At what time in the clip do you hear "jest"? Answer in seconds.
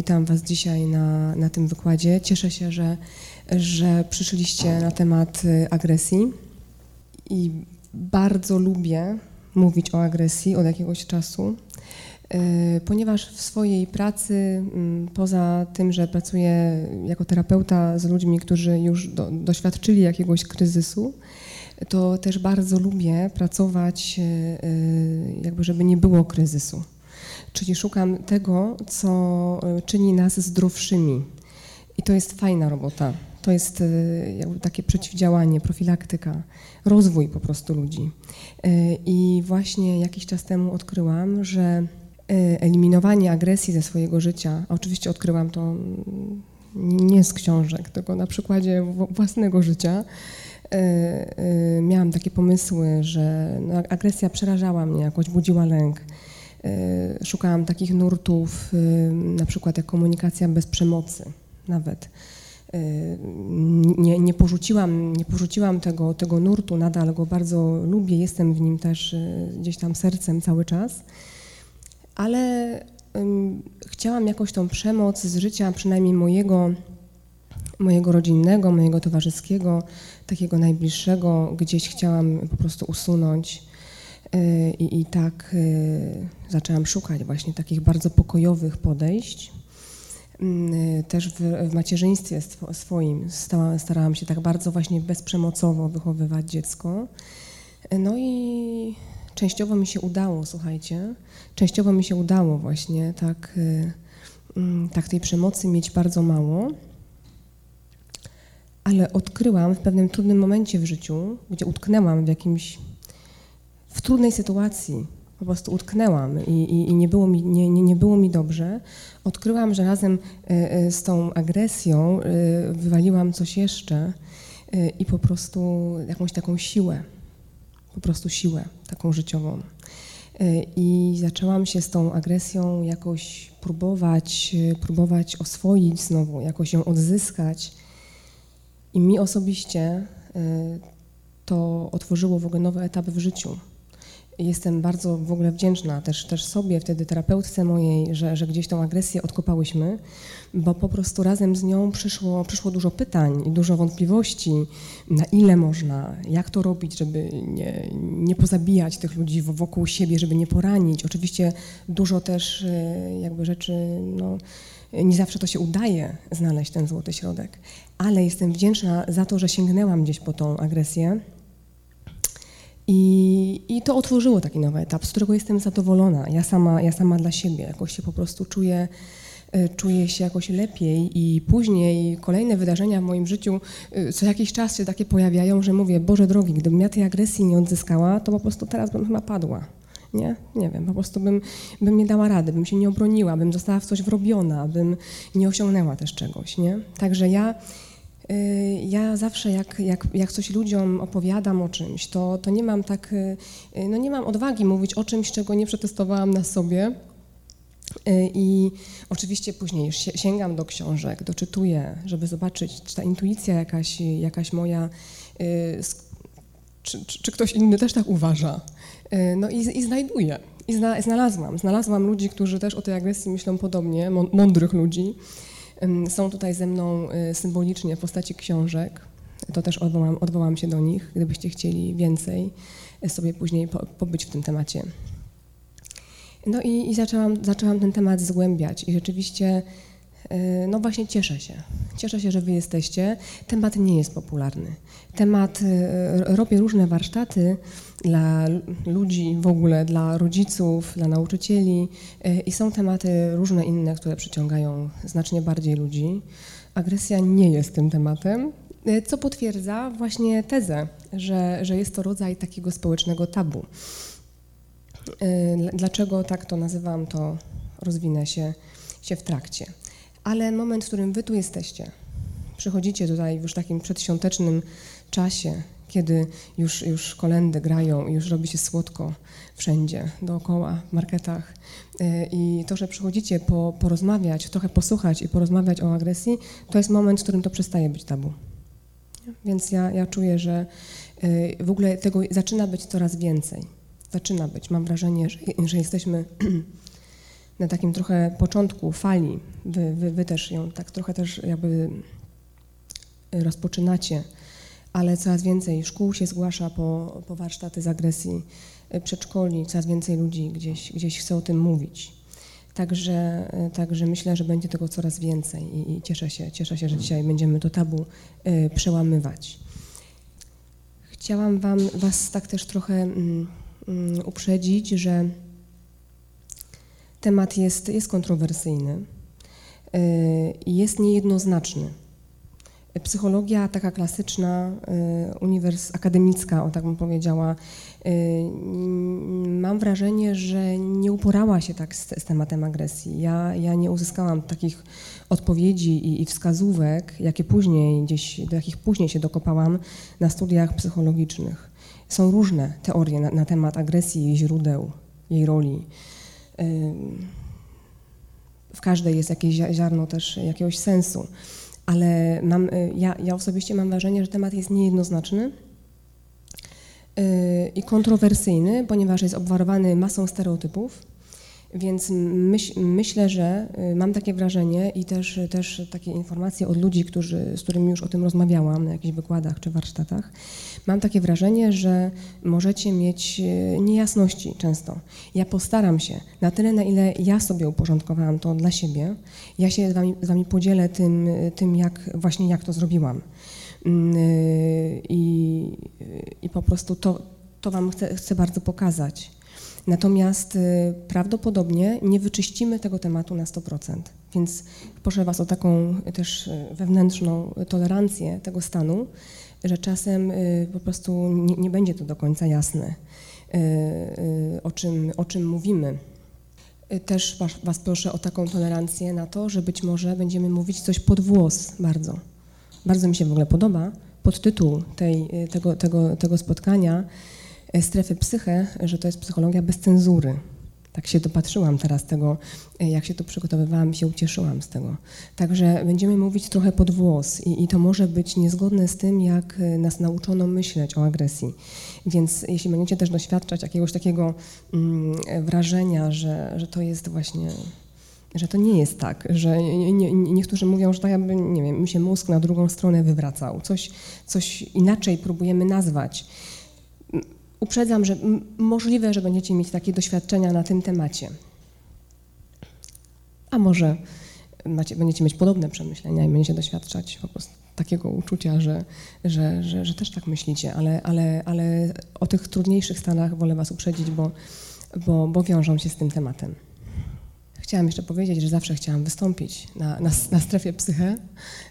32.12-32.40, 33.52-33.80, 243.98-244.14, 257.50-257.74, 261.76-261.94, 286.78-286.90, 327.56-327.88, 327.88-328.08, 330.76-330.98, 359.16-359.30, 364.54-364.70, 369.22-369.34, 429.08-429.20, 446.80-447.08, 448.78-449.00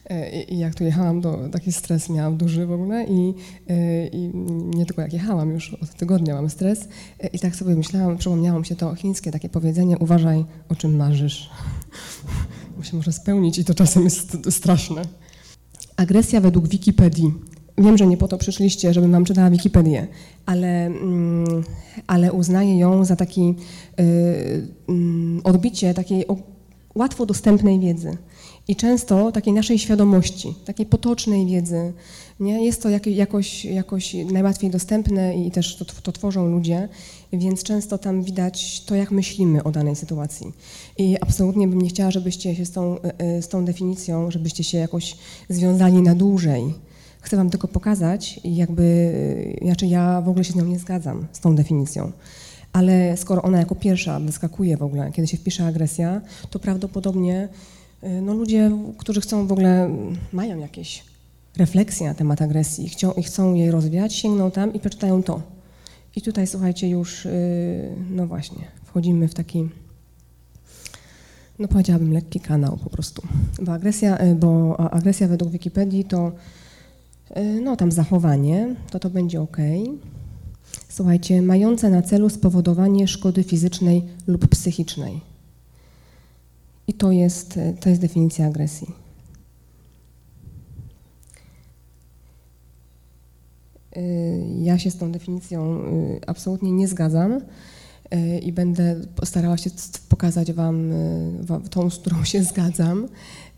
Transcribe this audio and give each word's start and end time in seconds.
e, 0.10 0.42
I, 0.42 0.54
i, 0.54 0.58
jak 0.58 0.76
tu 0.76 0.84
jechałam, 0.84 1.22
to 1.22 1.50
taki 1.50 1.72
stres 1.72 2.10
miałam 2.10 2.38
duży 2.38 2.66
w 2.66 2.72
ogóle 2.72 3.06
i, 3.06 3.34
e, 3.70 4.08
i, 4.08 4.32
nie 4.76 4.86
tylko 4.86 5.02
jak 5.02 5.14
jechałam, 5.14 5.52
już 5.52 5.74
od 5.74 5.94
tygodnia 5.94 6.36
mam 6.36 6.50
stres 6.50 6.88
e, 7.20 7.28
i 7.28 7.40
tak 7.40 7.56
sobie 7.56 7.76
myślałam, 7.76 8.18
przypomniało 8.18 8.60
mi 8.60 8.66
się 8.66 8.76
to 8.76 8.96
chińskie 8.96 9.32
takie 9.32 9.50
powiedzenie, 9.50 9.98
uważaj 9.98 10.46
o 10.70 10.76
czym 10.76 10.96
marzysz, 10.96 11.50
bo 12.78 12.84
się 12.84 12.98
może 12.98 13.12
spełnić 13.12 13.58
i 13.58 13.66
to 13.66 13.74
czasem 13.74 14.04
jest 14.04 14.38
straszne. 14.52 15.02
Agresja 15.96 16.42
według 16.42 16.68
Wikipedii. 16.68 17.34
Wiem, 17.78 17.98
że 17.98 18.08
nie 18.08 18.18
po 18.18 18.28
to 18.28 18.38
przyszliście, 18.38 18.94
żebym 18.94 19.12
wam 19.12 19.26
czytała 19.26 19.50
Wikipedię, 19.50 20.08
ale, 20.46 20.86
mm, 20.86 21.64
ale 22.08 22.34
uznaję 22.34 22.78
ją 22.78 23.06
za 23.06 23.16
taki 23.16 23.56
y, 24.00 24.04
y, 24.04 25.44
odbicie 25.44 25.94
takiej 25.94 26.26
łatwo 26.96 27.26
dostępnej 27.26 27.80
wiedzy 27.80 28.18
i 28.68 28.76
często 28.76 29.32
takiej 29.32 29.54
naszej 29.54 29.80
świadomości, 29.80 30.54
takiej 30.66 30.86
potocznej 30.86 31.46
wiedzy. 31.46 31.94
Nie? 32.40 32.66
Jest 32.66 32.84
to 32.84 32.90
jakoś, 33.06 33.66
jakoś 33.66 34.14
najłatwiej 34.14 34.70
dostępne 34.70 35.46
i 35.46 35.52
też 35.52 35.76
to, 35.76 35.86
to 35.86 36.12
tworzą 36.12 36.50
ludzie, 36.50 36.90
więc 37.34 37.64
często 37.64 37.98
tam 37.98 38.24
widać 38.24 38.82
to, 38.86 38.96
jak 38.96 39.12
myślimy 39.12 39.64
o 39.64 39.72
danej 39.72 39.96
sytuacji. 39.96 40.52
I 40.98 41.18
absolutnie 41.22 41.68
bym 41.68 41.82
nie 41.82 41.90
chciała, 41.90 42.12
żebyście 42.12 42.56
się 42.56 42.66
z 42.66 42.72
tą, 42.72 42.98
y, 43.38 43.42
z 43.42 43.48
tą 43.48 43.66
definicją, 43.66 44.32
żebyście 44.32 44.64
się 44.64 44.78
jakoś 44.78 45.18
związali 45.50 46.02
na 46.02 46.16
dłużej 46.16 46.74
Chcę 47.26 47.38
Wam 47.38 47.50
tylko 47.50 47.68
pokazać, 47.68 48.40
jakby, 48.44 49.58
znaczy 49.62 49.88
ja 49.88 50.22
w 50.22 50.30
ogóle 50.30 50.44
się 50.44 50.54
z 50.54 50.56
nią 50.56 50.66
nie 50.66 50.80
zgadzam, 50.80 51.28
z 51.32 51.40
tą 51.40 51.56
definicją. 51.56 52.12
Ale 52.74 53.18
skoro 53.18 53.42
ona 53.42 53.60
jako 53.60 53.76
pierwsza 53.76 54.20
wyskakuje 54.20 54.78
w 54.78 54.84
ogóle, 54.84 55.12
kiedy 55.12 55.28
się 55.28 55.38
wpisze 55.38 55.66
agresja, 55.66 56.22
to 56.50 56.60
prawdopodobnie 56.60 57.50
y, 58.04 58.22
no, 58.22 58.34
ludzie, 58.34 58.72
którzy 58.98 59.22
chcą 59.22 59.48
w 59.48 59.52
ogóle, 59.52 59.90
mają 60.34 60.58
jakieś 60.58 61.04
refleksje 61.58 62.08
na 62.08 62.14
temat 62.14 62.42
agresji 62.42 62.90
chcą, 62.90 63.12
i 63.12 63.24
chcą 63.24 63.54
jej 63.54 63.72
rozwijać, 63.72 64.14
sięgną 64.14 64.52
tam 64.52 64.74
i 64.74 64.80
przeczytają 64.80 65.24
to. 65.24 65.42
I 66.16 66.22
tutaj, 66.22 66.48
słuchajcie, 66.48 66.90
już, 66.90 67.26
y, 67.26 67.96
no 68.12 68.28
właśnie, 68.28 68.68
wchodzimy 68.84 69.28
w 69.28 69.34
taki, 69.34 69.70
no 71.60 71.68
powiedziałabym, 71.68 72.14
lekki 72.14 72.40
kanał 72.40 72.78
po 72.84 72.90
prostu. 72.90 73.22
Bo 73.62 73.74
agresja, 73.74 74.18
bo 74.36 74.80
agresja 74.80 75.28
według 75.28 75.52
Wikipedii 75.52 76.04
to 76.04 76.32
E, 76.32 76.65
no 77.62 77.76
tam 77.76 77.92
zachowanie, 77.92 78.76
to 78.92 79.00
to 79.00 79.10
będzie 79.10 79.42
ok. 79.42 79.58
Słuchajcie, 80.90 81.42
mające 81.42 81.90
na 81.90 82.02
celu 82.02 82.30
spowodowanie 82.30 83.08
szkody 83.08 83.44
fizycznej 83.44 84.04
lub 84.28 84.48
psychicznej. 84.48 85.22
I 86.88 86.94
to 86.94 87.12
jest, 87.12 87.58
e, 87.58 87.74
to 87.74 87.90
jest 87.90 88.02
definicja 88.02 88.48
agresji. 88.48 88.88
E, 93.96 94.02
ja 94.64 94.80
się 94.80 94.92
z 94.92 94.98
tą 94.98 95.12
definicją 95.12 95.80
absolutnie 96.28 96.72
nie 96.72 96.88
zgadzam 96.88 97.42
i 98.42 98.52
będę 98.52 99.02
starała 99.24 99.58
się 99.58 99.70
pokazać 100.10 100.54
Wam 100.54 100.92
tą, 101.70 101.90
z 101.90 102.00
którą 102.00 102.24
się 102.24 102.44
zgadzam. 102.54 103.08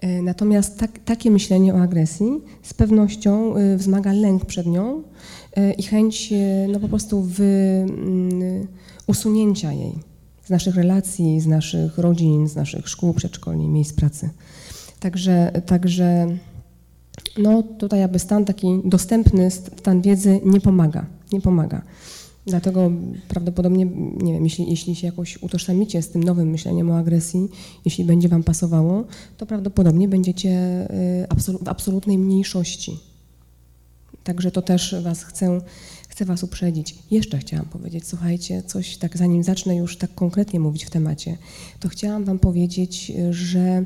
E, 0.02 0.22
natomiast 0.22 0.80
tak, 0.80 1.00
takie 1.06 1.32
myślenie 1.32 1.74
o 1.74 1.82
agresji 1.82 2.42
z 2.64 2.74
pewnością 2.74 3.56
e, 3.56 3.78
wzmaga 3.78 4.14
lęk 4.14 4.46
przed 4.46 4.68
nią 4.68 5.04
e, 5.56 5.74
i 5.74 5.84
chęć 5.84 6.34
no 6.68 6.80
po 6.80 6.88
prostu 6.88 7.28
mm, 7.40 8.68
usunięcia 9.08 9.74
jej 9.74 9.94
z 10.46 10.50
naszych 10.50 10.76
relacji, 10.76 11.42
z 11.42 11.48
naszych 11.48 11.98
rodzin, 11.98 12.48
z 12.48 12.56
naszych 12.56 12.90
szkół, 12.90 13.14
przedszkoli, 13.14 13.68
miejsc 13.68 13.94
pracy. 13.94 14.30
Także, 15.00 15.52
także 15.66 16.28
no 17.38 17.64
tutaj 17.64 18.04
aby 18.04 18.20
stan 18.20 18.46
taki 18.46 18.68
dostępny 18.86 19.52
stan 19.52 20.02
wiedzy 20.02 20.42
nie 20.46 20.62
pomaga, 20.62 21.06
nie 21.32 21.42
pomaga. 21.42 21.82
Dlatego 22.48 22.92
prawdopodobnie, 23.28 23.86
nie 24.18 24.34
wiem, 24.34 24.44
jeśli, 24.44 24.70
jeśli 24.70 24.96
się 24.96 25.08
jakoś 25.08 25.44
utożsamicie 25.44 26.02
z 26.02 26.10
tym 26.10 26.24
nowym 26.24 26.50
myśleniem 26.50 26.90
o 26.90 26.98
agresji, 26.98 27.50
jeśli 27.86 28.06
będzie 28.06 28.30
Wam 28.30 28.44
pasowało, 28.44 29.04
to 29.38 29.46
prawdopodobnie 29.46 30.08
będziecie 30.08 30.50
y, 31.32 31.64
w 31.64 31.68
absolutnej 31.68 32.18
mniejszości. 32.18 33.00
Także 34.24 34.52
to 34.52 34.62
też 34.62 34.96
Was 35.02 35.24
chcę, 35.24 35.62
chcę 36.10 36.26
Was 36.26 36.44
uprzedzić. 36.44 36.96
Jeszcze 37.12 37.38
chciałam 37.38 37.66
powiedzieć, 37.66 38.08
słuchajcie, 38.08 38.64
coś 38.64 38.98
tak, 38.98 39.18
zanim 39.18 39.44
zacznę 39.44 39.76
już 39.76 39.98
tak 39.98 40.16
konkretnie 40.16 40.60
mówić 40.60 40.86
w 40.86 40.90
temacie, 40.90 41.38
to 41.80 41.90
chciałam 41.90 42.26
Wam 42.26 42.40
powiedzieć, 42.40 43.12
że 43.30 43.86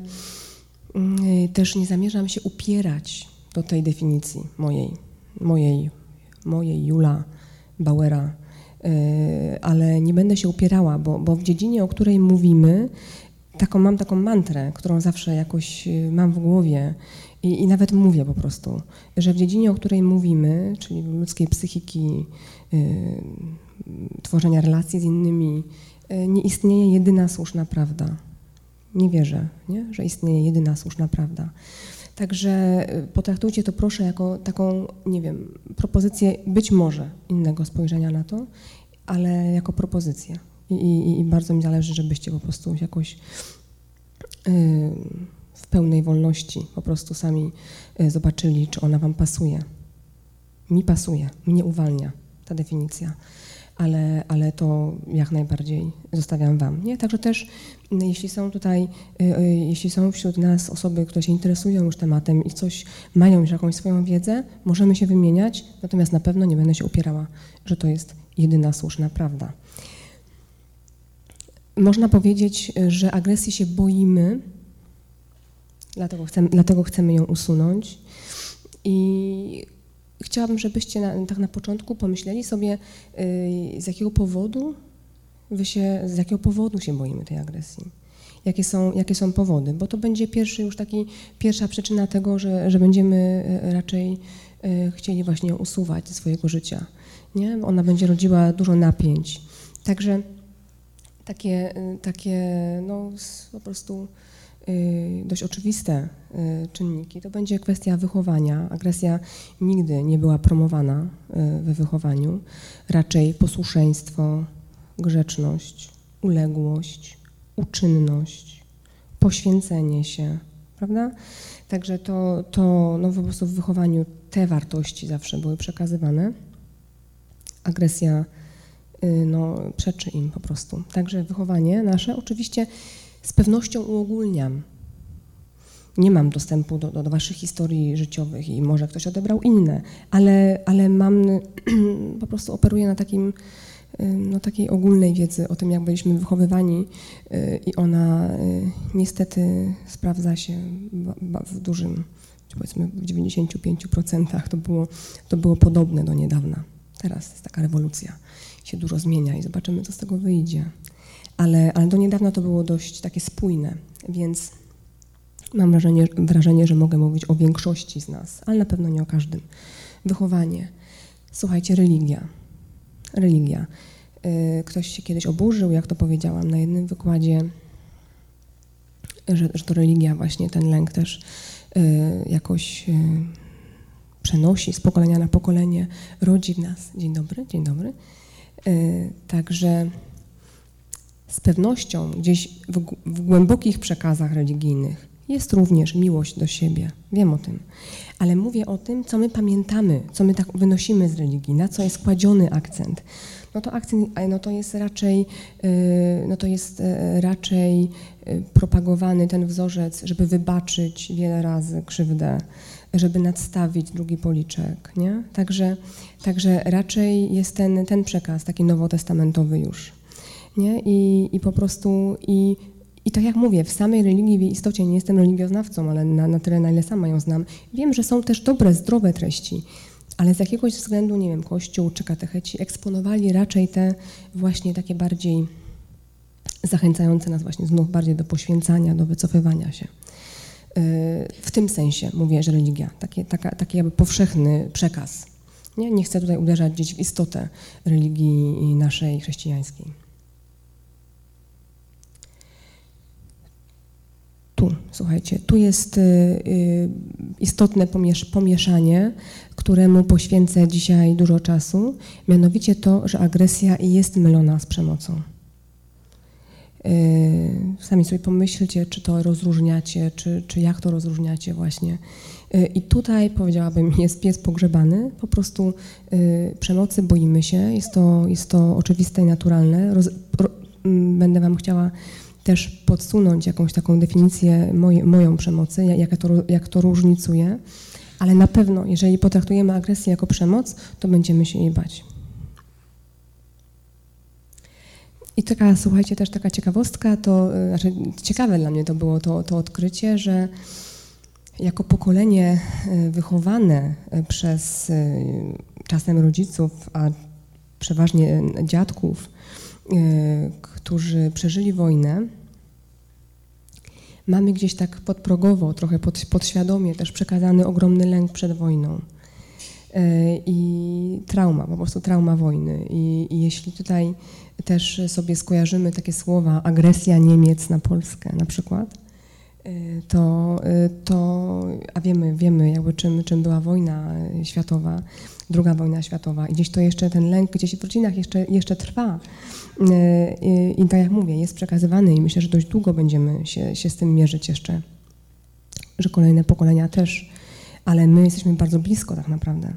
y, 1.44 1.48
też 1.48 1.76
nie 1.76 1.86
zamierzam 1.86 2.28
się 2.28 2.40
upierać 2.40 3.28
do 3.54 3.62
tej 3.62 3.82
definicji 3.82 4.40
mojej, 4.58 4.90
mojej, 5.40 5.90
mojej 6.44 6.86
Jula 6.86 7.24
Bauera, 7.80 8.41
ale 9.60 10.00
nie 10.00 10.14
będę 10.14 10.36
się 10.36 10.48
upierała, 10.48 10.98
bo, 10.98 11.18
bo 11.18 11.36
w 11.36 11.42
dziedzinie, 11.42 11.84
o 11.84 11.88
której 11.88 12.18
mówimy, 12.18 12.88
taką, 13.58 13.78
mam 13.78 13.96
taką 13.96 14.16
mantrę, 14.16 14.72
którą 14.74 15.00
zawsze 15.00 15.34
jakoś 15.34 15.88
y, 15.88 16.10
mam 16.12 16.32
w 16.32 16.38
głowie 16.38 16.94
i, 17.42 17.62
i, 17.62 17.66
nawet 17.66 17.92
mówię 17.92 18.24
po 18.24 18.34
prostu, 18.34 18.82
że 19.16 19.32
w 19.32 19.36
dziedzinie, 19.36 19.70
o 19.70 19.74
której 19.74 20.02
mówimy, 20.02 20.74
czyli 20.78 21.02
ludzkiej 21.02 21.48
psychiki, 21.48 22.26
y, 22.74 22.78
tworzenia 24.22 24.60
relacji 24.60 25.00
z 25.00 25.04
innymi, 25.04 25.62
nie 26.28 26.42
istnieje 26.42 26.92
jedyna 26.92 27.28
słuszna 27.28 27.66
prawda. 27.66 28.16
Nie 28.94 29.10
wierzę, 29.10 29.48
nie? 29.68 29.86
że 29.90 30.04
istnieje 30.04 30.44
jedyna 30.44 30.76
słuszna 30.76 31.08
prawda. 31.08 31.50
Także 32.14 32.84
y, 32.96 33.06
potraktujcie 33.06 33.62
to 33.62 33.72
proszę 33.72 34.02
jako 34.02 34.38
taką, 34.38 34.86
nie 35.06 35.20
wiem, 35.20 35.58
propozycję 35.76 36.36
być 36.46 36.70
może 36.70 37.10
innego 37.28 37.64
spojrzenia 37.64 38.10
na 38.10 38.24
to, 38.24 38.46
ale 39.06 39.52
jako 39.52 39.72
propozycję. 39.72 40.38
I, 40.70 40.74
i, 40.74 41.20
i 41.20 41.24
bardzo 41.24 41.54
mi 41.54 41.62
zależy, 41.62 41.94
żebyście 41.94 42.30
po 42.30 42.40
prostu 42.40 42.74
jakoś 42.80 43.12
yy, 43.12 44.52
w 45.54 45.66
pełnej 45.66 46.02
wolności 46.02 46.66
po 46.74 46.82
prostu 46.82 47.14
sami 47.14 47.52
yy, 47.98 48.10
zobaczyli, 48.10 48.68
czy 48.68 48.80
ona 48.80 48.98
Wam 48.98 49.14
pasuje. 49.14 49.62
Mi 50.70 50.84
pasuje, 50.84 51.30
mnie 51.46 51.64
uwalnia 51.64 52.12
ta 52.44 52.54
definicja 52.54 53.14
ale, 53.76 54.24
ale 54.28 54.52
to 54.52 54.92
jak 55.06 55.32
najbardziej 55.32 55.92
zostawiam 56.12 56.58
Wam. 56.58 56.84
Nie? 56.84 56.98
Także 56.98 57.18
też 57.18 57.46
jeśli 58.00 58.28
są 58.28 58.50
tutaj, 58.50 58.88
y, 59.22 59.38
y, 59.38 59.54
jeśli 59.54 59.90
są 59.90 60.12
wśród 60.12 60.38
nas 60.38 60.70
osoby, 60.70 61.06
które 61.06 61.22
się 61.22 61.32
interesują 61.32 61.84
już 61.84 61.96
tematem 61.96 62.44
i 62.44 62.50
coś 62.50 62.84
mają 63.14 63.40
już 63.40 63.50
jakąś 63.50 63.74
swoją 63.74 64.04
wiedzę, 64.04 64.44
możemy 64.64 64.96
się 64.96 65.06
wymieniać, 65.06 65.64
natomiast 65.82 66.12
na 66.12 66.20
pewno 66.20 66.44
nie 66.44 66.56
będę 66.56 66.74
się 66.74 66.84
upierała, 66.84 67.26
że 67.66 67.76
to 67.76 67.86
jest 67.86 68.14
jedyna 68.38 68.72
słuszna 68.72 69.10
prawda. 69.10 69.52
Można 71.76 72.08
powiedzieć, 72.08 72.72
że 72.88 73.10
agresji 73.10 73.52
się 73.52 73.66
boimy, 73.66 74.40
dlatego 75.94 76.24
chcemy, 76.24 76.48
dlatego 76.48 76.82
chcemy 76.82 77.14
ją 77.14 77.24
usunąć. 77.24 77.98
I 78.84 79.66
chciałabym, 80.22 80.58
żebyście 80.58 81.00
na, 81.00 81.26
tak 81.26 81.38
na 81.38 81.48
początku 81.48 81.94
pomyśleli 81.94 82.44
sobie, 82.44 82.78
yy, 83.74 83.80
z 83.80 83.86
jakiego 83.86 84.10
powodu 84.10 84.74
wy 85.52 85.64
się, 85.64 86.00
z 86.04 86.16
jakiego 86.16 86.38
powodu 86.38 86.80
się 86.80 86.98
boimy 86.98 87.24
tej 87.24 87.38
agresji. 87.38 87.84
Jakie 88.44 88.64
są, 88.64 88.92
jakie 88.92 89.14
są 89.14 89.32
powody, 89.32 89.72
bo 89.72 89.86
to 89.86 89.96
będzie 89.96 90.28
pierwszy 90.28 90.62
już 90.62 90.76
taki, 90.76 91.06
pierwsza 91.38 91.68
przyczyna 91.68 92.06
tego, 92.06 92.38
że, 92.38 92.70
że 92.70 92.78
będziemy 92.78 93.44
y, 93.64 93.72
raczej 93.72 94.18
yy, 94.62 94.92
chcieli 94.96 95.24
właśnie 95.24 95.54
usuwać 95.54 96.08
ze 96.08 96.14
swojego 96.14 96.48
życia. 96.48 96.86
Nie? 97.34 97.58
Ona 97.62 97.82
będzie 97.82 98.06
rodziła 98.06 98.52
dużo 98.52 98.76
napięć. 98.76 99.40
Także 99.84 100.22
takie, 101.24 101.76
y, 101.76 101.98
takie 101.98 102.48
no, 102.86 103.10
po 103.52 103.60
prostu 103.60 104.08
dość 105.24 105.42
oczywiste 105.42 106.08
czynniki, 106.72 107.20
to 107.20 107.30
będzie 107.30 107.58
kwestia 107.58 107.96
wychowania. 107.96 108.68
Agresja 108.70 109.20
nigdy 109.60 110.02
nie 110.02 110.18
była 110.18 110.38
promowana 110.38 111.06
we 111.62 111.74
wychowaniu. 111.74 112.40
Raczej 112.88 113.34
posłuszeństwo, 113.34 114.44
grzeczność, 115.02 115.90
uległość, 116.20 117.18
uczynność, 117.56 118.64
poświęcenie 119.18 120.04
się, 120.04 120.38
prawda? 120.76 121.10
Także 121.68 121.98
to, 121.98 122.44
to 122.50 122.96
no 123.00 123.12
po 123.12 123.22
prostu 123.22 123.46
w 123.46 123.54
wychowaniu 123.54 124.04
te 124.30 124.46
wartości 124.46 125.06
zawsze 125.06 125.38
były 125.38 125.56
przekazywane. 125.56 126.32
Agresja 127.64 128.24
no, 129.26 129.60
przeczy 129.76 130.10
im 130.10 130.30
po 130.30 130.40
prostu. 130.40 130.82
Także 130.92 131.24
wychowanie 131.24 131.82
nasze 131.82 132.16
oczywiście 132.16 132.66
z 133.22 133.32
pewnością 133.32 133.82
uogólniam. 133.82 134.62
Nie 135.96 136.10
mam 136.10 136.30
dostępu 136.30 136.78
do, 136.78 136.90
do, 136.90 137.02
do, 137.02 137.10
waszych 137.10 137.36
historii 137.36 137.96
życiowych 137.96 138.48
i 138.48 138.62
może 138.62 138.88
ktoś 138.88 139.06
odebrał 139.06 139.42
inne, 139.42 139.82
ale, 140.10 140.60
ale 140.66 140.88
mam, 140.88 141.24
po 142.20 142.26
prostu 142.26 142.52
operuję 142.52 142.86
na 142.86 142.94
takim, 142.94 143.32
no, 144.06 144.40
takiej 144.40 144.70
ogólnej 144.70 145.14
wiedzy 145.14 145.48
o 145.48 145.56
tym, 145.56 145.70
jak 145.70 145.84
byliśmy 145.84 146.18
wychowywani 146.18 146.86
y, 147.32 147.60
i 147.66 147.76
ona 147.76 148.34
y, 148.34 148.70
niestety 148.94 149.74
sprawdza 149.86 150.36
się 150.36 150.58
w 151.46 151.60
dużym, 151.60 152.04
powiedzmy 152.54 152.86
w 152.86 153.06
95% 153.06 154.48
to 154.48 154.56
było, 154.56 154.88
to 155.28 155.36
było 155.36 155.56
podobne 155.56 156.04
do 156.04 156.14
niedawna. 156.14 156.64
Teraz 156.98 157.30
jest 157.30 157.42
taka 157.42 157.62
rewolucja, 157.62 158.12
się 158.64 158.76
dużo 158.76 158.98
zmienia 158.98 159.36
i 159.36 159.42
zobaczymy, 159.42 159.82
co 159.82 159.92
z 159.92 159.96
tego 159.96 160.18
wyjdzie 160.18 160.64
ale, 161.36 161.72
ale 161.72 161.86
do 161.86 161.96
niedawna 161.96 162.32
to 162.32 162.40
było 162.40 162.64
dość 162.64 163.00
takie 163.00 163.20
spójne, 163.20 163.74
więc 164.08 164.50
mam 165.54 165.70
wrażenie, 165.70 166.06
wrażenie, 166.16 166.66
że 166.66 166.74
mogę 166.74 166.98
mówić 166.98 167.30
o 167.30 167.34
większości 167.34 168.00
z 168.00 168.08
nas, 168.08 168.40
ale 168.46 168.58
na 168.58 168.64
pewno 168.64 168.88
nie 168.88 169.02
o 169.02 169.06
każdym. 169.06 169.40
Wychowanie. 170.04 170.68
Słuchajcie, 171.32 171.74
religia. 171.74 172.28
Religia. 173.14 173.66
Y, 174.26 174.64
ktoś 174.64 174.86
się 174.86 175.02
kiedyś 175.02 175.26
oburzył, 175.26 175.70
jak 175.70 175.86
to 175.86 175.94
powiedziałam 175.94 176.50
na 176.50 176.58
jednym 176.58 176.86
wykładzie, 176.86 177.40
że, 179.28 179.48
że 179.54 179.64
to 179.64 179.74
religia 179.74 180.14
właśnie 180.14 180.50
ten 180.50 180.70
lęk 180.70 180.92
też 180.92 181.20
y, 181.76 181.80
jakoś 182.30 182.88
y, 182.88 182.92
przenosi 184.22 184.72
z 184.72 184.80
pokolenia 184.80 185.18
na 185.18 185.28
pokolenie, 185.28 185.86
rodzi 186.20 186.54
w 186.54 186.58
nas. 186.58 186.90
Dzień 186.96 187.12
dobry, 187.12 187.46
dzień 187.48 187.64
dobry. 187.64 187.92
Także 189.28 189.90
z 191.28 191.40
pewnością 191.40 192.10
gdzieś 192.10 192.48
w, 192.68 192.78
w 193.06 193.20
głębokich 193.20 193.78
przekazach 193.78 194.32
religijnych 194.32 195.08
jest 195.28 195.52
również 195.52 195.94
miłość 195.94 196.38
do 196.38 196.46
siebie. 196.46 196.90
Wiem 197.12 197.34
o 197.34 197.38
tym. 197.38 197.58
Ale 198.18 198.36
mówię 198.36 198.66
o 198.66 198.78
tym, 198.78 199.04
co 199.04 199.18
my 199.18 199.28
pamiętamy, 199.28 200.00
co 200.12 200.24
my 200.24 200.34
tak 200.34 200.58
wynosimy 200.58 201.08
z 201.08 201.18
religii, 201.18 201.54
na 201.54 201.68
co 201.68 201.82
jest 201.82 201.98
kładziony 201.98 202.50
akcent. 202.50 203.02
No 203.54 203.60
to 203.60 203.72
akcent, 203.72 204.10
no 204.28 204.38
to 204.38 204.50
jest 204.50 204.74
raczej, 204.74 205.26
y, 205.64 206.24
no 206.28 206.36
to 206.36 206.46
jest 206.46 206.80
y, 206.80 207.20
raczej 207.20 207.88
y, 208.28 208.42
propagowany 208.52 209.28
ten 209.28 209.46
wzorzec, 209.46 210.02
żeby 210.04 210.26
wybaczyć 210.26 211.12
wiele 211.16 211.42
razy 211.42 211.82
krzywdę, 211.86 212.38
żeby 212.94 213.18
nadstawić 213.18 213.90
drugi 213.90 214.16
policzek, 214.16 214.92
nie? 214.96 215.22
Także, 215.32 215.76
także 216.24 216.62
raczej 216.64 217.34
jest 217.34 217.56
ten, 217.56 217.86
ten 217.86 218.04
przekaz 218.04 218.44
taki 218.44 218.64
nowotestamentowy 218.64 219.58
już 219.58 219.92
nie? 220.56 220.80
I, 220.80 221.28
i 221.32 221.40
po 221.40 221.52
prostu 221.52 222.16
i, 222.28 222.56
i 223.04 223.10
tak 223.10 223.24
jak 223.24 223.36
mówię, 223.36 223.64
w 223.64 223.72
samej 223.72 224.02
religii 224.02 224.38
w 224.38 224.42
istocie 224.42 224.86
nie 224.86 224.94
jestem 224.94 225.18
religioznawcą, 225.18 225.90
ale 225.90 226.04
na, 226.04 226.28
na 226.28 226.40
tyle, 226.40 226.60
na 226.60 226.70
ile 226.70 226.82
sama 226.82 227.08
ją 227.08 227.20
znam, 227.20 227.44
wiem, 227.74 227.92
że 227.92 228.02
są 228.02 228.22
też 228.22 228.40
dobre, 228.40 228.74
zdrowe 228.74 229.12
treści, 229.12 229.62
ale 230.16 230.34
z 230.34 230.38
jakiegoś 230.38 230.74
względu, 230.74 231.16
nie 231.16 231.28
wiem, 231.28 231.42
Kościół 231.42 231.90
czy 231.90 232.04
katecheci 232.04 232.62
eksponowali 232.62 233.32
raczej 233.32 233.68
te 233.68 233.94
właśnie 234.34 234.74
takie 234.74 234.94
bardziej 234.94 235.46
zachęcające 236.62 237.30
nas 237.30 237.42
właśnie 237.42 237.66
znów 237.66 237.90
bardziej 237.90 238.14
do 238.14 238.24
poświęcania, 238.24 238.94
do 238.94 239.06
wycofywania 239.06 239.72
się. 239.72 239.88
Yy, 240.76 240.82
w 241.42 241.50
tym 241.50 241.68
sensie 241.68 242.10
mówię, 242.14 242.42
że 242.42 242.52
religia, 242.52 242.90
taki, 242.98 243.24
taka, 243.24 243.50
taki 243.50 243.76
jakby 243.76 243.92
powszechny 243.92 244.70
przekaz. 244.72 245.26
Nie? 245.76 245.90
nie 245.90 246.04
chcę 246.04 246.20
tutaj 246.20 246.36
uderzać 246.36 246.72
gdzieś 246.72 246.94
w 246.94 246.98
istotę 246.98 247.48
religii 247.84 248.74
naszej 248.74 249.20
chrześcijańskiej. 249.20 250.02
tu, 254.62 254.74
słuchajcie, 254.92 255.38
tu 255.46 255.56
jest 255.56 255.98
y, 255.98 256.00
y, 256.00 256.88
istotne 257.40 257.86
pomieszanie, 258.32 259.12
któremu 259.56 260.04
poświęcę 260.04 260.68
dzisiaj 260.68 261.14
dużo 261.14 261.40
czasu, 261.40 261.94
mianowicie 262.28 262.74
to, 262.74 263.08
że 263.08 263.18
agresja 263.18 263.76
jest 263.80 264.16
mylona 264.16 264.58
z 264.58 264.66
przemocą. 264.66 265.20
Sami 267.80 268.04
sobie 268.04 268.18
pomyślcie, 268.18 268.86
czy 268.86 269.00
to 269.00 269.22
rozróżniacie, 269.22 270.10
czy, 270.16 270.42
czy 270.46 270.60
jak 270.60 270.80
to 270.80 270.90
rozróżniacie 270.90 271.54
właśnie. 271.54 271.98
I 272.74 272.82
tutaj 272.82 273.30
powiedziałabym, 273.30 273.92
jest 273.98 274.20
pies 274.20 274.38
pogrzebany, 274.38 275.10
po 275.20 275.26
prostu 275.26 275.74
przemocy 276.60 277.02
boimy 277.02 277.42
się, 277.42 277.56
jest 277.56 277.92
to, 277.92 278.24
jest 278.28 278.50
to 278.50 278.76
oczywiste 278.76 279.22
i 279.22 279.24
naturalne. 279.24 279.94
Roz, 279.94 280.10
ro, 280.40 280.50
będę 281.18 281.40
Wam 281.40 281.56
chciała 281.56 281.90
też 282.44 282.68
podsunąć 282.68 283.46
jakąś 283.46 283.72
taką 283.72 284.00
definicję 284.00 284.72
moj, 284.72 285.02
moją 285.02 285.36
przemocy, 285.36 285.84
jak 285.84 286.16
to, 286.16 286.28
jak 286.48 286.68
to 286.68 286.80
różnicuje, 286.80 287.58
ale 288.18 288.34
na 288.34 288.46
pewno, 288.46 288.84
jeżeli 288.86 289.18
potraktujemy 289.18 289.74
agresję 289.74 290.10
jako 290.10 290.26
przemoc, 290.26 290.76
to 291.00 291.08
będziemy 291.08 291.46
się 291.46 291.58
jej 291.58 291.70
bać. 291.70 292.04
I 295.36 295.42
taka, 295.42 295.76
słuchajcie, 295.76 296.16
też 296.16 296.30
taka 296.30 296.50
ciekawostka, 296.50 297.16
to 297.16 297.56
y, 297.56 297.68
znaczy 297.68 297.92
ciekawe 298.22 298.58
dla 298.58 298.70
mnie 298.70 298.84
to 298.84 298.94
było 298.94 299.20
to, 299.20 299.42
to 299.42 299.56
odkrycie, 299.56 300.18
że 300.18 300.48
jako 301.58 301.84
pokolenie 301.84 302.60
y, 302.86 303.10
wychowane 303.10 303.94
y, 304.14 304.24
przez 304.28 304.92
czasem 305.86 306.18
rodziców, 306.18 306.90
a 306.92 307.10
przeważnie 307.78 308.42
dziadków, 308.62 309.28
którzy 310.62 311.30
przeżyli 311.34 311.72
wojnę, 311.72 312.26
mamy 314.26 314.52
gdzieś 314.52 314.74
tak 314.74 315.00
podprogowo, 315.00 315.74
trochę 315.74 315.98
pod, 315.98 316.26
podświadomie 316.26 316.94
też 316.94 317.12
przekazany 317.12 317.66
ogromny 317.66 318.06
lęk 318.06 318.32
przed 318.32 318.52
wojną 318.52 319.00
i 320.46 321.20
trauma, 321.26 321.66
po 321.66 321.76
prostu 321.76 322.00
trauma 322.00 322.36
wojny. 322.36 322.86
I, 322.90 323.26
I, 323.30 323.42
jeśli 323.42 323.72
tutaj 323.72 324.14
też 324.64 325.02
sobie 325.06 325.36
skojarzymy 325.36 325.92
takie 325.92 326.12
słowa 326.12 326.62
agresja 326.62 327.18
Niemiec 327.18 327.68
na 327.68 327.78
Polskę 327.78 328.36
na 328.36 328.46
przykład, 328.46 328.94
y, 329.66 330.02
to, 330.08 330.56
y, 330.86 330.90
to 331.04 331.66
a 331.94 332.00
wiemy, 332.00 332.34
wiemy 332.34 332.70
jakby 332.70 332.92
czym, 332.92 333.24
czym 333.24 333.42
była 333.42 333.60
wojna 333.60 334.14
światowa, 334.42 335.02
druga 335.50 335.74
wojna 335.74 336.02
światowa 336.02 336.46
i 336.46 336.52
gdzieś 336.52 336.70
to 336.70 336.80
jeszcze 336.80 337.10
ten 337.10 337.30
lęk 337.30 337.50
gdzieś 337.50 337.76
w 337.76 337.82
rodzinach 337.82 338.16
jeszcze, 338.16 338.44
jeszcze 338.44 338.76
trwa. 338.76 339.20
Y, 339.80 340.74
I, 340.78 340.88
tak 340.88 341.00
jak 341.00 341.10
mówię, 341.10 341.36
jest 341.36 341.54
przekazywany 341.54 342.14
i 342.14 342.20
myślę, 342.20 342.42
że 342.42 342.48
dość 342.48 342.66
długo 342.66 342.94
będziemy 342.94 343.46
się, 343.46 343.76
się 343.76 343.90
z 343.90 343.96
tym 343.96 344.14
mierzyć 344.14 344.48
jeszcze, 344.48 344.82
że 345.98 346.08
kolejne 346.08 346.44
pokolenia 346.44 346.88
też, 346.88 347.30
ale 347.84 348.06
my 348.06 348.24
jesteśmy 348.24 348.52
bardzo 348.52 348.78
blisko 348.78 349.16
tak 349.16 349.28
naprawdę 349.28 349.72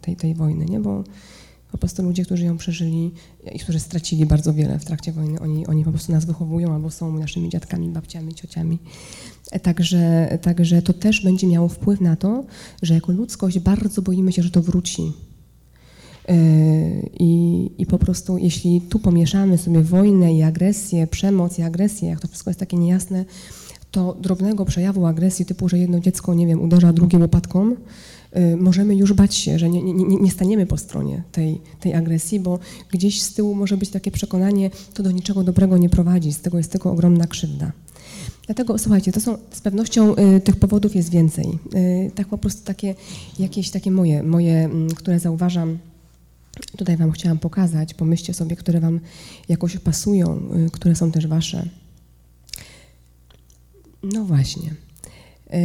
tej, 0.00 0.16
tej 0.16 0.34
wojny, 0.34 0.64
nie? 0.64 0.80
bo 0.80 1.04
po 1.72 1.78
prostu 1.78 2.02
ludzie, 2.02 2.24
którzy 2.24 2.44
ją 2.44 2.56
przeżyli 2.56 3.12
i 3.52 3.58
którzy 3.58 3.80
stracili 3.80 4.26
bardzo 4.26 4.54
wiele 4.54 4.78
w 4.78 4.84
trakcie 4.84 5.12
wojny, 5.12 5.40
oni, 5.40 5.66
oni 5.66 5.84
po 5.84 5.90
prostu 5.90 6.12
nas 6.12 6.24
wychowują 6.24 6.74
albo 6.74 6.90
są 6.90 7.18
naszymi 7.18 7.48
dziadkami, 7.48 7.88
babciami, 7.88 8.34
ciociami. 8.34 8.78
E, 9.52 9.60
także, 9.60 10.38
także 10.42 10.82
to 10.82 10.92
też 10.92 11.24
będzie 11.24 11.46
miało 11.46 11.68
wpływ 11.68 12.00
na 12.00 12.16
to, 12.16 12.44
że 12.82 12.94
jako 12.94 13.12
ludzkość 13.12 13.58
bardzo 13.58 14.02
boimy 14.02 14.32
się, 14.32 14.42
że 14.42 14.50
to 14.50 14.62
wróci. 14.62 15.12
E, 16.28 16.34
I, 17.18 17.70
I 17.78 17.86
po 17.86 17.98
prostu, 17.98 18.38
jeśli 18.38 18.80
tu 18.80 18.98
pomieszamy 18.98 19.58
sobie 19.58 19.80
wojnę 19.80 20.34
i 20.34 20.42
agresję, 20.42 21.06
przemoc 21.06 21.58
i 21.58 21.62
agresję, 21.62 22.08
jak 22.08 22.20
to 22.20 22.28
wszystko 22.28 22.50
jest 22.50 22.60
takie 22.60 22.76
niejasne, 22.76 23.24
to 23.90 24.16
drobnego 24.20 24.64
przejawu 24.64 25.06
agresji, 25.06 25.44
typu, 25.44 25.68
że 25.68 25.78
jedno 25.78 26.00
dziecko, 26.00 26.34
nie 26.34 26.46
wiem, 26.46 26.62
uderza 26.62 26.92
drugie 26.92 27.18
łopatką, 27.18 27.76
Y, 28.36 28.56
możemy 28.56 28.96
już 28.96 29.12
bać 29.12 29.34
się, 29.34 29.58
że 29.58 29.68
nie, 29.68 29.82
nie, 29.82 30.04
nie, 30.16 30.30
staniemy 30.30 30.66
po 30.66 30.76
stronie 30.76 31.22
tej, 31.32 31.60
tej 31.80 31.94
agresji, 31.94 32.40
bo 32.40 32.58
gdzieś 32.90 33.22
z 33.22 33.34
tyłu 33.34 33.54
może 33.54 33.76
być 33.76 33.90
takie 33.90 34.10
przekonanie, 34.10 34.70
to 34.94 35.02
do 35.02 35.10
niczego 35.10 35.44
dobrego 35.44 35.78
nie 35.78 35.88
prowadzi, 35.88 36.32
z 36.32 36.40
tego 36.40 36.58
jest 36.58 36.72
tylko 36.72 36.90
ogromna 36.90 37.26
krzywda. 37.26 37.72
Dlatego 38.46 38.78
słuchajcie, 38.78 39.12
to 39.12 39.20
są 39.20 39.38
z 39.50 39.60
pewnością 39.60 40.14
y, 40.16 40.40
tych 40.40 40.56
powodów 40.56 40.96
jest 40.96 41.10
więcej. 41.10 41.58
Y, 41.74 42.10
tak 42.14 42.26
po 42.26 42.38
prostu 42.38 42.64
takie 42.64 42.94
jakieś 43.38 43.70
takie 43.70 43.90
moje, 43.90 44.22
moje, 44.22 44.64
mm, 44.64 44.88
które 44.88 45.18
zauważam, 45.18 45.78
tutaj 46.76 46.96
Wam 46.96 47.12
chciałam 47.12 47.38
pokazać, 47.38 47.94
pomyślcie 47.94 48.34
sobie, 48.34 48.56
które 48.56 48.80
Wam 48.80 49.00
jakoś 49.48 49.78
pasują, 49.78 50.40
y, 50.66 50.70
które 50.70 50.94
są 50.94 51.10
też 51.12 51.26
Wasze. 51.26 51.68
No 54.02 54.24
właśnie. 54.24 54.70
E, 55.50 55.60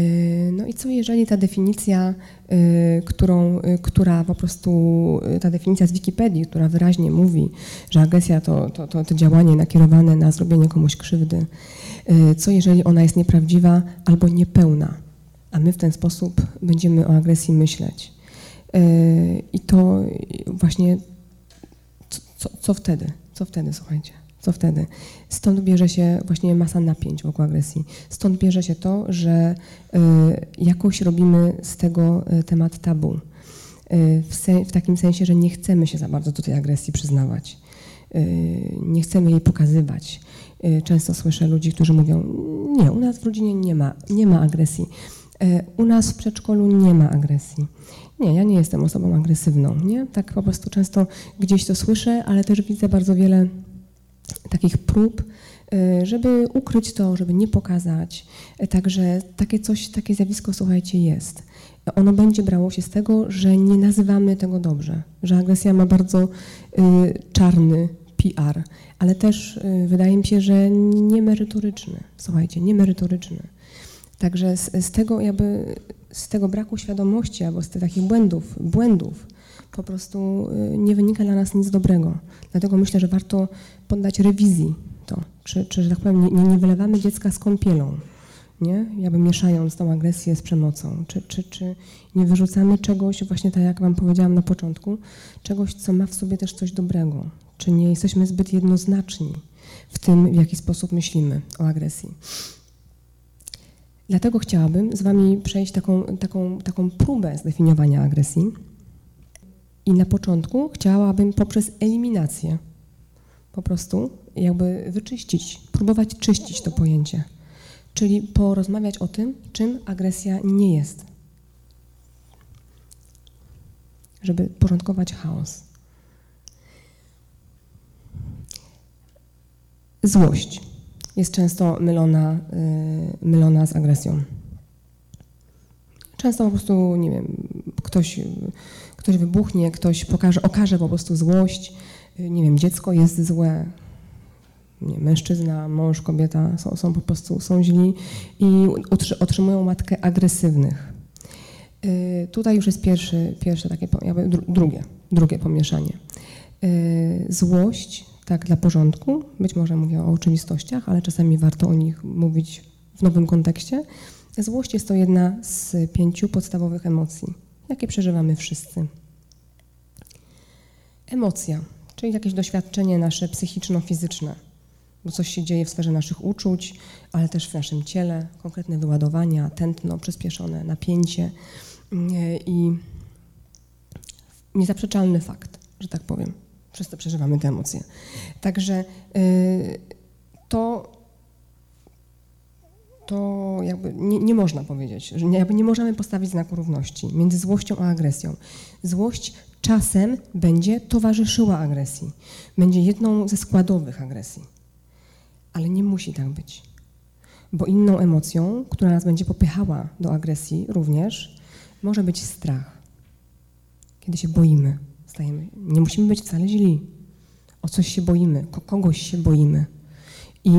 no 0.51 0.67
i 0.67 0.73
co 0.73 0.89
jeżeli 0.89 1.25
ta 1.25 1.37
definicja, 1.37 2.13
e, 2.47 3.01
którą, 3.01 3.61
która 3.81 4.23
po 4.23 4.35
prostu, 4.35 5.21
ta 5.41 5.51
definicja 5.51 5.87
z 5.87 5.91
Wikipedii, 5.91 6.45
która 6.45 6.69
wyraźnie 6.69 7.11
mówi, 7.11 7.49
że 7.89 8.01
agresja 8.01 8.41
to, 8.41 8.69
to, 8.69 8.87
to, 8.87 9.05
to 9.05 9.15
działanie 9.15 9.55
nakierowane 9.55 10.15
na 10.15 10.31
zrobienie 10.31 10.67
komuś 10.67 10.95
krzywdy, 10.95 11.45
co 12.37 12.51
jeżeli 12.51 12.83
ona 12.83 13.01
jest 13.01 13.15
nieprawdziwa 13.15 13.81
albo 14.05 14.27
niepełna, 14.27 14.93
a 15.51 15.59
my 15.59 15.73
w 15.73 15.77
ten 15.77 15.91
sposób 15.91 16.41
będziemy 16.61 17.07
o 17.07 17.15
agresji 17.15 17.53
myśleć. 17.53 18.20
I 19.53 19.59
to 19.59 20.03
właśnie, 20.47 20.97
co, 22.37 22.49
co 22.59 22.73
wtedy? 22.73 23.11
Co 23.33 23.45
wtedy, 23.45 23.73
słuchajcie? 23.73 24.11
Co 24.41 24.51
wtedy? 24.51 24.85
Stąd 25.29 25.59
bierze 25.59 25.89
się 25.89 26.19
właśnie 26.25 26.55
masa 26.55 26.79
napięć 26.79 27.23
wokół 27.23 27.45
agresji. 27.45 27.83
Stąd 28.09 28.37
bierze 28.37 28.63
się 28.63 28.75
to, 28.75 29.05
że 29.09 29.55
y, 29.95 29.97
jakoś 30.57 31.01
robimy 31.01 31.53
z 31.61 31.77
tego 31.77 32.25
y, 32.39 32.43
temat 32.43 32.77
tabu. 32.77 33.13
Y, 33.93 34.23
w, 34.29 34.35
se, 34.35 34.65
w, 34.65 34.71
takim 34.71 34.97
sensie, 34.97 35.25
że 35.25 35.35
nie 35.35 35.49
chcemy 35.49 35.87
się 35.87 35.97
za 35.97 36.09
bardzo 36.09 36.31
do 36.31 36.41
tej 36.41 36.53
agresji 36.53 36.93
przyznawać. 36.93 37.57
Nie 38.81 39.01
chcemy 39.01 39.31
jej 39.31 39.41
pokazywać. 39.41 40.21
Często 40.83 41.13
słyszę 41.13 41.47
ludzi, 41.47 41.71
którzy 41.71 41.93
mówią: 41.93 42.23
Nie, 42.77 42.91
u 42.91 42.99
nas 42.99 43.19
w 43.19 43.25
rodzinie 43.25 43.53
nie 43.53 43.75
ma, 43.75 43.93
nie 44.09 44.27
ma 44.27 44.41
agresji. 44.41 44.85
U 45.77 45.85
nas 45.85 46.11
w 46.11 46.15
przedszkolu 46.15 46.67
nie 46.67 46.93
ma 46.93 47.09
agresji. 47.09 47.67
Nie, 48.21 48.35
ja 48.35 48.43
nie 48.43 48.55
jestem 48.55 48.83
osobą 48.83 49.15
agresywną. 49.15 49.75
Nie? 49.75 50.07
Tak 50.07 50.33
po 50.33 50.43
prostu 50.43 50.69
często 50.69 51.07
gdzieś 51.39 51.65
to 51.65 51.75
słyszę, 51.75 52.23
ale 52.25 52.43
też 52.43 52.61
widzę 52.61 52.89
bardzo 52.89 53.15
wiele 53.15 53.47
takich 54.49 54.77
prób, 54.77 55.23
y, 55.73 56.05
żeby 56.05 56.47
ukryć 56.53 56.93
to, 56.93 57.17
żeby 57.17 57.33
nie 57.33 57.47
pokazać. 57.47 58.25
Także 58.69 59.21
takie 59.35 59.59
coś, 59.59 59.89
takie 59.89 60.15
zjawisko, 60.15 60.53
słuchajcie, 60.53 61.01
jest. 61.01 61.43
Ono 61.95 62.13
będzie 62.13 62.43
brało 62.43 62.71
się 62.71 62.81
z 62.81 62.89
tego, 62.89 63.31
że 63.31 63.57
nie 63.57 63.77
nazywamy 63.77 64.35
tego 64.35 64.59
dobrze, 64.59 65.01
że 65.23 65.37
agresja 65.37 65.73
ma 65.73 65.85
bardzo 65.85 66.23
y, 66.23 66.27
czarny 67.33 67.89
PR, 68.17 68.63
ale 68.99 69.15
też 69.15 69.57
y, 69.57 69.87
wydaje 69.87 70.17
mi 70.17 70.25
się, 70.25 70.41
że 70.41 70.69
niemerytoryczny. 70.71 72.03
Słuchajcie, 72.17 72.61
niemerytoryczny. 72.61 73.47
Także 74.17 74.57
z, 74.57 74.85
z 74.85 74.91
tego 74.91 75.21
jakby, 75.21 75.75
z 76.11 76.27
tego 76.27 76.47
braku 76.47 76.77
świadomości 76.77 77.43
albo 77.43 77.61
z 77.61 77.69
tych 77.69 77.81
takich 77.81 78.03
błędów, 78.03 78.55
błędów 78.59 79.25
po 79.71 79.83
prostu 79.83 80.49
nie 80.77 80.95
wynika 80.95 81.23
dla 81.23 81.35
nas 81.35 81.55
nic 81.55 81.69
dobrego. 81.69 82.17
Dlatego 82.51 82.77
myślę, 82.77 82.99
że 82.99 83.07
warto 83.07 83.47
poddać 83.87 84.19
rewizji 84.19 84.75
to, 85.05 85.21
czy, 85.43 85.65
czy 85.65 85.83
że 85.83 85.89
tak 85.89 85.99
powiem, 85.99 86.35
nie, 86.35 86.43
nie 86.43 86.57
wylewamy 86.57 86.99
dziecka 86.99 87.31
z 87.31 87.39
kąpielą, 87.39 87.97
nie? 88.61 88.85
Jakby 88.97 89.17
mieszając 89.17 89.75
tą 89.75 89.91
agresję 89.91 90.35
z 90.35 90.41
przemocą, 90.41 91.03
czy, 91.07 91.21
czy, 91.21 91.43
czy 91.43 91.75
nie 92.15 92.25
wyrzucamy 92.25 92.77
czegoś, 92.77 93.23
właśnie 93.23 93.51
tak 93.51 93.63
jak 93.63 93.81
Wam 93.81 93.95
powiedziałam 93.95 94.33
na 94.33 94.41
początku, 94.41 94.97
czegoś, 95.43 95.73
co 95.73 95.93
ma 95.93 96.05
w 96.05 96.13
sobie 96.13 96.37
też 96.37 96.53
coś 96.53 96.71
dobrego, 96.71 97.25
czy 97.57 97.71
nie 97.71 97.89
jesteśmy 97.89 98.27
zbyt 98.27 98.53
jednoznaczni 98.53 99.33
w 99.89 99.99
tym, 99.99 100.31
w 100.31 100.35
jaki 100.35 100.55
sposób 100.55 100.91
myślimy 100.91 101.41
o 101.59 101.63
agresji. 101.63 102.09
Dlatego 104.11 104.39
chciałabym 104.39 104.97
z 104.97 105.01
Wami 105.01 105.37
przejść 105.37 105.71
taką, 105.71 106.03
taką, 106.17 106.57
taką 106.57 106.89
próbę 106.89 107.37
zdefiniowania 107.37 108.01
agresji. 108.01 108.51
I 109.85 109.93
na 109.93 110.05
początku 110.05 110.69
chciałabym 110.69 111.33
poprzez 111.33 111.71
eliminację 111.79 112.57
po 113.51 113.61
prostu 113.61 114.17
jakby 114.35 114.91
wyczyścić, 114.91 115.61
próbować 115.71 116.17
czyścić 116.19 116.61
to 116.61 116.71
pojęcie. 116.71 117.23
Czyli 117.93 118.21
porozmawiać 118.21 118.97
o 118.97 119.07
tym, 119.07 119.33
czym 119.53 119.79
agresja 119.85 120.39
nie 120.43 120.75
jest. 120.75 121.05
Żeby 124.23 124.49
porządkować 124.59 125.13
chaos. 125.13 125.63
Złość 130.03 130.70
jest 131.15 131.33
często 131.33 131.77
mylona, 131.79 132.39
yy, 133.21 133.29
mylona 133.29 133.65
z 133.65 133.75
agresją. 133.75 134.21
Często 136.17 136.43
po 136.43 136.49
prostu, 136.49 136.95
nie 136.95 137.11
wiem, 137.11 137.47
ktoś, 137.83 138.19
ktoś 138.95 139.17
wybuchnie, 139.17 139.71
ktoś 139.71 140.05
pokaże, 140.05 140.41
okaże 140.41 140.79
po 140.79 140.89
prostu 140.89 141.15
złość, 141.15 141.73
nie 142.19 142.43
wiem, 142.43 142.57
dziecko 142.57 142.93
jest 142.93 143.25
złe, 143.25 143.65
nie, 144.81 144.99
mężczyzna, 144.99 145.67
mąż, 145.67 146.01
kobieta 146.01 146.57
są, 146.57 146.75
są 146.75 146.93
po 146.93 147.01
prostu 147.01 147.39
są 147.39 147.63
źli 147.63 147.93
i 148.39 148.67
otrzymują 149.19 149.63
matkę 149.63 150.05
agresywnych. 150.05 150.93
Y, 151.85 152.27
tutaj 152.31 152.55
już 152.55 152.65
jest 152.65 152.81
pierwszy, 152.81 153.35
pierwsze 153.39 153.69
takie, 153.69 153.87
jakby 154.01 154.29
drugie, 154.47 154.83
drugie 155.11 155.39
pomieszanie. 155.39 155.93
Y, 156.63 157.25
złość 157.29 158.05
tak 158.25 158.45
dla 158.45 158.57
porządku. 158.57 159.23
Być 159.39 159.55
może 159.55 159.75
mówię 159.75 160.01
o 160.01 160.11
oczywistościach, 160.11 160.89
ale 160.89 161.01
czasami 161.01 161.37
warto 161.37 161.67
o 161.67 161.73
nich 161.73 162.03
mówić 162.03 162.63
w 162.95 163.01
nowym 163.01 163.27
kontekście. 163.27 163.83
Złość 164.37 164.73
jest 164.73 164.87
to 164.87 164.93
jedna 164.93 165.43
z 165.43 165.91
pięciu 165.91 166.29
podstawowych 166.29 166.85
emocji, 166.85 167.33
jakie 167.69 167.87
przeżywamy 167.87 168.35
wszyscy. 168.35 168.87
Emocja, 171.07 171.59
czyli 171.95 172.13
jakieś 172.13 172.33
doświadczenie 172.33 172.97
nasze 172.97 173.27
psychiczno-fizyczne, 173.27 174.35
bo 175.05 175.11
coś 175.11 175.27
się 175.27 175.43
dzieje 175.43 175.65
w 175.65 175.69
sferze 175.69 175.91
naszych 175.91 176.23
uczuć, 176.23 176.75
ale 177.11 177.29
też 177.29 177.49
w 177.49 177.53
naszym 177.53 177.83
ciele, 177.83 178.27
konkretne 178.43 178.77
wyładowania, 178.77 179.49
tętno, 179.49 179.97
przyspieszone 179.97 180.63
napięcie 180.63 181.31
i 182.45 182.71
niezaprzeczalny 184.55 185.21
fakt, 185.21 185.59
że 185.79 185.87
tak 185.87 186.01
powiem. 186.01 186.33
Wszyscy 186.71 186.97
przeżywamy 186.97 187.39
te 187.39 187.47
emocje. 187.47 187.83
Także 188.41 188.85
y, 189.17 189.79
to, 190.49 190.91
to 193.05 193.57
jakby 193.63 193.93
nie, 193.93 194.19
nie 194.19 194.35
można 194.35 194.63
powiedzieć, 194.63 195.09
że 195.09 195.25
jakby 195.25 195.53
nie 195.53 195.63
możemy 195.63 195.93
postawić 195.93 196.29
znaku 196.29 196.55
równości 196.55 197.15
między 197.15 197.37
złością 197.37 197.77
a 197.77 197.89
agresją. 197.89 198.35
Złość 198.83 199.33
czasem 199.61 200.17
będzie 200.33 200.81
towarzyszyła 200.81 201.57
agresji, 201.57 202.11
będzie 202.57 202.81
jedną 202.81 203.27
ze 203.27 203.37
składowych 203.37 204.01
agresji, 204.01 204.43
ale 205.53 205.69
nie 205.69 205.83
musi 205.83 206.13
tak 206.13 206.29
być. 206.29 206.63
Bo 207.53 207.65
inną 207.65 207.99
emocją, 207.99 208.65
która 208.69 208.91
nas 208.91 209.05
będzie 209.05 209.25
popychała 209.25 209.87
do 209.99 210.13
agresji 210.13 210.65
również, 210.69 211.41
może 211.83 212.03
być 212.03 212.23
strach, 212.23 212.77
kiedy 213.99 214.17
się 214.17 214.27
boimy 214.27 214.77
stajemy. 215.11 215.47
Nie 215.57 215.79
musimy 215.79 216.07
być 216.07 216.21
wcale 216.21 216.47
źli. 216.47 216.81
O 217.61 217.69
coś 217.69 217.87
się 217.87 218.01
boimy, 218.01 218.45
kogoś 218.65 219.01
się 219.01 219.17
boimy. 219.17 219.65
I 220.43 220.51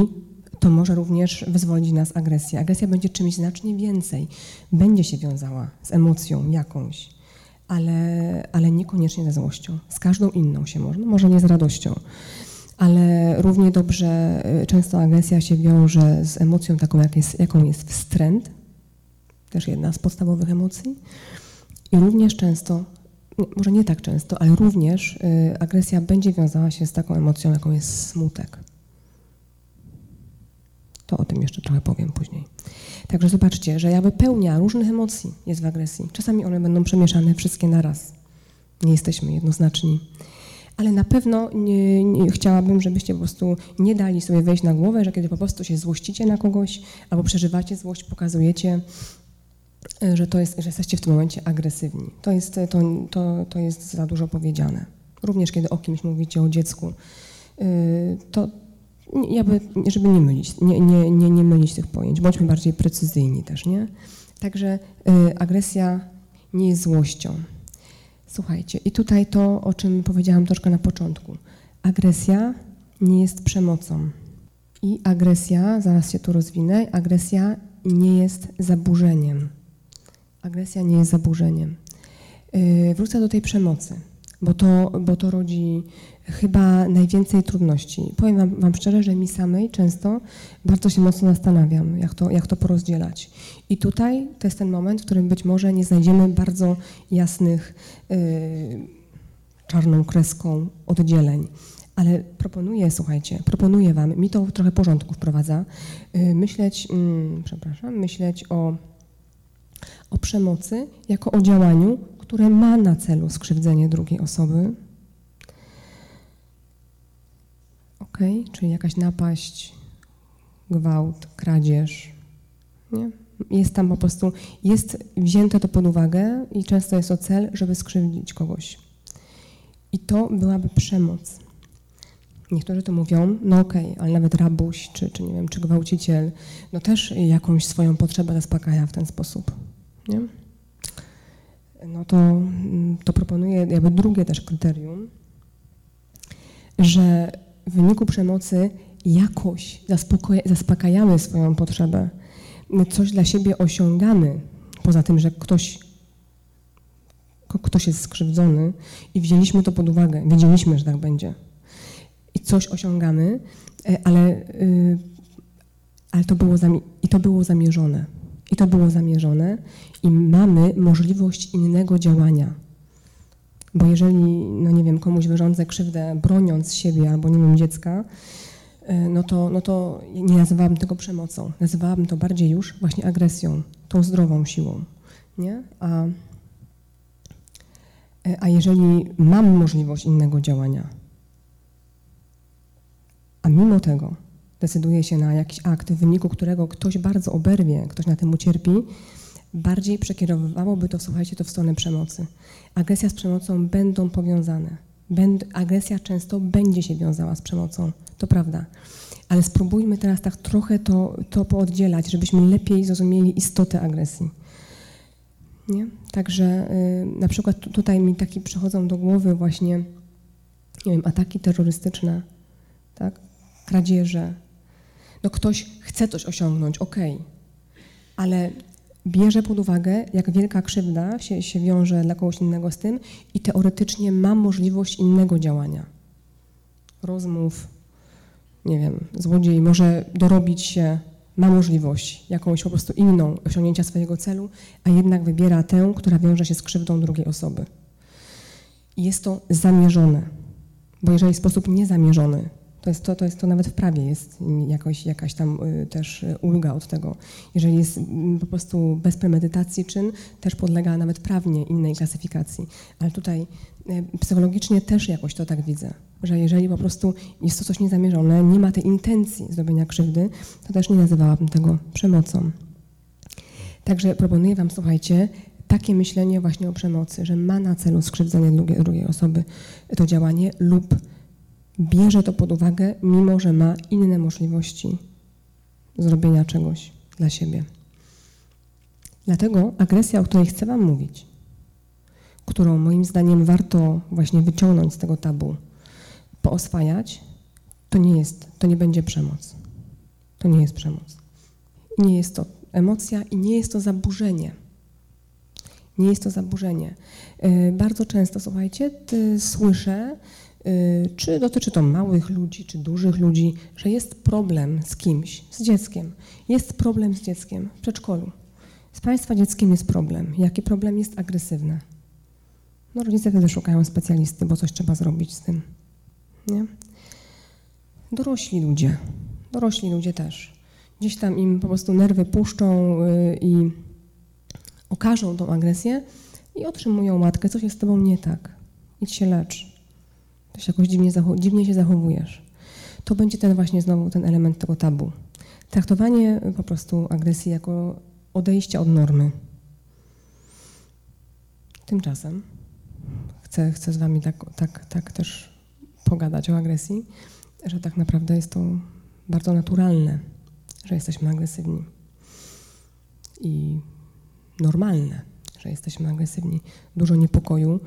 to 0.61 0.71
może 0.71 0.95
również 0.95 1.45
wyzwolić 1.49 1.93
nas 1.93 2.17
agresję. 2.17 2.61
Agresja 2.61 2.89
będzie 2.89 3.09
czymś 3.09 3.35
znacznie 3.35 3.77
więcej. 3.77 4.29
Będzie 4.73 5.05
się 5.05 5.17
wiązała 5.17 5.71
z 5.83 5.93
emocją 5.93 6.51
jakąś, 6.51 7.11
ale, 7.69 8.49
ale 8.53 8.71
niekoniecznie 8.71 9.25
ze 9.25 9.33
złością. 9.33 9.79
Z 9.89 9.99
każdą 9.99 10.31
inną 10.31 10.67
się 10.67 10.81
można, 10.81 11.07
może 11.07 11.31
nie 11.31 11.41
z 11.41 11.45
radością. 11.45 11.95
Ale 12.79 13.37
równie 13.43 13.71
dobrze 13.71 14.43
y, 14.63 14.67
często 14.67 15.01
agresja 15.01 15.41
się 15.41 15.57
wiąże 15.57 16.25
z 16.25 16.41
emocją 16.41 16.77
taką, 16.77 16.99
jak 16.99 17.17
jest, 17.17 17.39
jaką 17.39 17.65
jest 17.65 17.91
wstręt, 17.91 18.51
też 19.51 19.69
jedna 19.69 19.93
z 19.93 19.99
podstawowych 19.99 20.51
emocji. 20.51 20.99
I 21.93 21.97
również 21.97 22.37
często 22.37 22.85
może 23.57 23.73
nie 23.73 23.85
tak 23.85 24.03
często, 24.03 24.43
ale 24.43 24.57
również 24.57 25.17
y, 25.17 25.57
agresja 25.61 26.01
będzie 26.01 26.33
wiązała 26.33 26.71
się 26.71 26.87
z 26.87 26.93
taką 26.93 27.15
emocją, 27.15 27.53
jaką 27.53 27.71
jest 27.71 28.07
smutek. 28.07 28.59
To 31.07 31.17
o 31.17 31.25
tym 31.25 31.43
jeszcze 31.43 31.63
trochę 31.63 31.81
powiem 31.81 32.13
później. 32.13 32.45
Także 33.09 33.29
zobaczcie, 33.29 33.81
że 33.81 33.91
jakby 33.91 34.13
pełnia 34.13 34.59
różnych 34.59 34.89
emocji 34.89 35.35
jest 35.47 35.63
w 35.63 35.67
agresji. 35.67 36.09
Czasami 36.13 36.45
one 36.45 36.61
będą 36.61 36.85
przemieszane 36.85 37.35
wszystkie 37.35 37.69
naraz. 37.69 38.13
Nie 38.83 38.93
jesteśmy 38.93 39.33
jednoznaczni. 39.33 40.01
Ale 40.77 40.93
na 40.93 41.05
pewno 41.05 41.51
nie, 41.55 42.05
nie, 42.05 42.31
chciałabym, 42.31 42.81
żebyście 42.81 43.13
po 43.13 43.19
prostu 43.19 43.57
nie 43.79 43.95
dali 43.95 44.21
sobie 44.21 44.43
wejść 44.43 44.63
na 44.63 44.75
głowę, 44.75 45.05
że 45.05 45.13
kiedy 45.13 45.29
po 45.29 45.37
prostu 45.37 45.65
się 45.65 45.77
złościcie 45.77 46.27
na 46.27 46.37
kogoś 46.39 46.83
albo 47.11 47.25
przeżywacie 47.25 47.77
złość, 47.77 48.05
pokazujecie, 48.05 48.81
że, 50.15 50.27
to 50.27 50.41
jest, 50.41 50.59
że 50.59 50.69
jesteście 50.69 50.97
w 50.97 51.01
tym 51.01 51.13
momencie 51.13 51.41
agresywni. 51.45 52.11
To 52.23 52.33
jest, 52.33 52.61
to, 52.71 52.81
to, 53.11 53.47
to 53.49 53.59
jest 53.59 53.93
za 53.93 54.07
dużo 54.07 54.29
powiedziane. 54.29 54.87
Również 55.23 55.53
kiedy 55.53 55.69
o 55.69 55.79
kimś 55.79 56.05
mówicie, 56.05 56.43
o 56.43 56.49
dziecku, 56.49 56.93
e, 57.61 57.65
to 58.31 58.49
żeby 59.87 60.09
nie 60.09 60.21
mylić, 60.21 60.61
nie, 60.61 60.81
nie, 60.81 61.11
nie, 61.11 61.31
nie 61.31 61.45
mylić 61.45 61.75
tych 61.75 61.87
pojęć, 61.87 62.21
bądźmy 62.21 62.47
bardziej 62.47 62.73
precyzyjni 62.73 63.43
też, 63.43 63.67
nie? 63.67 63.87
Także 64.41 64.79
e, 65.07 65.39
agresja 65.39 66.01
nie 66.53 66.69
jest 66.69 66.83
złością. 66.83 67.35
Słuchajcie, 68.27 68.81
i 68.85 68.93
tutaj 68.93 69.27
to, 69.27 69.61
o 69.61 69.75
czym 69.75 70.03
powiedziałam 70.03 70.47
troszkę 70.47 70.71
na 70.71 70.79
początku. 70.79 71.37
Agresja 71.83 72.55
nie 73.01 73.21
jest 73.21 73.43
przemocą. 73.43 74.11
I 74.83 75.01
agresja, 75.05 75.81
zaraz 75.81 76.11
się 76.11 76.19
tu 76.19 76.33
rozwinę, 76.33 76.87
agresja 76.93 77.57
nie 77.85 78.19
jest 78.19 78.49
zaburzeniem. 78.59 79.49
Agresja 80.43 80.83
nie 80.83 80.97
jest 80.97 81.11
zaburzeniem. 81.11 81.77
Yy, 82.53 82.95
wrócę 82.95 83.21
do 83.21 83.29
tej 83.29 83.41
przemocy, 83.41 84.01
bo 84.43 84.55
to, 84.55 84.93
bo 85.01 85.17
to 85.17 85.31
rodzi 85.31 85.83
chyba 86.25 86.89
najwięcej 86.89 87.43
trudności. 87.43 88.15
Powiem 88.17 88.37
wam, 88.37 88.61
wam, 88.61 88.75
szczerze, 88.75 89.03
że 89.03 89.15
mi 89.15 89.29
samej 89.29 89.71
często 89.71 90.21
bardzo 90.65 90.91
się 90.91 91.01
mocno 91.01 91.29
zastanawiam, 91.29 91.99
jak 91.99 92.15
to, 92.15 92.31
jak 92.31 92.47
to 92.47 92.57
porozdzielać. 92.57 93.31
I 93.69 93.77
tutaj 93.77 94.29
to 94.39 94.47
jest 94.47 94.59
ten 94.59 94.71
moment, 94.71 95.03
w 95.03 95.05
którym 95.05 95.29
być 95.29 95.45
może 95.45 95.73
nie 95.73 95.85
znajdziemy 95.85 96.29
bardzo 96.29 96.77
jasnych 97.11 97.75
yy, 98.11 98.17
czarną 99.67 100.05
kreską 100.05 100.67
oddzieleń. 100.87 101.49
Ale 101.97 102.25
proponuję, 102.39 102.91
słuchajcie, 102.91 103.43
proponuję 103.45 103.95
wam, 103.95 104.17
mi 104.17 104.31
to 104.31 104.47
trochę 104.47 104.73
porządku 104.73 105.15
wprowadza, 105.15 105.65
yy, 106.15 106.35
myśleć, 106.35 106.89
yy, 106.91 107.43
przepraszam, 107.45 107.99
myśleć 107.99 108.45
o 108.51 108.77
o 110.13 110.19
przemocy 110.19 110.87
jako 111.09 111.31
o 111.31 111.41
działaniu, 111.41 111.99
które 112.19 112.51
ma 112.51 112.77
na 112.77 112.97
celu 112.97 113.31
skrzywdzenie 113.31 113.89
drugiej 113.89 114.21
osoby. 114.21 114.73
Ok, 117.99 118.19
czyli 118.53 118.71
jakaś 118.71 118.97
napaść, 118.97 119.73
gwałt, 120.71 121.27
kradzież. 121.37 122.13
Nie? 122.93 123.11
Jest 123.51 123.75
tam 123.75 123.89
po 123.89 123.97
prostu, 123.97 124.33
jest 124.65 125.05
wzięte 125.17 125.61
to 125.61 125.69
pod 125.69 125.87
uwagę 125.87 126.47
i 126.53 126.65
często 126.65 126.97
jest 126.97 127.11
o 127.11 127.17
cel, 127.17 127.51
żeby 127.53 127.75
skrzywdzić 127.75 128.35
kogoś. 128.35 128.79
I 129.93 129.99
to 129.99 130.29
byłaby 130.31 130.69
przemoc. 130.69 131.39
Niektórzy 132.53 132.83
to 132.83 132.93
mówią, 132.93 133.39
no 133.43 133.61
okej, 133.61 133.93
okay, 133.93 134.03
ale 134.03 134.13
nawet 134.13 134.35
rabuś, 134.35 134.91
czy, 134.93 135.11
czy 135.11 135.23
nie 135.23 135.35
wiem, 135.35 135.49
czy 135.49 135.61
gwałciciel, 135.61 136.33
no 136.73 136.81
też 136.81 137.15
jakąś 137.17 137.67
swoją 137.67 137.97
potrzebę 137.97 138.33
zaspokaja 138.35 138.87
w 138.87 138.93
ten 138.93 139.07
sposób 139.07 139.53
nie? 140.09 140.21
no 141.87 142.05
to, 142.05 142.17
mm, 142.17 142.97
to 143.05 143.13
proponuję 143.13 143.67
jakby 143.71 143.91
drugie 143.91 144.25
też 144.25 144.41
kryterium, 144.41 145.09
że 146.79 147.33
w 147.67 147.73
wyniku 147.73 148.07
przemocy 148.07 148.71
jakoś 149.05 149.81
zaspokajamy 150.47 151.19
swoją 151.19 151.55
potrzebę, 151.55 152.09
coś 152.91 153.13
dla 153.13 153.25
siebie 153.25 153.59
osiągamy, 153.59 154.41
poza 154.83 155.03
tym, 155.03 155.19
że 155.19 155.31
ktoś, 155.31 155.79
ktoś 157.63 157.87
jest 157.87 158.01
skrzywdzony 158.01 158.73
i 159.15 159.21
wzięliśmy 159.21 159.63
to 159.63 159.73
pod 159.73 159.89
uwagę, 159.89 160.29
wiedzieliśmy, 160.29 160.79
że 160.79 160.85
tak 160.85 160.97
będzie. 160.97 161.35
I 162.35 162.41
coś 162.41 162.67
osiągamy, 162.67 163.41
e, 163.89 163.99
ale, 164.05 164.31
y, 164.31 164.99
ale 166.11 166.25
to 166.25 166.37
było, 166.37 166.55
i 167.03 167.09
to 167.09 167.21
było 167.21 167.45
zamierzone. 167.45 168.22
I 168.53 168.57
to 168.57 168.67
było 168.67 168.91
zamierzone 168.91 169.59
i 170.03 170.11
mamy 170.11 170.75
możliwość 170.77 171.55
innego 171.55 171.99
działania. 171.99 172.55
Bo 173.75 173.87
jeżeli, 173.87 174.25
no 174.45 174.71
nie 174.71 174.85
wiem, 174.85 174.99
komuś 174.99 175.27
wyrządzę 175.27 175.67
krzywdę 175.67 176.17
broniąc 176.23 176.75
siebie 176.75 177.11
albo, 177.11 177.29
nie 177.29 177.39
wiem, 177.39 177.57
dziecka, 177.57 178.05
e, 178.83 179.09
no 179.09 179.23
to, 179.23 179.51
no 179.51 179.61
to 179.61 180.01
nie 180.15 180.37
nazywałabym 180.37 180.77
tego 180.77 180.97
przemocą. 180.97 181.53
Nazywałabym 181.61 182.07
to 182.07 182.17
bardziej 182.17 182.51
już 182.51 182.79
właśnie 182.81 183.07
agresją, 183.07 183.63
tą 183.89 184.03
zdrową 184.03 184.45
siłą. 184.45 184.85
Nie? 185.39 185.63
A, 185.81 186.05
e, 188.27 188.37
a 188.41 188.49
jeżeli 188.49 189.07
mam 189.19 189.51
możliwość 189.51 190.05
innego 190.05 190.41
działania, 190.41 190.89
a 193.43 193.49
mimo 193.49 193.81
tego 193.81 194.22
decyduje 194.63 195.03
się 195.03 195.19
na 195.19 195.35
jakiś 195.35 195.61
akt, 195.65 195.93
w 195.93 195.97
wyniku 195.97 196.29
którego 196.29 196.69
ktoś 196.69 196.99
bardzo 196.99 197.33
oberwie, 197.33 197.87
ktoś 197.89 198.07
na 198.07 198.17
tym 198.17 198.31
ucierpi, 198.31 198.71
bardziej 199.55 199.99
przekierowywałoby 199.99 200.89
to, 200.89 200.99
słuchajcie, 200.99 201.37
to 201.37 201.45
w 201.45 201.51
stronę 201.51 201.75
przemocy. 201.75 202.27
Agresja 202.75 203.09
z 203.09 203.15
przemocą 203.15 203.69
będą 203.69 204.11
powiązane. 204.11 204.77
Będ, 205.11 205.45
agresja 205.53 205.99
często 205.99 206.41
będzie 206.41 206.83
się 206.83 206.97
wiązała 206.97 207.35
z 207.35 207.43
przemocą, 207.43 207.93
to 208.19 208.27
prawda. 208.27 208.67
Ale 209.29 209.43
spróbujmy 209.43 209.99
teraz 209.99 210.21
tak 210.21 210.37
trochę 210.37 210.79
to, 210.79 211.17
to 211.31 211.45
pooddzielać, 211.45 212.11
żebyśmy 212.11 212.41
lepiej 212.41 212.85
zrozumieli 212.85 213.39
istotę 213.39 213.81
agresji. 213.81 214.31
Nie? 215.69 215.87
Także 216.13 216.71
y, 216.71 217.07
na 217.21 217.29
przykład 217.29 217.61
tutaj 217.73 218.01
mi 218.01 218.15
taki 218.15 218.41
przychodzą 218.41 218.89
do 218.89 218.97
głowy 218.97 219.35
właśnie, 219.35 219.79
nie 220.87 220.93
wiem, 220.93 221.03
ataki 221.05 221.41
terrorystyczne, 221.41 222.23
tak? 222.95 223.21
kradzieże, 223.67 224.35
no 225.23 225.31
ktoś 225.31 225.67
chce 225.81 226.09
coś 226.09 226.27
osiągnąć, 226.27 226.79
okej, 226.79 227.13
okay. 227.13 227.25
ale 228.17 228.51
bierze 229.07 229.43
pod 229.43 229.59
uwagę, 229.59 230.05
jak 230.15 230.31
wielka 230.31 230.63
krzywda 230.63 231.19
się, 231.19 231.43
się 231.43 231.61
wiąże 231.61 232.03
dla 232.03 232.15
kogoś 232.15 232.41
innego 232.41 232.71
z 232.71 232.79
tym 232.79 233.01
i 233.35 233.41
teoretycznie 233.41 234.13
ma 234.13 234.35
możliwość 234.35 234.99
innego 234.99 235.39
działania. 235.39 235.87
rozmów, 237.03 237.69
nie 238.65 238.79
wiem, 238.79 239.05
złodziej 239.15 239.61
może 239.61 240.05
dorobić 240.15 240.63
się, 240.63 240.99
ma 241.37 241.49
możliwość 241.49 242.31
jakąś 242.31 242.63
po 242.63 242.71
prostu 242.71 242.93
inną 242.93 243.39
osiągnięcia 243.47 243.85
swojego 243.85 244.17
celu, 244.17 244.51
a 244.85 244.91
jednak 244.91 245.25
wybiera 245.25 245.63
tę, 245.63 245.93
która 245.97 246.19
wiąże 246.19 246.45
się 246.45 246.55
z 246.55 246.63
krzywdą 246.63 247.01
drugiej 247.01 247.27
osoby. 247.27 247.65
I 248.97 249.05
jest 249.05 249.25
to 249.25 249.41
zamierzone, 249.51 250.23
bo 251.03 251.13
jeżeli 251.13 251.35
w 251.35 251.37
sposób 251.37 251.69
niezamierzony 251.69 252.49
to 252.83 252.91
jest 252.91 253.03
to, 253.03 253.17
to 253.17 253.25
jest 253.25 253.41
to 253.41 253.47
nawet 253.47 253.69
w 253.69 253.73
prawie 253.73 254.05
jest 254.05 254.39
jakoś, 254.69 255.07
jakaś 255.07 255.35
tam 255.35 255.59
y, 255.63 255.87
też 255.87 256.23
y, 256.23 256.39
ulga 256.41 256.73
od 256.73 256.87
tego. 256.87 257.17
Jeżeli 257.55 257.77
jest 257.77 257.99
mm, 257.99 258.39
po 258.39 258.47
prostu 258.47 259.01
bez 259.03 259.17
premedytacji 259.17 259.85
czyn, 259.85 260.13
też 260.41 260.55
podlega 260.55 260.97
nawet 260.97 261.19
prawnie 261.19 261.63
innej 261.63 261.95
klasyfikacji. 261.95 262.67
Ale 262.99 263.11
tutaj 263.11 263.47
y, 263.91 264.19
psychologicznie 264.19 264.81
też 264.81 265.09
jakoś 265.09 265.35
to 265.35 265.47
tak 265.47 265.63
widzę, 265.63 265.95
że 266.23 266.39
jeżeli 266.39 266.69
po 266.69 266.79
prostu 266.79 267.15
jest 267.43 267.59
to 267.59 267.65
coś 267.65 267.81
niezamierzone, 267.81 268.45
nie 268.45 268.59
ma 268.59 268.73
tej 268.73 268.87
intencji 268.87 269.47
zrobienia 269.51 269.87
krzywdy, 269.87 270.31
to 270.67 270.73
też 270.73 270.91
nie 270.91 270.97
nazywałabym 270.97 271.49
tego 271.49 271.79
przemocą. 271.95 272.51
Także 273.85 274.15
proponuję 274.15 274.55
Wam, 274.55 274.71
słuchajcie, 274.71 275.29
takie 275.69 275.95
myślenie 275.95 276.41
właśnie 276.41 276.69
o 276.69 276.73
przemocy, 276.73 277.27
że 277.27 277.37
ma 277.37 277.61
na 277.61 277.75
celu 277.75 278.03
skrzywdzenie 278.03 278.53
drugiej, 278.53 278.79
drugiej 278.85 279.07
osoby 279.07 279.45
to 279.97 280.07
działanie 280.07 280.51
lub 280.59 280.95
bierze 281.81 282.23
to 282.23 282.33
pod 282.33 282.53
uwagę, 282.53 282.95
mimo 283.03 283.41
że 283.41 283.53
ma 283.53 283.75
inne 283.91 284.19
możliwości 284.19 284.99
zrobienia 285.99 286.45
czegoś 286.45 286.93
dla 287.17 287.31
siebie. 287.31 287.65
Dlatego 289.27 289.73
agresja, 289.79 290.21
o 290.21 290.25
której 290.25 290.47
chcę 290.47 290.67
Wam 290.67 290.83
mówić, 290.83 291.27
którą 292.47 292.79
moim 292.79 293.05
zdaniem 293.05 293.45
warto 293.45 294.01
właśnie 294.11 294.43
wyciągnąć 294.43 294.95
z 294.95 294.99
tego 294.99 295.17
tabu, 295.17 295.57
pooswajać, 296.43 297.21
to 297.91 297.99
nie 297.99 298.19
jest, 298.19 298.47
to 298.59 298.67
nie 298.67 298.77
będzie 298.77 299.03
przemoc. 299.03 299.57
To 300.39 300.49
nie 300.49 300.61
jest 300.61 300.75
przemoc. 300.75 301.17
Nie 301.99 302.17
jest 302.17 302.37
to 302.37 302.47
emocja 302.73 303.23
i 303.23 303.37
nie 303.37 303.57
jest 303.57 303.73
to 303.73 303.81
zaburzenie. 303.81 304.55
Nie 305.99 306.09
jest 306.09 306.23
to 306.23 306.31
zaburzenie. 306.31 306.95
E, 307.39 307.73
bardzo 307.73 308.07
często, 308.07 308.41
słuchajcie, 308.41 308.91
słyszę, 309.39 310.17
Y, 310.17 310.19
czy 311.17 311.41
dotyczy 311.41 311.71
to 311.71 311.83
małych 311.83 312.31
ludzi, 312.31 312.65
czy 312.65 312.79
dużych 312.79 313.19
ludzi, 313.19 313.55
że 313.77 313.91
jest 313.91 314.23
problem 314.23 314.81
z 314.87 314.97
kimś, 314.97 315.45
z 315.51 315.63
dzieckiem. 315.63 316.13
Jest 316.49 316.73
problem 316.73 317.15
z 317.15 317.23
dzieckiem 317.23 317.69
w 317.77 317.81
przedszkolu. 317.81 318.31
Z 318.93 319.01
Państwa 319.01 319.35
dzieckiem 319.35 319.71
jest 319.71 319.87
problem. 319.87 320.35
Jaki 320.39 320.63
problem 320.63 320.99
jest 320.99 321.19
agresywny? 321.19 321.81
No 322.95 323.03
rodzice 323.03 323.31
wtedy 323.31 323.49
szukają 323.49 323.85
specjalisty, 323.85 324.47
bo 324.47 324.57
coś 324.57 324.73
trzeba 324.73 324.95
zrobić 324.95 325.35
z 325.35 325.41
tym. 325.41 325.63
Nie? 326.47 326.67
Dorośli 328.13 328.61
ludzie, 328.61 328.97
dorośli 329.53 329.91
ludzie 329.91 330.13
też. 330.13 330.53
Gdzieś 331.01 331.17
tam 331.17 331.39
im 331.39 331.61
po 331.61 331.69
prostu 331.69 331.95
nerwy 331.95 332.25
puszczą 332.25 332.99
y, 333.03 333.39
i 333.41 333.71
okażą 334.91 335.37
tą 335.37 335.49
agresję 335.49 336.03
i 336.55 336.67
otrzymują 336.67 337.21
łatkę, 337.21 337.49
coś 337.49 337.63
jest 337.63 337.77
z 337.77 337.79
tobą 337.79 337.99
nie 337.99 338.19
tak. 338.19 338.57
Idź 339.01 339.15
się 339.15 339.27
lecz 339.27 339.72
to 340.53 340.61
się 340.61 340.73
jakoś 340.73 340.89
dziwnie, 340.89 341.11
dziwnie 341.37 341.67
się 341.67 341.75
zachowujesz. 341.75 342.43
To 343.05 343.15
będzie 343.15 343.39
ten 343.39 343.55
właśnie 343.55 343.83
znowu 343.83 344.11
ten 344.11 344.25
element 344.25 344.59
tego 344.59 344.77
tabu. 344.77 345.13
Traktowanie 345.71 346.41
po 346.57 346.63
prostu 346.63 347.07
agresji 347.11 347.53
jako 347.53 348.01
odejście 348.35 348.81
od 348.81 348.89
normy. 348.89 349.31
Tymczasem 351.87 352.43
chcę, 353.43 353.73
chcę 353.73 353.93
z 353.93 353.97
Wami 353.97 354.21
tak, 354.21 354.55
tak, 354.57 354.87
tak 354.87 355.13
też 355.13 355.59
pogadać 356.05 356.51
o 356.51 356.57
agresji, 356.57 357.07
że 357.65 357.81
tak 357.81 357.97
naprawdę 357.97 358.37
jest 358.37 358.51
to 358.51 358.61
bardzo 359.29 359.53
naturalne, 359.53 360.19
że 360.85 360.95
jesteśmy 360.95 361.31
agresywni 361.31 361.85
i 363.41 363.81
normalne 364.61 365.32
że 365.63 365.71
jesteśmy 365.71 366.09
agresywni. 366.09 366.61
Dużo 366.97 367.15
niepokoju 367.15 367.81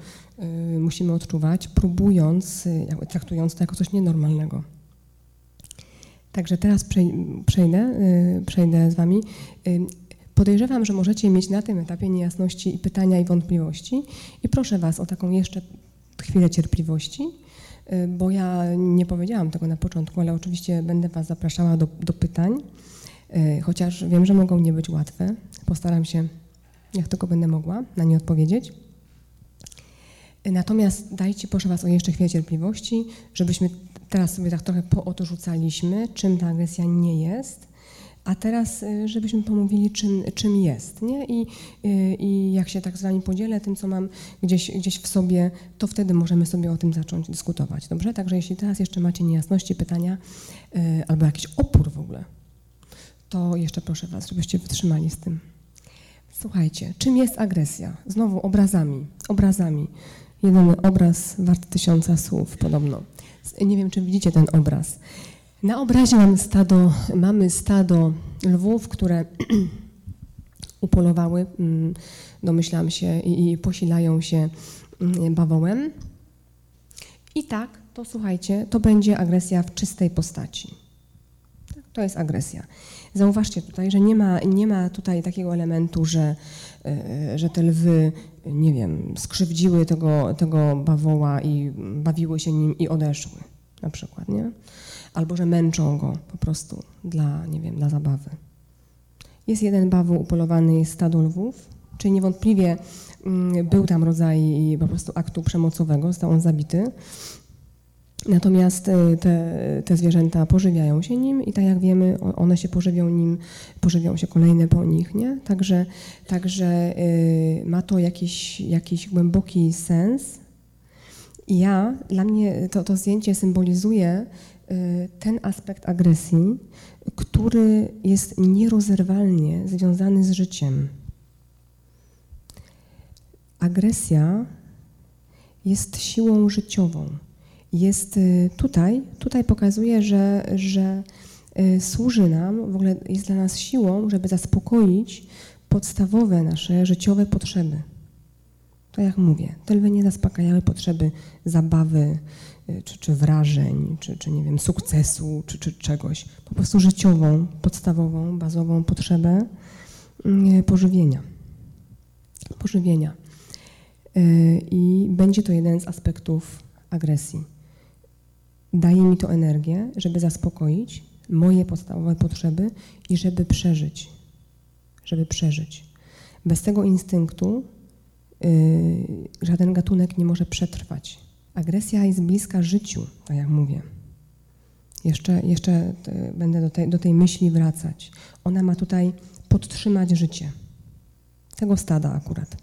y, 0.76 0.80
musimy 0.80 1.14
odczuwać, 1.14 1.68
próbując, 1.68 2.66
y, 2.66 2.88
traktując 3.10 3.56
to 3.56 3.64
jako 3.64 3.76
coś 3.76 3.92
nienormalnego. 3.92 4.64
Także 6.32 6.58
teraz 6.58 6.86
przejdę, 7.46 7.96
y, 8.40 8.46
przejdę 8.46 8.92
z 8.92 8.96
Wami. 8.96 9.22
Podejrzewam, 10.36 10.86
że 10.86 10.94
możecie 10.94 11.30
mieć 11.30 11.50
na 11.50 11.62
tym 11.62 11.80
etapie 11.80 12.10
niejasności 12.10 12.76
i 12.76 12.80
pytania 12.80 13.20
i 13.20 13.26
wątpliwości 13.26 14.04
i 14.44 14.50
proszę 14.50 14.80
Was 14.80 15.00
o 15.00 15.06
taką 15.06 15.32
jeszcze 15.32 15.62
chwilę 16.22 16.50
cierpliwości, 16.50 17.24
bo 18.08 18.32
ja 18.32 18.76
nie 18.78 19.06
powiedziałam 19.06 19.52
tego 19.52 19.68
na 19.68 19.78
początku, 19.78 20.22
ale 20.22 20.34
oczywiście 20.34 20.84
będę 20.84 21.10
Was 21.10 21.28
zapraszała 21.28 21.78
do, 21.78 21.88
do 22.02 22.14
pytań, 22.14 22.64
chociaż 23.64 24.06
wiem, 24.06 24.26
że 24.26 24.34
mogą 24.34 24.60
nie 24.60 24.74
być 24.74 24.90
łatwe. 24.90 25.36
Postaram 25.66 26.06
się 26.06 26.28
jak 26.96 27.08
tylko 27.08 27.28
będę 27.28 27.48
mogła 27.48 27.84
na 27.98 28.04
nie 28.04 28.18
odpowiedzieć. 28.18 28.74
Natomiast 30.46 31.16
dajcie 31.16 31.48
proszę 31.48 31.70
Was 31.70 31.84
o 31.84 31.88
jeszcze 31.88 32.12
chwilę 32.12 32.30
cierpliwości, 32.30 33.06
żebyśmy 33.34 33.70
teraz 34.10 34.34
sobie 34.34 34.52
tak 34.52 34.62
trochę 34.62 34.84
poodrzucaliśmy, 34.84 36.08
czym 36.14 36.38
ta 36.38 36.48
agresja 36.48 36.86
nie 36.86 37.24
jest, 37.24 37.68
a 38.26 38.36
teraz 38.36 38.84
y, 38.84 39.08
żebyśmy 39.08 39.44
pomówili, 39.44 39.92
czym, 39.92 40.24
czym 40.36 40.56
jest. 40.56 41.02
Nie? 41.02 41.26
I, 41.26 41.48
y, 41.86 42.16
I 42.20 42.54
jak 42.54 42.70
się 42.70 42.82
tak 42.82 42.98
z 42.98 43.02
Wami 43.02 43.22
podzielę 43.22 43.62
tym, 43.62 43.76
co 43.76 43.88
mam 43.88 44.10
gdzieś, 44.44 44.72
gdzieś 44.72 45.00
w 45.00 45.08
sobie, 45.08 45.52
to 45.78 45.88
wtedy 45.88 46.14
możemy 46.14 46.46
sobie 46.46 46.72
o 46.72 46.78
tym 46.78 46.94
zacząć 46.94 47.28
dyskutować. 47.30 47.88
Dobrze? 47.88 48.14
Także 48.14 48.36
jeśli 48.36 48.56
teraz 48.56 48.80
jeszcze 48.80 49.00
macie 49.00 49.24
niejasności, 49.24 49.76
pytania 49.76 50.18
y, 50.76 51.04
albo 51.08 51.26
jakiś 51.26 51.46
opór 51.58 51.92
w 51.92 52.00
ogóle, 52.00 52.24
to 53.30 53.56
jeszcze 53.56 53.82
proszę 53.82 54.08
Was, 54.08 54.30
żebyście 54.30 54.60
wytrzymali 54.60 55.10
z 55.10 55.18
tym. 55.18 55.55
Słuchajcie, 56.41 56.93
czym 56.98 57.17
jest 57.17 57.39
agresja? 57.39 57.98
Znowu 58.08 58.39
obrazami, 58.39 59.08
obrazami. 59.28 59.88
Jeden 60.43 60.76
obraz 60.84 61.36
wart 61.39 61.69
tysiąca 61.69 62.17
słów 62.17 62.58
podobno. 62.58 63.04
Nie 63.62 63.78
wiem, 63.78 63.89
czy 63.89 64.02
widzicie 64.02 64.32
ten 64.32 64.45
obraz. 64.54 65.00
Na 65.63 65.82
obrazie 65.82 66.15
mamy 66.15 66.38
stado, 66.38 66.93
mamy 67.15 67.50
stado 67.50 68.13
lwów, 68.43 68.88
które 68.88 69.26
upolowały, 70.82 71.45
mm, 71.60 71.93
domyślam 72.43 72.89
się, 72.89 73.19
i 73.19 73.58
posilają 73.58 74.21
się 74.21 74.50
mm, 75.02 75.36
bawołem. 75.36 75.91
I 77.36 77.43
tak, 77.43 77.69
to 77.93 78.06
słuchajcie, 78.06 78.65
to 78.69 78.80
będzie 78.80 79.17
agresja 79.17 79.63
w 79.63 79.74
czystej 79.74 80.10
postaci. 80.10 80.74
To 81.93 82.02
jest 82.02 82.17
agresja. 82.17 82.63
Zauważcie 83.15 83.62
tutaj, 83.62 83.91
że 83.91 83.99
nie 83.99 84.15
ma, 84.15 84.39
nie 84.39 84.67
ma 84.67 84.89
tutaj 84.89 85.23
takiego 85.23 85.54
elementu, 85.54 86.06
że, 86.06 86.36
e, 86.86 87.39
że 87.39 87.49
te 87.49 87.63
lwy, 87.63 88.12
nie 88.45 88.73
wiem, 88.73 89.13
skrzywdziły 89.17 89.86
tego, 89.86 90.34
tego 90.34 90.75
bawoła 90.75 91.41
i 91.41 91.71
bawiły 91.78 92.39
się 92.39 92.51
nim 92.51 92.78
i 92.78 92.89
odeszły, 92.89 93.39
na 93.82 93.89
przykład, 93.89 94.30
nie? 94.30 94.51
Albo 95.13 95.38
że 95.38 95.45
męczą 95.45 95.97
go 95.97 96.13
po 96.32 96.38
prostu 96.38 96.84
dla, 97.04 97.45
nie 97.45 97.62
wiem, 97.62 97.75
dla 97.75 97.89
zabawy. 97.89 98.30
Jest 99.47 99.63
jeden 99.63 99.89
bawoł 99.89 100.21
upolowany, 100.21 100.80
jest 100.80 100.91
stado 100.91 101.21
lwów, 101.21 101.69
czyli 101.97 102.12
niewątpliwie 102.12 102.78
mm, 103.25 103.67
był 103.67 103.86
tam 103.86 104.04
rodzaj 104.04 104.41
po 104.80 104.88
prostu 104.88 105.12
aktu 105.15 105.43
przemocowego, 105.43 106.08
został 106.08 106.32
on 106.32 106.41
zabity. 106.41 106.91
Natomiast 108.28 108.90
e, 108.90 109.18
te, 109.18 109.84
te, 109.86 109.98
zwierzęta 109.98 110.46
pożywiają 110.46 111.02
się 111.02 111.18
nim 111.18 111.44
i 111.44 111.54
tak 111.54 111.64
jak 111.64 111.80
wiemy, 111.80 112.20
one 112.20 112.58
się 112.58 112.70
pożywią 112.70 113.10
nim, 113.10 113.38
pożywią 113.82 114.18
się 114.18 114.28
kolejne 114.28 114.68
po 114.68 114.86
nich, 114.86 115.16
nie? 115.16 115.40
Także, 115.44 115.86
także 116.28 116.98
y, 116.98 117.64
ma 117.66 117.82
to 117.82 118.00
jakiś, 118.00 118.62
jakiś 118.62 119.10
głęboki 119.10 119.74
sens. 119.74 120.40
I 121.48 121.60
ja, 121.60 121.98
dla 122.10 122.24
mnie 122.24 122.70
to, 122.72 122.84
to 122.84 122.98
zdjęcie 122.98 123.36
symbolizuje 123.36 124.26
y, 124.72 125.10
ten 125.20 125.40
aspekt 125.42 125.90
agresji, 125.90 126.60
który 127.16 127.88
jest 128.04 128.38
nierozerwalnie 128.38 129.68
związany 129.68 130.24
z 130.24 130.32
życiem. 130.32 130.88
Agresja 133.60 134.46
jest 135.66 135.98
siłą 135.98 136.50
życiową 136.50 137.25
jest 137.76 138.18
y, 138.18 138.50
tutaj, 138.58 139.02
tutaj 139.20 139.44
pokazuje, 139.44 140.02
że, 140.02 140.46
że 140.56 141.04
y, 141.60 141.82
służy 141.82 142.30
nam, 142.30 142.72
w 142.72 142.76
ogóle 142.76 142.96
jest 143.10 143.28
dla 143.28 143.36
nas 143.36 143.58
siłą, 143.58 144.10
żeby 144.10 144.28
zaspokoić 144.28 145.28
podstawowe 145.70 146.44
nasze 146.44 146.86
życiowe 146.86 147.26
potrzeby. 147.26 147.82
To 148.92 149.02
jak 149.02 149.18
mówię, 149.18 149.56
te 149.66 149.76
lwy 149.76 149.92
nie 149.92 150.04
zaspokajały 150.04 150.62
potrzeby 150.62 151.12
zabawy, 151.46 152.20
y, 152.70 152.82
czy, 152.86 152.98
czy 152.98 153.16
wrażeń, 153.16 153.98
czy, 154.00 154.18
czy 154.18 154.32
nie 154.32 154.44
wiem, 154.44 154.60
sukcesu, 154.60 155.44
czy, 155.46 155.60
czy 155.60 155.74
czegoś. 155.74 156.26
Po 156.46 156.56
prostu 156.56 156.80
życiową, 156.80 157.48
podstawową, 157.62 158.40
bazową 158.40 158.84
potrzebę 158.84 159.46
pożywienia. 160.66 161.22
Pożywienia. 162.60 163.14
I 164.72 165.08
będzie 165.10 165.44
to 165.44 165.52
jeden 165.52 165.80
z 165.80 165.88
aspektów 165.88 166.64
agresji 166.90 167.55
daje 168.80 169.02
mi 169.02 169.18
to 169.18 169.34
energię, 169.34 169.92
żeby 169.98 170.20
zaspokoić 170.20 171.04
moje 171.30 171.66
podstawowe 171.66 172.16
potrzeby 172.16 172.72
i 173.10 173.18
żeby 173.18 173.46
przeżyć. 173.46 174.10
Żeby 175.06 175.26
przeżyć. 175.26 175.86
Bez 176.46 176.62
tego 176.62 176.84
instynktu 176.84 177.64
yy, 178.42 178.50
żaden 179.42 179.74
gatunek 179.74 180.18
nie 180.18 180.26
może 180.26 180.46
przetrwać. 180.46 181.20
Agresja 181.54 182.06
jest 182.06 182.22
bliska 182.22 182.62
życiu, 182.62 183.08
tak 183.26 183.38
jak 183.38 183.50
mówię. 183.50 183.82
Jeszcze, 185.04 185.42
jeszcze 185.42 185.94
będę 186.38 186.62
do 186.62 186.70
tej, 186.70 186.90
do 186.90 187.00
tej 187.00 187.14
myśli 187.14 187.52
wracać. 187.52 188.12
Ona 188.44 188.64
ma 188.64 188.76
tutaj 188.76 189.14
podtrzymać 189.50 190.10
życie. 190.10 190.52
Tego 191.56 191.78
stada 191.78 192.14
akurat. 192.14 192.58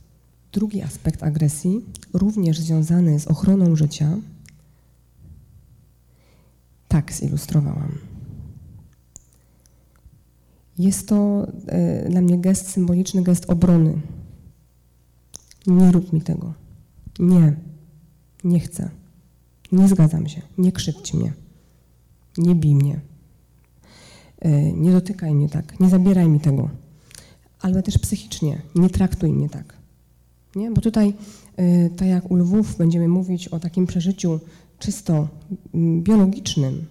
Drugi 0.53 0.83
aspekt 0.83 1.23
agresji, 1.23 1.81
również 2.13 2.61
związany 2.61 3.21
z 3.21 3.27
ochroną 3.27 3.77
życia, 3.77 4.19
tak 6.93 7.13
zilustrowałam. 7.13 7.99
Jest 10.79 11.09
to 11.09 11.47
e, 11.67 12.09
dla 12.11 12.21
mnie 12.21 12.39
gest 12.39 12.71
symboliczny, 12.71 13.23
gest 13.23 13.51
obrony. 13.51 14.01
Nie 15.67 15.93
rób 15.93 16.13
mi 16.13 16.21
tego. 16.21 16.55
Nie. 17.19 17.57
Nie 18.45 18.61
chcę. 18.61 18.91
Nie 19.73 19.89
zgadzam 19.89 20.29
się. 20.29 20.43
Nie 20.59 20.73
krzywdź 20.73 21.15
mnie. 21.15 21.33
Nie 22.39 22.55
bij 22.55 22.75
mnie. 22.75 23.01
E, 24.41 24.73
nie 24.73 24.93
dotykaj 24.93 25.35
mnie 25.35 25.49
tak. 25.49 25.81
Nie 25.81 25.89
zabieraj 25.89 26.29
mi 26.29 26.41
tego. 26.41 26.71
Ale 27.61 27.83
też 27.83 27.99
psychicznie. 27.99 28.63
Nie 28.75 28.91
traktuj 28.91 29.33
mnie 29.33 29.49
tak. 29.49 29.77
Nie? 30.57 30.71
Bo 30.71 30.81
tutaj, 30.81 31.15
e, 31.57 31.91
tak 31.91 32.09
jak 32.09 32.31
u 32.31 32.37
lwów, 32.37 32.77
będziemy 32.77 33.09
mówić 33.09 33.49
o 33.49 33.61
takim 33.61 33.87
przeżyciu 33.87 34.41
czysto 34.83 35.29
mm, 35.75 36.03
biologicznym, 36.03 36.87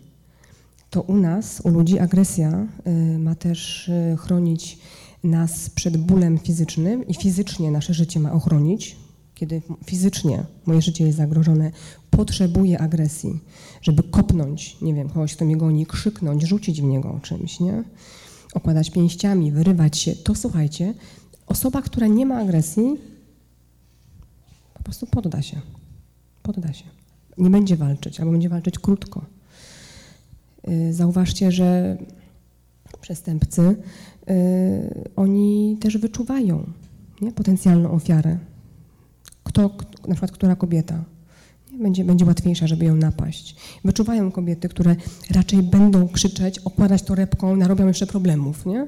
to 0.90 1.02
u 1.02 1.18
nas, 1.18 1.62
u 1.64 1.70
ludzi, 1.70 2.00
agresja 2.00 2.68
y, 2.88 3.20
ma 3.20 3.36
też 3.36 3.90
y, 3.90 4.18
chronić 4.20 4.78
nas 5.24 5.70
przed 5.70 5.98
bólem 5.98 6.38
fizycznym 6.38 7.08
i 7.08 7.14
fizycznie 7.14 7.72
nasze 7.72 7.94
życie 7.94 8.20
ma 8.20 8.32
ochronić. 8.32 8.96
Kiedy 9.36 9.62
fizycznie 9.86 10.44
moje 10.66 10.82
życie 10.82 11.06
jest 11.06 11.18
zagrożone, 11.18 11.72
potrzebuję 12.10 12.80
agresji, 12.80 13.40
żeby 13.82 14.04
kopnąć, 14.04 14.78
nie 14.82 14.94
wiem, 14.94 15.10
kogoś, 15.10 15.36
kto 15.36 15.46
mnie 15.46 15.58
goni, 15.58 15.86
krzyknąć, 15.86 16.44
rzucić 16.44 16.82
w 16.82 16.86
niego 16.86 17.20
czymś, 17.24 17.60
nie? 17.60 17.84
Okładać 18.54 18.90
pięściami, 18.90 19.52
wyrywać 19.52 19.98
się. 19.98 20.16
To 20.16 20.36
słuchajcie, 20.36 20.94
osoba, 21.48 21.82
która 21.82 22.08
nie 22.08 22.26
ma 22.26 22.38
agresji, 22.38 22.98
po 24.74 24.84
prostu 24.84 25.08
podda 25.08 25.42
się. 25.42 25.62
Podda 26.44 26.74
się. 26.74 27.01
Nie 27.38 27.50
będzie 27.50 27.78
walczyć, 27.78 28.20
albo 28.20 28.32
będzie 28.32 28.50
walczyć 28.50 28.80
krótko. 28.80 29.26
Y, 30.70 30.94
zauważcie, 30.94 31.52
że 31.52 31.98
przestępcy, 33.02 33.62
y, 34.30 35.10
oni 35.16 35.78
też 35.82 35.98
wyczuwają 35.98 36.70
nie? 37.22 37.32
potencjalną 37.32 37.92
ofiarę. 37.92 38.38
Kto, 39.44 39.62
na 40.08 40.16
przykład 40.16 40.32
która 40.32 40.56
kobieta 40.56 41.04
będzie, 41.80 42.04
będzie 42.04 42.26
łatwiejsza, 42.26 42.68
żeby 42.68 42.86
ją 42.86 42.96
napaść. 42.96 43.56
Wyczuwają 43.86 44.32
kobiety, 44.32 44.70
które 44.70 44.96
raczej 45.32 45.64
będą 45.64 46.08
krzyczeć, 46.08 46.60
okładać 46.60 47.04
torebką, 47.04 47.56
narobią 47.56 47.88
jeszcze 47.88 48.08
problemów. 48.08 48.66
Nie? 48.66 48.88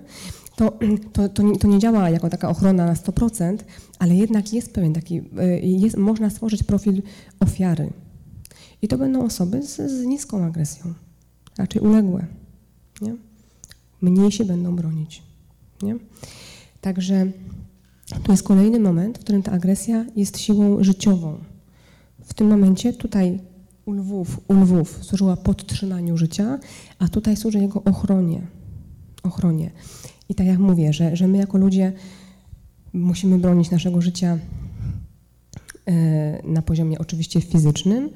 To, 0.56 0.80
to, 1.14 1.30
to, 1.30 1.44
nie, 1.44 1.58
to 1.58 1.68
nie 1.68 1.80
działa 1.80 2.10
jako 2.10 2.30
taka 2.30 2.50
ochrona 2.50 2.86
na 2.86 2.94
100%, 2.94 3.58
ale 4.00 4.16
jednak 4.16 4.54
jest 4.54 4.74
pewien 4.74 4.94
taki, 4.94 5.18
y, 5.18 5.62
jest, 5.64 5.98
można 5.98 6.30
stworzyć 6.30 6.64
profil 6.64 7.02
ofiary. 7.40 7.90
I 8.84 8.88
to 8.88 8.98
będą 8.98 9.26
osoby 9.26 9.62
z, 9.62 9.76
z 9.76 10.06
niską 10.06 10.46
agresją 10.46 10.94
raczej 11.58 11.82
uległe. 11.82 12.26
Nie? 13.02 13.16
Mniej 14.02 14.32
się 14.32 14.46
będą 14.46 14.76
bronić. 14.76 15.24
Nie? 15.82 15.96
Także 16.82 17.32
to 18.24 18.32
jest 18.32 18.44
kolejny 18.44 18.80
moment, 18.80 19.18
w 19.18 19.22
którym 19.22 19.44
ta 19.44 19.52
agresja 19.52 20.06
jest 20.16 20.40
siłą 20.40 20.84
życiową. 20.84 21.38
W 22.24 22.34
tym 22.34 22.48
momencie 22.48 22.94
tutaj 22.94 23.40
u 23.86 23.92
lwów, 23.92 24.40
u 24.48 24.54
lwów 24.54 25.00
służyła 25.02 25.38
podtrzymaniu 25.38 26.18
życia, 26.18 26.60
a 27.00 27.08
tutaj 27.08 27.38
służy 27.38 27.60
jego 27.60 27.84
ochronie. 27.84 28.42
ochronie. 29.24 29.72
I 30.30 30.36
tak 30.36 30.48
jak 30.48 30.60
mówię, 30.60 30.94
że, 30.94 31.16
że 31.16 31.28
my 31.28 31.38
jako 31.38 31.58
ludzie 31.58 31.94
musimy 32.94 33.38
bronić 33.38 33.72
naszego 33.72 34.02
życia 34.02 34.38
e, 35.86 36.48
na 36.48 36.62
poziomie 36.62 37.00
oczywiście 37.00 37.42
fizycznym, 37.42 38.10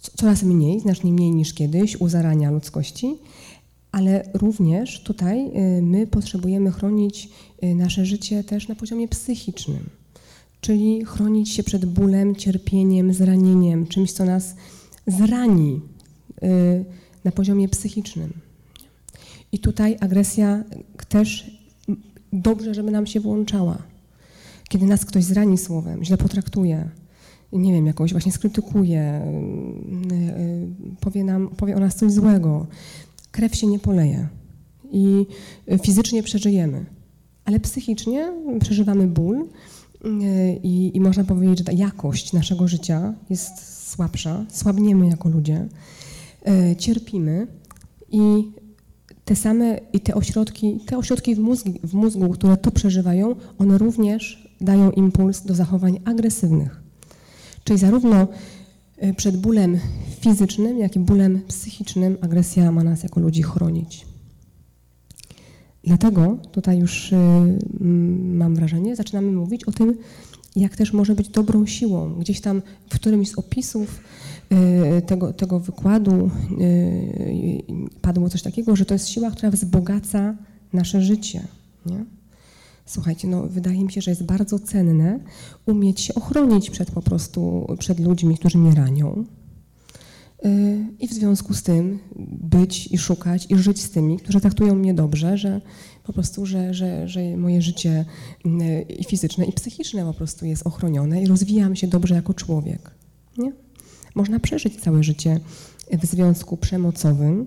coraz 0.00 0.42
mniej, 0.42 0.80
znacznie 0.80 1.12
mniej 1.12 1.30
niż 1.30 1.54
kiedyś, 1.54 2.00
u 2.00 2.08
zarania 2.08 2.50
ludzkości, 2.50 3.16
ale 3.92 4.30
również 4.34 5.02
tutaj 5.02 5.46
y, 5.78 5.82
my 5.82 6.06
potrzebujemy 6.06 6.70
chronić 6.70 7.28
y, 7.64 7.74
nasze 7.74 8.06
życie 8.06 8.44
też 8.44 8.68
na 8.68 8.74
poziomie 8.74 9.08
psychicznym, 9.08 9.90
czyli 10.60 11.04
chronić 11.04 11.48
się 11.48 11.62
przed 11.62 11.84
bólem, 11.84 12.36
cierpieniem, 12.36 13.14
zranieniem, 13.14 13.86
czymś, 13.86 14.12
co 14.12 14.24
nas 14.24 14.54
zrani 15.06 15.80
y, 16.42 16.84
na 17.24 17.32
poziomie 17.32 17.68
psychicznym. 17.68 18.32
I 19.52 19.58
tutaj 19.58 19.96
agresja 20.00 20.64
też 21.08 21.60
dobrze, 22.32 22.74
żeby 22.74 22.90
nam 22.90 23.06
się 23.06 23.20
włączała. 23.20 23.78
Kiedy 24.68 24.86
nas 24.86 25.04
ktoś 25.04 25.24
zrani 25.24 25.58
słowem, 25.58 26.04
źle 26.04 26.16
potraktuje, 26.16 26.88
nie 27.52 27.72
wiem, 27.72 27.86
jakoś 27.86 28.12
właśnie 28.12 28.32
skrytykuje, 28.32 29.22
y, 30.12 30.14
y, 30.14 30.68
powie, 31.00 31.24
nam, 31.24 31.48
powie 31.48 31.76
o 31.76 31.80
nas 31.80 31.96
coś 31.96 32.12
złego, 32.12 32.66
krew 33.30 33.56
się 33.56 33.66
nie 33.66 33.78
poleje 33.78 34.28
i 34.92 35.26
fizycznie 35.82 36.22
przeżyjemy, 36.22 36.84
ale 37.44 37.60
psychicznie 37.60 38.32
przeżywamy 38.60 39.06
ból 39.06 39.36
y, 39.36 40.60
i, 40.62 40.96
i 40.96 41.00
można 41.00 41.24
powiedzieć, 41.24 41.58
że 41.58 41.64
ta 41.64 41.72
jakość 41.72 42.32
naszego 42.32 42.68
życia 42.68 43.14
jest 43.30 43.80
słabsza, 43.88 44.46
słabniemy 44.48 45.06
jako 45.06 45.28
ludzie, 45.28 45.68
cierpimy 46.78 47.46
i 48.10 48.52
te 49.24 49.36
same 49.36 49.80
i 49.92 50.00
te 50.00 50.14
ośrodki, 50.14 50.80
te 50.86 50.98
ośrodki 50.98 51.34
w, 51.34 51.38
mózgu, 51.38 51.72
w 51.84 51.94
mózgu, 51.94 52.28
które 52.28 52.56
to 52.56 52.70
przeżywają, 52.70 53.36
one 53.58 53.78
również 53.78 54.48
dają 54.60 54.90
impuls 54.90 55.42
do 55.42 55.54
zachowań 55.54 56.00
agresywnych. 56.04 56.79
Czyli 57.64 57.78
zarówno 57.78 58.28
y, 59.02 59.14
przed 59.14 59.36
bólem 59.36 59.78
fizycznym, 60.20 60.78
jak 60.78 60.96
i 60.96 60.98
bólem 60.98 61.40
psychicznym 61.48 62.16
agresja 62.20 62.72
ma 62.72 62.84
nas 62.84 63.02
jako 63.02 63.20
ludzi 63.20 63.42
chronić. 63.42 64.06
Dlatego 65.84 66.38
tutaj 66.52 66.78
już 66.78 67.12
y, 67.12 67.16
mam 68.20 68.54
wrażenie, 68.54 68.96
zaczynamy 68.96 69.32
mówić 69.32 69.64
o 69.64 69.72
tym, 69.72 69.98
jak 70.56 70.76
też 70.76 70.92
może 70.92 71.14
być 71.14 71.28
dobrą 71.28 71.66
siłą. 71.66 72.14
Gdzieś 72.14 72.40
tam 72.40 72.62
w 72.90 72.94
którymś 72.94 73.30
z 73.30 73.38
opisów 73.38 74.00
y, 74.98 75.02
tego, 75.02 75.32
tego 75.32 75.60
wykładu 75.60 76.30
padło 78.02 78.28
coś 78.28 78.42
takiego, 78.42 78.76
że 78.76 78.84
to 78.84 78.94
jest 78.94 79.08
siła, 79.08 79.30
która 79.30 79.50
wzbogaca 79.50 80.36
nasze 80.72 81.02
życie. 81.02 81.40
Nie? 81.86 82.04
Słuchajcie, 82.86 83.28
no 83.28 83.42
wydaje 83.42 83.84
mi 83.84 83.92
się, 83.92 84.00
że 84.00 84.10
jest 84.10 84.24
bardzo 84.24 84.58
cenne 84.58 85.20
umieć 85.66 86.00
się 86.00 86.14
ochronić 86.14 86.70
przed 86.70 86.90
po 86.90 87.02
prostu, 87.02 87.66
przed 87.78 88.00
ludźmi, 88.00 88.38
którzy 88.38 88.58
mnie 88.58 88.74
ranią. 88.74 89.24
Y, 90.44 90.86
I 90.98 91.08
w 91.08 91.12
związku 91.12 91.54
z 91.54 91.62
tym 91.62 91.98
być 92.42 92.86
i 92.86 92.98
szukać 92.98 93.46
i 93.50 93.56
żyć 93.56 93.82
z 93.82 93.90
tymi, 93.90 94.18
którzy 94.18 94.40
traktują 94.40 94.74
mnie 94.74 94.94
dobrze, 94.94 95.38
że 95.38 95.60
po 96.04 96.12
prostu, 96.12 96.46
że, 96.46 96.74
że, 96.74 97.08
że 97.08 97.36
moje 97.36 97.62
życie 97.62 98.04
y, 98.46 98.82
i 98.82 99.04
fizyczne, 99.04 99.44
i 99.44 99.52
psychiczne 99.52 100.04
po 100.04 100.14
prostu 100.14 100.46
jest 100.46 100.66
ochronione 100.66 101.22
i 101.22 101.26
rozwijam 101.26 101.76
się 101.76 101.86
dobrze 101.86 102.14
jako 102.14 102.34
człowiek. 102.34 102.90
Nie? 103.38 103.52
Można 104.14 104.40
przeżyć 104.40 104.80
całe 104.80 105.02
życie 105.02 105.40
w 106.02 106.06
związku 106.06 106.56
przemocowym, 106.56 107.46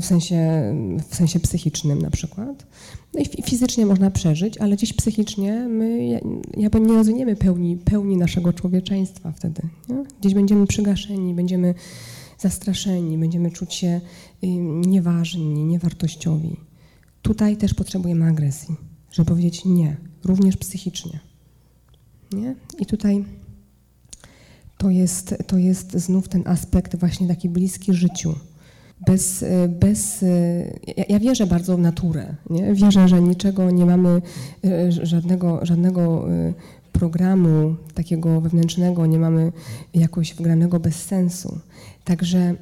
w 0.00 0.04
sensie, 0.04 0.62
w 1.08 1.14
sensie 1.14 1.40
psychicznym 1.40 2.02
na 2.02 2.10
przykład. 2.10 2.66
No 3.14 3.20
i 3.20 3.42
fizycznie 3.42 3.86
można 3.86 4.10
przeżyć, 4.10 4.58
ale 4.58 4.76
gdzieś 4.76 4.92
psychicznie 4.92 5.68
my 5.68 6.20
jakby 6.56 6.80
nie 6.80 6.94
rozwiniemy 6.94 7.36
pełni, 7.36 7.76
pełni 7.76 8.16
naszego 8.16 8.52
człowieczeństwa 8.52 9.32
wtedy. 9.32 9.62
Nie? 9.88 10.04
Gdzieś 10.20 10.34
będziemy 10.34 10.66
przygaszeni, 10.66 11.34
będziemy 11.34 11.74
zastraszeni, 12.38 13.18
będziemy 13.18 13.50
czuć 13.50 13.74
się 13.74 14.00
y, 14.44 14.46
nieważni, 14.86 15.64
niewartościowi. 15.64 16.56
Tutaj 17.22 17.56
też 17.56 17.74
potrzebujemy 17.74 18.26
agresji, 18.26 18.76
żeby 19.12 19.28
powiedzieć 19.28 19.64
nie, 19.64 19.96
również 20.24 20.56
psychicznie. 20.56 21.18
Nie? 22.32 22.54
I 22.78 22.86
tutaj 22.86 23.24
to 24.78 24.90
jest, 24.90 25.34
to 25.46 25.58
jest 25.58 25.92
znów 25.92 26.28
ten 26.28 26.42
aspekt 26.46 26.96
właśnie 26.96 27.28
taki 27.28 27.48
bliski 27.48 27.94
życiu 27.94 28.34
bez, 29.06 29.44
bez 29.68 30.24
ja 31.08 31.18
wierzę 31.18 31.46
bardzo 31.46 31.76
w 31.76 31.80
naturę, 31.80 32.34
nie? 32.50 32.74
wierzę, 32.74 33.08
że 33.08 33.22
niczego 33.22 33.70
nie 33.70 33.86
mamy, 33.86 34.22
e, 34.64 34.92
żadnego, 34.92 35.66
żadnego 35.66 36.32
e, 36.32 36.52
programu 36.92 37.74
takiego 37.94 38.40
wewnętrznego, 38.40 39.06
nie 39.06 39.18
mamy 39.18 39.52
jakoś 39.94 40.34
wgranego 40.34 40.80
bez 40.80 41.04
sensu. 41.04 41.58
Także 42.04 42.54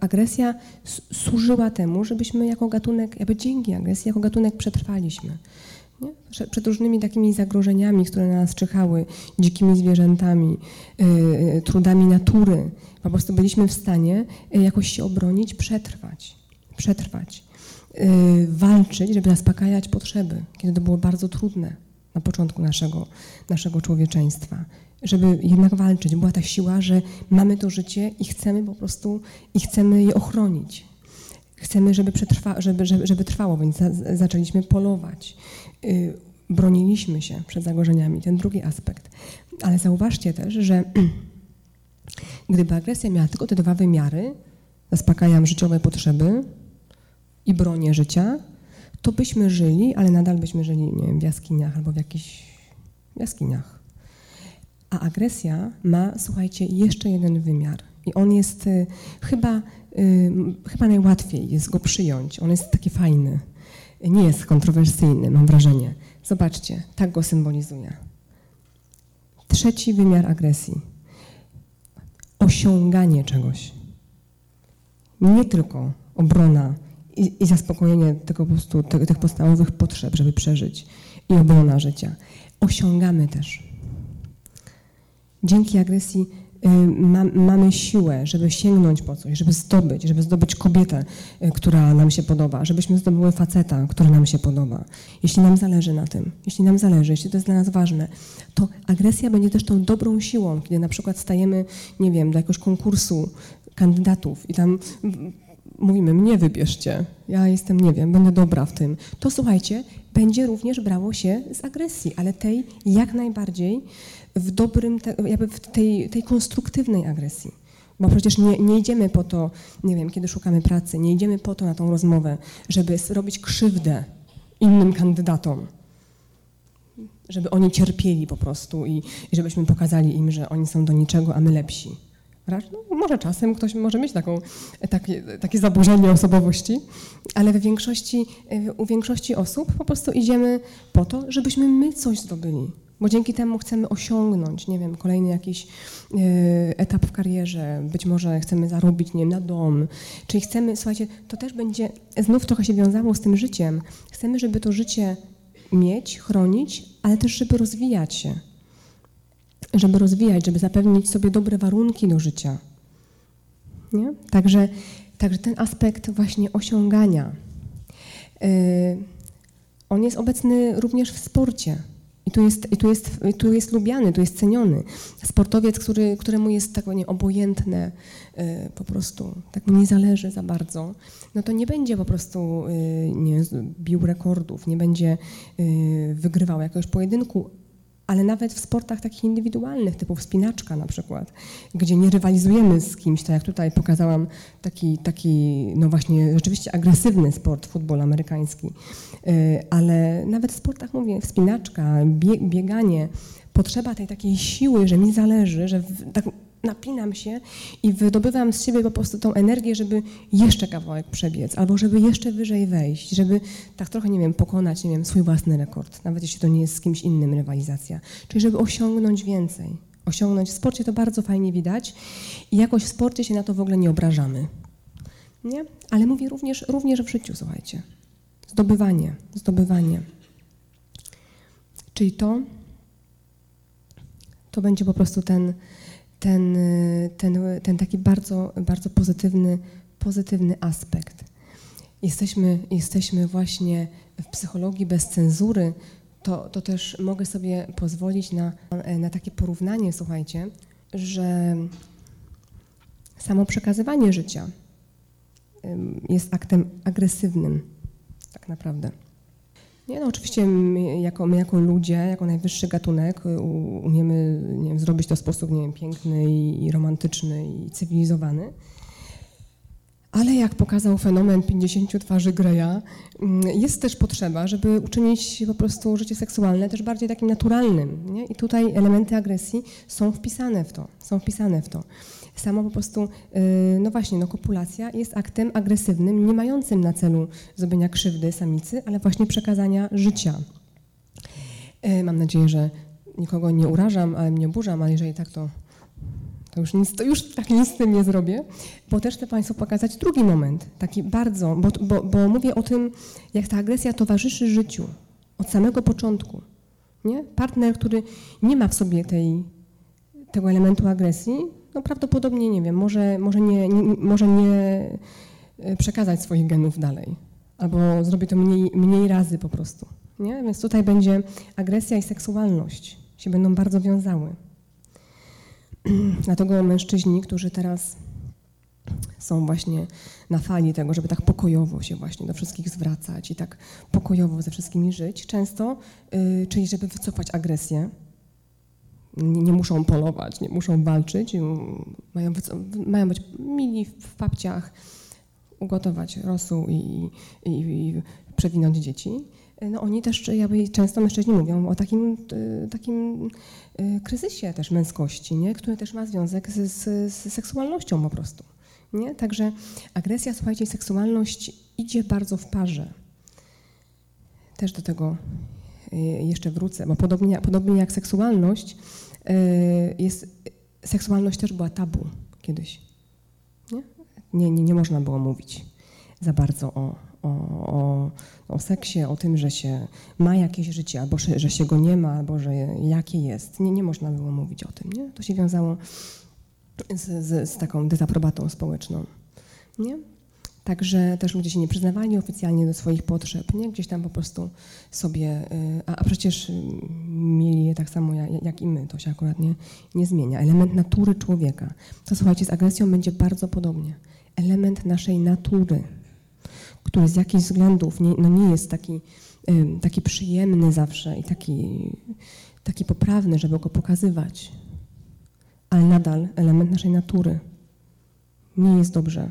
agresja 0.00 0.54
służyła 1.12 1.70
temu, 1.70 2.04
żebyśmy 2.04 2.46
jako 2.46 2.68
gatunek, 2.68 3.18
jakby 3.18 3.36
dzięki 3.36 3.74
agresji, 3.74 4.08
jako 4.08 4.20
gatunek 4.20 4.56
przetrwaliśmy. 4.56 5.38
Nie? 6.00 6.08
Przed 6.50 6.66
różnymi 6.66 7.00
takimi 7.00 7.32
zagrożeniami, 7.32 8.04
które 8.04 8.28
na 8.28 8.34
nas 8.34 8.54
czyhały, 8.54 9.06
dzikimi 9.38 9.78
zwierzętami, 9.78 10.56
yy, 10.98 11.62
trudami 11.62 12.06
natury, 12.06 12.70
po 13.06 13.10
prostu 13.10 13.32
byliśmy 13.32 13.68
w 13.68 13.72
stanie 13.72 14.24
jakoś 14.50 14.92
się 14.92 15.04
obronić, 15.04 15.54
przetrwać. 15.54 16.36
Przetrwać. 16.76 17.44
Yy, 17.94 18.46
walczyć, 18.46 19.14
żeby 19.14 19.30
zaspokajać 19.30 19.88
potrzeby, 19.88 20.42
kiedy 20.58 20.74
to 20.74 20.80
było 20.80 20.98
bardzo 20.98 21.28
trudne 21.28 21.76
na 22.14 22.20
początku 22.20 22.62
naszego, 22.62 23.06
naszego 23.50 23.80
człowieczeństwa. 23.80 24.64
Żeby 25.02 25.38
jednak 25.42 25.74
walczyć. 25.74 26.16
Była 26.16 26.32
ta 26.32 26.42
siła, 26.42 26.80
że 26.80 27.02
mamy 27.30 27.56
to 27.56 27.70
życie 27.70 28.10
i 28.18 28.24
chcemy 28.24 28.64
po 28.64 28.74
prostu, 28.74 29.20
i 29.54 29.60
chcemy 29.60 30.02
je 30.02 30.14
ochronić. 30.14 30.84
Chcemy, 31.56 31.94
żeby, 31.94 32.12
przetrwa, 32.12 32.60
żeby, 32.60 32.86
żeby, 32.86 33.06
żeby 33.06 33.24
trwało, 33.24 33.56
więc 33.56 33.76
za, 33.76 34.16
zaczęliśmy 34.16 34.62
polować. 34.62 35.36
Yy, 35.82 36.14
broniliśmy 36.50 37.22
się 37.22 37.42
przed 37.46 37.64
zagrożeniami. 37.64 38.22
Ten 38.22 38.36
drugi 38.36 38.62
aspekt. 38.62 39.10
Ale 39.62 39.78
zauważcie 39.78 40.32
też, 40.34 40.54
że 40.54 40.84
gdyby 42.48 42.74
agresja 42.74 43.10
miała 43.10 43.28
tylko 43.28 43.46
te 43.46 43.54
dwa 43.54 43.74
wymiary, 43.74 44.34
zaspokajam 44.90 45.46
życiowe 45.46 45.80
potrzeby 45.80 46.44
i 47.46 47.54
bronię 47.54 47.94
życia, 47.94 48.38
to 49.02 49.12
byśmy 49.12 49.50
żyli, 49.50 49.94
ale 49.94 50.10
nadal 50.10 50.38
byśmy 50.38 50.64
żyli 50.64 50.82
nie 50.96 51.06
wiem, 51.06 51.20
w 51.20 51.22
jaskiniach 51.22 51.76
albo 51.76 51.92
w 51.92 51.96
jakichś 51.96 52.42
jaskiniach. 53.16 53.78
A 54.90 55.00
agresja 55.00 55.70
ma, 55.84 56.18
słuchajcie, 56.18 56.64
jeszcze 56.64 57.08
jeden 57.08 57.40
wymiar. 57.40 57.82
I 58.06 58.14
on 58.14 58.32
jest 58.32 58.66
y, 58.66 58.86
chyba, 59.20 59.62
y, 59.98 60.32
chyba 60.68 60.88
najłatwiej 60.88 61.50
jest 61.50 61.70
go 61.70 61.80
przyjąć. 61.80 62.40
On 62.40 62.50
jest 62.50 62.70
taki 62.70 62.90
fajny. 62.90 63.40
Nie 64.04 64.24
jest 64.24 64.46
kontrowersyjny, 64.46 65.30
mam 65.30 65.46
wrażenie. 65.46 65.94
Zobaczcie, 66.24 66.82
tak 66.96 67.12
go 67.12 67.22
symbolizuje. 67.22 67.96
Trzeci 69.48 69.94
wymiar 69.94 70.26
agresji. 70.26 70.80
Osiąganie 72.38 73.24
czegoś. 73.24 73.72
Nie 75.20 75.44
tylko 75.44 75.92
obrona 76.14 76.74
i, 77.16 77.32
i 77.40 77.46
zaspokojenie 77.46 78.14
tego 78.14 78.46
po 78.46 78.52
prostu, 78.52 78.82
te, 78.82 79.06
tych 79.06 79.18
podstawowych 79.18 79.70
potrzeb, 79.70 80.16
żeby 80.16 80.32
przeżyć 80.32 80.86
i 81.28 81.34
obrona 81.34 81.78
życia. 81.78 82.16
Osiągamy 82.60 83.28
też. 83.28 83.62
Dzięki 85.42 85.78
agresji 85.78 86.26
ma, 86.86 87.24
mamy 87.24 87.72
siłę, 87.72 88.26
żeby 88.26 88.50
sięgnąć 88.50 89.02
po 89.02 89.16
coś, 89.16 89.38
żeby 89.38 89.52
zdobyć, 89.52 90.02
żeby 90.02 90.22
zdobyć 90.22 90.54
kobietę, 90.54 91.04
y, 91.42 91.50
która 91.50 91.94
nam 91.94 92.10
się 92.10 92.22
podoba, 92.22 92.64
żebyśmy 92.64 92.98
zdobyły 92.98 93.32
faceta, 93.32 93.86
który 93.86 94.10
nam 94.10 94.26
się 94.26 94.38
podoba. 94.38 94.84
Jeśli 95.22 95.42
nam 95.42 95.56
zależy 95.56 95.92
na 95.92 96.06
tym, 96.06 96.30
jeśli 96.46 96.64
nam 96.64 96.78
zależy, 96.78 97.12
jeśli 97.12 97.30
to 97.30 97.36
jest 97.36 97.46
dla 97.46 97.54
nas 97.54 97.68
ważne, 97.68 98.08
to 98.54 98.68
agresja 98.86 99.30
będzie 99.30 99.50
też 99.50 99.64
tą 99.64 99.82
dobrą 99.82 100.20
siłą, 100.20 100.60
kiedy 100.60 100.78
na 100.78 100.88
przykład 100.88 101.18
stajemy, 101.18 101.64
nie 102.00 102.10
wiem, 102.10 102.30
do 102.30 102.38
jakiegoś 102.38 102.58
konkursu 102.58 103.28
kandydatów 103.74 104.50
i 104.50 104.54
tam 104.54 104.78
mówimy, 105.78 106.14
mnie 106.14 106.38
wybierzcie, 106.38 107.04
ja 107.28 107.48
jestem, 107.48 107.80
nie 107.80 107.92
wiem, 107.92 108.12
będę 108.12 108.32
dobra 108.32 108.66
w 108.66 108.72
tym, 108.72 108.96
to 109.20 109.30
słuchajcie, 109.30 109.84
będzie 110.14 110.46
również 110.46 110.80
brało 110.80 111.12
się 111.12 111.42
z 111.52 111.64
agresji, 111.64 112.12
ale 112.16 112.32
tej 112.32 112.66
jak 112.86 113.14
najbardziej 113.14 113.82
w 114.40 114.50
dobrym, 114.50 114.98
jakby 115.24 115.48
w 115.48 115.60
tej, 115.60 116.10
tej 116.10 116.22
konstruktywnej 116.22 117.06
agresji. 117.06 117.54
Bo 118.00 118.08
przecież 118.08 118.38
nie, 118.38 118.58
nie 118.58 118.78
idziemy 118.78 119.08
po 119.08 119.24
to, 119.24 119.50
nie 119.84 119.96
wiem, 119.96 120.10
kiedy 120.10 120.28
szukamy 120.28 120.62
pracy, 120.62 120.98
nie 120.98 121.12
idziemy 121.12 121.38
po 121.38 121.54
to 121.54 121.64
na 121.64 121.74
tą 121.74 121.90
rozmowę, 121.90 122.38
żeby 122.68 122.98
robić 123.10 123.38
krzywdę 123.38 124.04
innym 124.60 124.92
kandydatom, 124.92 125.66
żeby 127.28 127.50
oni 127.50 127.70
cierpieli 127.70 128.26
po 128.26 128.36
prostu 128.36 128.86
i, 128.86 129.02
i 129.32 129.36
żebyśmy 129.36 129.66
pokazali 129.66 130.16
im, 130.16 130.30
że 130.30 130.48
oni 130.48 130.66
są 130.66 130.84
do 130.84 130.92
niczego, 130.92 131.34
a 131.34 131.40
my 131.40 131.52
lepsi. 131.52 131.96
No, 132.48 132.96
może 132.96 133.18
czasem 133.18 133.54
ktoś 133.54 133.74
może 133.74 133.98
mieć 133.98 134.12
taką, 134.12 134.38
takie, 134.90 135.22
takie 135.40 135.58
zaburzenie 135.58 136.10
osobowości, 136.10 136.80
ale 137.34 137.52
w 137.52 137.56
większości, 137.60 138.26
u 138.76 138.86
większości 138.86 139.34
osób 139.34 139.72
po 139.72 139.84
prostu 139.84 140.12
idziemy 140.12 140.60
po 140.92 141.04
to, 141.04 141.24
żebyśmy 141.28 141.68
my 141.68 141.92
coś 141.92 142.20
zdobyli. 142.20 142.70
Bo 143.00 143.08
dzięki 143.08 143.34
temu 143.34 143.58
chcemy 143.58 143.88
osiągnąć, 143.88 144.68
nie 144.68 144.78
wiem, 144.78 144.96
kolejny 144.96 145.28
jakiś 145.28 145.66
e, 145.66 146.18
etap 146.78 147.06
w 147.06 147.12
karierze, 147.12 147.82
być 147.92 148.06
może 148.06 148.40
chcemy 148.40 148.68
zarobić, 148.68 149.14
nie 149.14 149.20
wiem, 149.20 149.28
na 149.28 149.40
dom. 149.40 149.88
Czyli 150.26 150.40
chcemy, 150.40 150.76
słuchajcie, 150.76 151.06
to 151.28 151.36
też 151.36 151.52
będzie 151.52 151.88
znów 152.18 152.46
trochę 152.46 152.64
się 152.64 152.74
wiązało 152.74 153.14
z 153.14 153.20
tym 153.20 153.36
życiem. 153.36 153.82
Chcemy, 154.12 154.38
żeby 154.38 154.60
to 154.60 154.72
życie 154.72 155.16
mieć, 155.72 156.18
chronić, 156.18 156.84
ale 157.02 157.16
też, 157.16 157.32
żeby 157.32 157.58
rozwijać 157.58 158.14
się 158.14 158.34
żeby 159.74 159.98
rozwijać, 159.98 160.46
żeby 160.46 160.58
zapewnić 160.58 161.10
sobie 161.10 161.30
dobre 161.30 161.58
warunki 161.58 162.08
do 162.08 162.18
życia. 162.18 162.58
Nie? 163.92 164.14
Także, 164.30 164.68
także 165.18 165.38
ten 165.38 165.54
aspekt 165.56 166.10
właśnie 166.10 166.52
osiągania, 166.52 167.32
yy, 168.40 168.48
on 169.88 170.04
jest 170.04 170.16
obecny 170.16 170.80
również 170.80 171.12
w 171.12 171.18
sporcie. 171.18 171.82
I 172.26 172.30
tu 172.30 172.42
jest, 172.42 172.72
i 172.72 172.76
tu 172.76 172.88
jest, 172.88 173.20
tu 173.38 173.52
jest 173.52 173.72
lubiany, 173.72 174.12
tu 174.12 174.20
jest 174.20 174.38
ceniony. 174.38 174.82
Sportowiec, 175.24 175.78
który, 175.78 176.16
któremu 176.16 176.50
jest 176.50 176.74
tak 176.74 176.86
nie, 176.86 177.06
obojętne, 177.06 177.92
yy, 178.36 178.44
po 178.74 178.84
prostu, 178.84 179.34
tak 179.52 179.66
mu 179.66 179.78
nie 179.78 179.86
zależy 179.86 180.30
za 180.30 180.42
bardzo, 180.42 180.94
no 181.34 181.42
to 181.42 181.52
nie 181.52 181.66
będzie 181.66 181.96
po 181.96 182.04
prostu 182.04 182.64
yy, 182.68 183.12
nie, 183.12 183.42
bił 183.80 184.06
rekordów, 184.06 184.66
nie 184.66 184.76
będzie 184.76 185.18
yy, 185.58 186.14
wygrywał 186.14 186.60
jakiegoś 186.60 186.86
pojedynku, 186.86 187.50
ale 188.06 188.24
nawet 188.24 188.52
w 188.52 188.60
sportach 188.60 189.00
takich 189.00 189.24
indywidualnych, 189.24 189.96
typu 189.96 190.16
wspinaczka 190.16 190.76
na 190.76 190.86
przykład, 190.86 191.32
gdzie 191.74 191.96
nie 191.96 192.10
rywalizujemy 192.10 192.80
z 192.80 192.96
kimś, 192.96 193.22
tak 193.22 193.30
jak 193.30 193.42
tutaj 193.42 193.72
pokazałam 193.72 194.26
taki, 194.62 194.98
taki 194.98 195.28
no 195.76 195.88
właśnie 195.88 196.34
rzeczywiście 196.34 196.74
agresywny 196.74 197.32
sport, 197.32 197.66
futbol 197.66 198.00
amerykański, 198.00 198.66
y, 198.66 199.62
ale 199.70 200.26
nawet 200.26 200.52
w 200.52 200.56
sportach, 200.56 200.94
mówię, 200.94 201.20
wspinaczka, 201.20 201.96
bieganie, 202.40 203.08
potrzeba 203.52 203.94
tej 203.94 204.06
takiej 204.06 204.36
siły, 204.36 204.88
że 204.88 204.98
mi 204.98 205.12
zależy, 205.12 205.68
że 205.68 205.82
tak 206.12 206.24
napinam 206.62 207.14
się 207.14 207.40
i 207.82 207.92
wydobywam 207.92 208.52
z 208.52 208.64
siebie 208.64 208.82
po 208.82 208.90
prostu 208.90 209.18
tą 209.18 209.34
energię, 209.34 209.74
żeby 209.74 210.02
jeszcze 210.32 210.68
kawałek 210.68 211.06
przebiec, 211.10 211.58
albo 211.58 211.78
żeby 211.78 212.00
jeszcze 212.00 212.32
wyżej 212.32 212.66
wejść, 212.66 213.10
żeby 213.10 213.40
tak 213.76 213.88
trochę, 213.88 214.08
nie 214.08 214.18
wiem, 214.18 214.34
pokonać, 214.34 214.84
nie 214.84 214.90
wiem, 214.90 215.04
swój 215.04 215.22
własny 215.22 215.56
rekord, 215.56 216.04
nawet 216.04 216.22
jeśli 216.22 216.40
to 216.40 216.48
nie 216.48 216.60
jest 216.60 216.76
z 216.76 216.80
kimś 216.80 217.02
innym 217.02 217.34
rywalizacja. 217.34 218.00
Czyli 218.28 218.40
żeby 218.40 218.58
osiągnąć 218.58 219.24
więcej. 219.24 219.76
Osiągnąć 220.04 220.48
w 220.48 220.52
sporcie 220.52 220.84
to 220.84 220.92
bardzo 220.92 221.22
fajnie 221.22 221.52
widać 221.52 221.94
i 222.50 222.56
jakoś 222.56 222.84
w 222.84 222.88
sporcie 222.88 223.24
się 223.24 223.34
na 223.34 223.42
to 223.42 223.54
w 223.54 223.60
ogóle 223.60 223.76
nie 223.76 223.90
obrażamy. 223.90 224.46
Nie? 225.44 225.64
Ale 225.90 226.06
mówię 226.06 226.28
również, 226.28 226.64
również 226.68 227.02
w 227.02 227.08
życiu, 227.08 227.34
słuchajcie. 227.36 227.82
Zdobywanie, 228.48 229.14
zdobywanie. 229.34 230.02
Czyli 231.94 232.12
to, 232.12 232.40
to 234.50 234.62
będzie 234.62 234.84
po 234.84 234.94
prostu 234.94 235.22
ten, 235.22 235.54
ten, 236.20 236.56
ten, 237.16 237.38
ten 237.62 237.76
taki 237.76 237.98
bardzo, 237.98 238.52
bardzo 238.60 238.90
pozytywny, 238.90 239.58
pozytywny 239.98 240.56
aspekt. 240.60 241.24
Jesteśmy, 242.02 242.58
jesteśmy 242.70 243.26
właśnie 243.26 243.88
w 244.22 244.26
psychologii 244.26 244.86
bez 244.86 245.08
cenzury, 245.08 245.72
to, 246.22 246.48
to 246.48 246.60
też 246.60 246.98
mogę 246.98 247.26
sobie 247.26 247.66
pozwolić 247.76 248.32
na, 248.32 248.52
na 248.98 249.10
takie 249.10 249.30
porównanie, 249.30 249.92
słuchajcie, 249.92 250.50
że 250.94 251.56
samo 253.18 253.46
przekazywanie 253.46 254.12
życia 254.12 254.48
jest 256.08 256.34
aktem 256.34 256.70
agresywnym, 256.84 257.62
tak 258.32 258.48
naprawdę. 258.48 258.90
Nie, 259.88 260.00
no 260.00 260.06
oczywiście 260.06 260.46
my 260.46 261.00
jako, 261.00 261.26
my 261.26 261.36
jako 261.36 261.60
ludzie, 261.60 261.94
jako 261.94 262.26
najwyższy 262.26 262.68
gatunek 262.68 263.26
y, 263.26 263.40
umiemy 263.82 264.42
nie 264.56 264.68
wiem, 264.68 264.78
zrobić 264.78 265.06
to 265.06 265.16
w 265.16 265.18
sposób 265.18 265.50
nie 265.50 265.60
wiem, 265.60 265.72
piękny 265.72 266.24
i, 266.24 266.64
i 266.64 266.70
romantyczny 266.70 267.46
i 267.46 267.70
cywilizowany. 267.70 268.52
Ale 270.16 270.34
jak 270.34 270.54
pokazał 270.54 270.98
fenomen 270.98 271.42
50 271.42 271.98
twarzy 271.98 272.32
Greya, 272.32 272.82
mm, 273.20 273.48
jest 273.60 273.82
też 273.82 273.96
potrzeba, 273.96 274.46
żeby 274.46 274.80
uczynić 274.80 275.44
po 275.46 275.54
prostu 275.54 275.96
życie 275.96 276.14
seksualne 276.14 276.68
też 276.68 276.82
bardziej 276.82 277.08
takim 277.08 277.28
naturalnym. 277.28 278.14
Nie? 278.14 278.24
I 278.24 278.34
tutaj 278.34 278.72
elementy 278.72 279.16
agresji 279.16 279.62
są 279.86 280.12
wpisane 280.12 280.64
w 280.64 280.72
to, 280.72 280.88
są 280.98 281.18
wpisane 281.18 281.62
w 281.62 281.68
to. 281.68 281.84
Sama 282.36 282.62
po 282.62 282.70
prostu, 282.70 283.08
y, 283.36 283.78
no 283.80 283.90
właśnie, 283.90 284.18
no 284.18 284.26
kopulacja 284.26 284.90
jest 284.90 285.16
aktem 285.16 285.50
agresywnym, 285.54 286.26
nie 286.26 286.32
mającym 286.32 286.80
na 286.80 286.92
celu 286.92 287.28
zrobienia 287.56 287.88
krzywdy 287.88 288.32
samicy, 288.32 288.82
ale 288.86 288.98
właśnie 288.98 289.26
przekazania 289.26 289.88
życia. 289.92 290.34
Y, 291.86 292.04
mam 292.04 292.18
nadzieję, 292.18 292.48
że 292.48 292.70
nikogo 293.18 293.50
nie 293.50 293.68
urażam, 293.68 294.14
ale 294.16 294.30
mnie 294.30 294.46
oburzam, 294.46 294.82
ale 294.82 294.92
jeżeli 294.92 295.14
tak, 295.14 295.28
to, 295.28 295.48
to 296.56 296.60
już, 296.60 296.74
nic, 296.74 296.96
to 296.96 297.04
już 297.04 297.34
tak 297.34 297.50
nic 297.50 297.68
z 297.68 297.76
tym 297.76 297.92
nie 297.92 298.04
zrobię, 298.04 298.44
bo 298.90 299.00
też 299.00 299.16
chcę 299.16 299.26
Państwu 299.26 299.54
pokazać 299.54 299.96
drugi 299.96 300.24
moment, 300.24 300.66
taki 300.78 301.02
bardzo, 301.02 301.56
bo, 301.56 301.68
bo, 301.80 302.02
bo 302.02 302.28
mówię 302.28 302.54
o 302.54 302.62
tym, 302.62 302.90
jak 303.34 303.48
ta 303.48 303.56
agresja 303.56 303.92
towarzyszy 303.92 304.48
życiu 304.48 304.88
od 305.38 305.50
samego 305.50 305.82
początku. 305.82 306.42
Nie? 307.04 307.24
Partner, 307.24 307.74
który 307.74 308.02
nie 308.42 308.56
ma 308.56 308.68
w 308.68 308.74
sobie 308.74 309.04
tej, 309.04 309.44
tego 310.32 310.50
elementu 310.50 310.88
agresji, 310.88 311.36
no 311.74 311.82
prawdopodobnie, 311.82 312.50
nie 312.50 312.62
wiem, 312.62 312.76
może, 312.76 313.18
może, 313.18 313.40
nie, 313.40 313.68
nie, 313.68 313.82
może 313.98 314.28
nie 314.28 314.54
e, 315.58 315.76
przekazać 315.76 316.22
swoich 316.22 316.46
genów 316.46 316.78
dalej, 316.78 317.16
albo 317.58 318.04
zrobi 318.04 318.26
to 318.26 318.36
mniej, 318.36 318.70
mniej 318.74 319.08
razy 319.08 319.38
po 319.38 319.48
prostu. 319.48 319.86
Nie? 320.18 320.42
Więc 320.42 320.60
tutaj 320.60 320.82
będzie 320.82 321.22
agresja 321.56 321.96
i 321.96 322.02
seksualność 322.02 322.98
się 323.16 323.30
będą 323.30 323.54
bardzo 323.54 323.80
wiązały. 323.80 324.45
Dlatego 326.24 326.62
mężczyźni, 326.62 327.20
którzy 327.20 327.50
teraz 327.50 327.96
są 329.18 329.46
właśnie 329.46 329.86
na 330.30 330.38
fali 330.38 330.72
tego, 330.72 330.94
żeby 330.94 331.08
tak 331.08 331.22
pokojowo 331.22 331.82
się 331.82 331.96
właśnie 331.96 332.26
do 332.26 332.34
wszystkich 332.34 332.68
zwracać 332.68 333.30
i 333.30 333.34
tak 333.34 333.56
pokojowo 333.90 334.42
ze 334.42 334.50
wszystkimi 334.50 334.92
żyć, 334.92 335.26
często, 335.26 335.76
yy, 336.12 336.46
czyli 336.46 336.66
żeby 336.66 336.86
wycofać 336.86 337.34
agresję, 337.34 337.90
nie, 339.16 339.42
nie, 339.42 339.52
muszą 339.52 339.84
polować, 339.84 340.40
nie 340.40 340.48
muszą 340.48 340.84
walczyć, 340.84 341.36
mają, 342.14 342.32
mają 342.86 343.08
być 343.08 343.20
mili 343.38 343.84
w 343.84 344.14
papciach, 344.14 344.72
ugotować 345.60 346.16
rosół 346.16 346.66
i, 346.68 347.10
i, 347.44 347.50
i 347.50 348.02
przewinąć 348.36 348.76
dzieci. 348.76 349.10
No 349.62 349.80
oni 349.80 350.02
też, 350.02 350.28
jakby 350.28 350.68
często 350.68 351.00
mężczyźni 351.00 351.32
mówią 351.32 351.68
o 351.68 351.74
takim, 351.74 352.16
y, 352.32 352.68
takim 352.70 353.28
y, 353.80 354.00
kryzysie 354.04 354.52
też 354.52 354.70
męskości, 354.70 355.34
nie? 355.34 355.54
który 355.54 355.76
też 355.76 355.94
ma 355.94 356.06
związek 356.06 356.50
z, 356.50 356.72
z, 356.72 357.12
z 357.12 357.32
seksualnością 357.32 358.02
po 358.02 358.10
prostu. 358.10 358.44
Nie? 358.92 359.14
Także 359.14 359.52
agresja, 359.94 360.34
słuchajcie, 360.34 360.66
seksualność 360.66 361.52
idzie 361.78 362.04
bardzo 362.04 362.36
w 362.36 362.46
parze. 362.46 362.92
Też 364.56 364.72
do 364.72 364.82
tego 364.82 365.16
jeszcze 366.24 366.50
wrócę, 366.50 366.86
bo 366.86 366.96
podobnie, 366.96 367.40
podobnie 367.40 367.76
jak 367.76 367.92
seksualność, 367.92 368.76
jest, 369.98 370.26
seksualność 370.84 371.38
też 371.38 371.52
była 371.52 371.70
tabu 371.70 372.06
kiedyś. 372.42 372.80
Nie, 374.32 374.50
nie, 374.50 374.62
nie 374.62 374.74
można 374.74 375.00
było 375.00 375.18
mówić 375.18 375.64
za 376.20 376.32
bardzo 376.32 376.72
o, 376.74 376.94
o, 377.26 377.72
o, 377.72 378.10
o 378.48 378.58
seksie, 378.58 379.04
o 379.04 379.16
tym, 379.16 379.36
że 379.36 379.50
się 379.50 379.86
ma 380.18 380.36
jakieś 380.36 380.66
życie, 380.66 381.00
albo 381.00 381.18
że, 381.18 381.38
że 381.38 381.50
się 381.50 381.64
go 381.64 381.76
nie 381.76 381.96
ma, 381.96 382.12
albo 382.12 382.38
że 382.38 382.54
jakie 382.82 383.18
jest. 383.18 383.60
Nie, 383.60 383.70
nie 383.70 383.82
można 383.82 384.10
było 384.10 384.30
mówić 384.30 384.64
o 384.64 384.72
tym. 384.72 384.92
Nie? 384.92 385.10
To 385.10 385.22
się 385.22 385.34
wiązało 385.34 385.76
z, 386.94 387.24
z, 387.24 387.50
z 387.50 387.56
taką 387.56 387.88
dezaprobatą 387.88 388.48
społeczną. 388.48 389.04
Nie? 389.78 389.98
Także 390.66 391.16
też 391.20 391.34
ludzie 391.34 391.50
się 391.50 391.58
nie 391.58 391.68
przyznawali 391.68 392.18
oficjalnie 392.18 392.66
do 392.66 392.74
swoich 392.74 393.02
potrzeb, 393.02 393.54
nie? 393.54 393.72
Gdzieś 393.72 393.86
tam 393.86 394.02
po 394.02 394.10
prostu 394.10 394.50
sobie, 394.90 395.52
y, 395.52 395.82
a, 395.86 395.96
a 395.96 396.04
przecież 396.04 396.52
mieli 397.08 397.64
je 397.64 397.74
tak 397.74 397.90
samo 397.90 398.14
jak, 398.14 398.42
jak, 398.42 398.62
i 398.62 398.66
my, 398.66 398.86
to 398.86 398.98
się 398.98 399.10
akurat 399.10 399.38
nie, 399.38 399.54
nie 399.94 400.06
zmienia. 400.06 400.40
Element 400.40 400.74
natury 400.74 401.14
człowieka. 401.14 401.74
To 402.04 402.16
słuchajcie, 402.16 402.44
z 402.44 402.50
agresją 402.50 402.90
będzie 402.90 403.12
bardzo 403.12 403.48
podobnie. 403.48 403.96
Element 404.36 404.84
naszej 404.84 405.18
natury 405.18 405.82
który 406.86 407.08
z 407.08 407.16
jakichś 407.16 407.44
względów 407.44 408.00
nie, 408.00 408.14
no 408.18 408.28
nie 408.28 408.50
jest 408.50 408.70
taki, 408.70 409.00
taki 409.80 410.02
przyjemny 410.02 410.72
zawsze 410.72 411.18
i 411.18 411.24
taki, 411.24 411.90
taki 412.64 412.84
poprawny, 412.84 413.38
żeby 413.38 413.58
go 413.58 413.68
pokazywać, 413.68 414.52
ale 415.70 415.82
nadal 415.82 416.28
element 416.36 416.70
naszej 416.70 416.90
natury. 416.90 417.38
Nie 418.56 418.78
jest 418.78 418.92
dobrze 418.92 419.30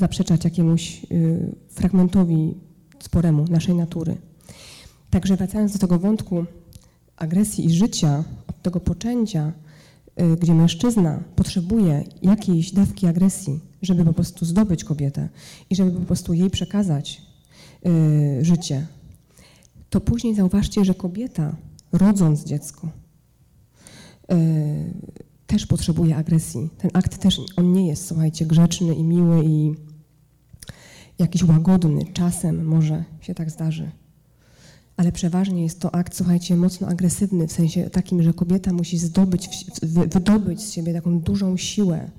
zaprzeczać 0.00 0.44
jakiemuś 0.44 1.04
y, 1.12 1.56
fragmentowi 1.68 2.54
sporemu 2.98 3.44
naszej 3.50 3.74
natury. 3.74 4.16
Także 5.10 5.36
wracając 5.36 5.72
do 5.72 5.78
tego 5.78 5.98
wątku 5.98 6.44
agresji 7.16 7.66
i 7.66 7.70
życia, 7.70 8.24
od 8.46 8.62
tego 8.62 8.80
poczęcia, 8.80 9.52
y, 10.20 10.36
gdzie 10.36 10.54
mężczyzna 10.54 11.22
potrzebuje 11.36 12.04
jakiejś 12.22 12.72
dawki 12.72 13.06
agresji, 13.06 13.60
żeby 13.82 14.04
po 14.04 14.12
prostu 14.12 14.44
zdobyć 14.44 14.84
kobietę 14.84 15.28
i 15.70 15.76
żeby 15.76 15.90
po 15.90 16.06
prostu 16.06 16.34
jej 16.34 16.50
przekazać 16.50 17.22
y, 17.86 18.44
życie, 18.44 18.86
to 19.90 20.00
później 20.00 20.34
zauważcie, 20.34 20.84
że 20.84 20.94
kobieta, 20.94 21.56
rodząc 21.92 22.44
dziecko, 22.44 22.88
y, 24.32 24.94
też 25.46 25.66
potrzebuje 25.66 26.16
agresji. 26.16 26.68
Ten 26.78 26.90
akt 26.94 27.18
też, 27.18 27.40
on 27.56 27.72
nie 27.72 27.86
jest, 27.86 28.06
słuchajcie, 28.06 28.46
grzeczny 28.46 28.94
i 28.94 29.04
miły 29.04 29.44
i 29.44 29.74
jakiś 31.18 31.44
łagodny. 31.44 32.04
Czasem 32.12 32.64
może 32.64 33.04
się 33.20 33.34
tak 33.34 33.50
zdarzy. 33.50 33.90
Ale 34.96 35.12
przeważnie 35.12 35.62
jest 35.62 35.80
to 35.80 35.94
akt, 35.94 36.16
słuchajcie, 36.16 36.56
mocno 36.56 36.88
agresywny, 36.88 37.48
w 37.48 37.52
sensie 37.52 37.90
takim, 37.90 38.22
że 38.22 38.32
kobieta 38.32 38.72
musi 38.72 38.98
zdobyć, 38.98 39.48
wydobyć 39.82 40.60
z 40.60 40.72
siebie 40.72 40.92
taką 40.92 41.20
dużą 41.20 41.56
siłę, 41.56 42.10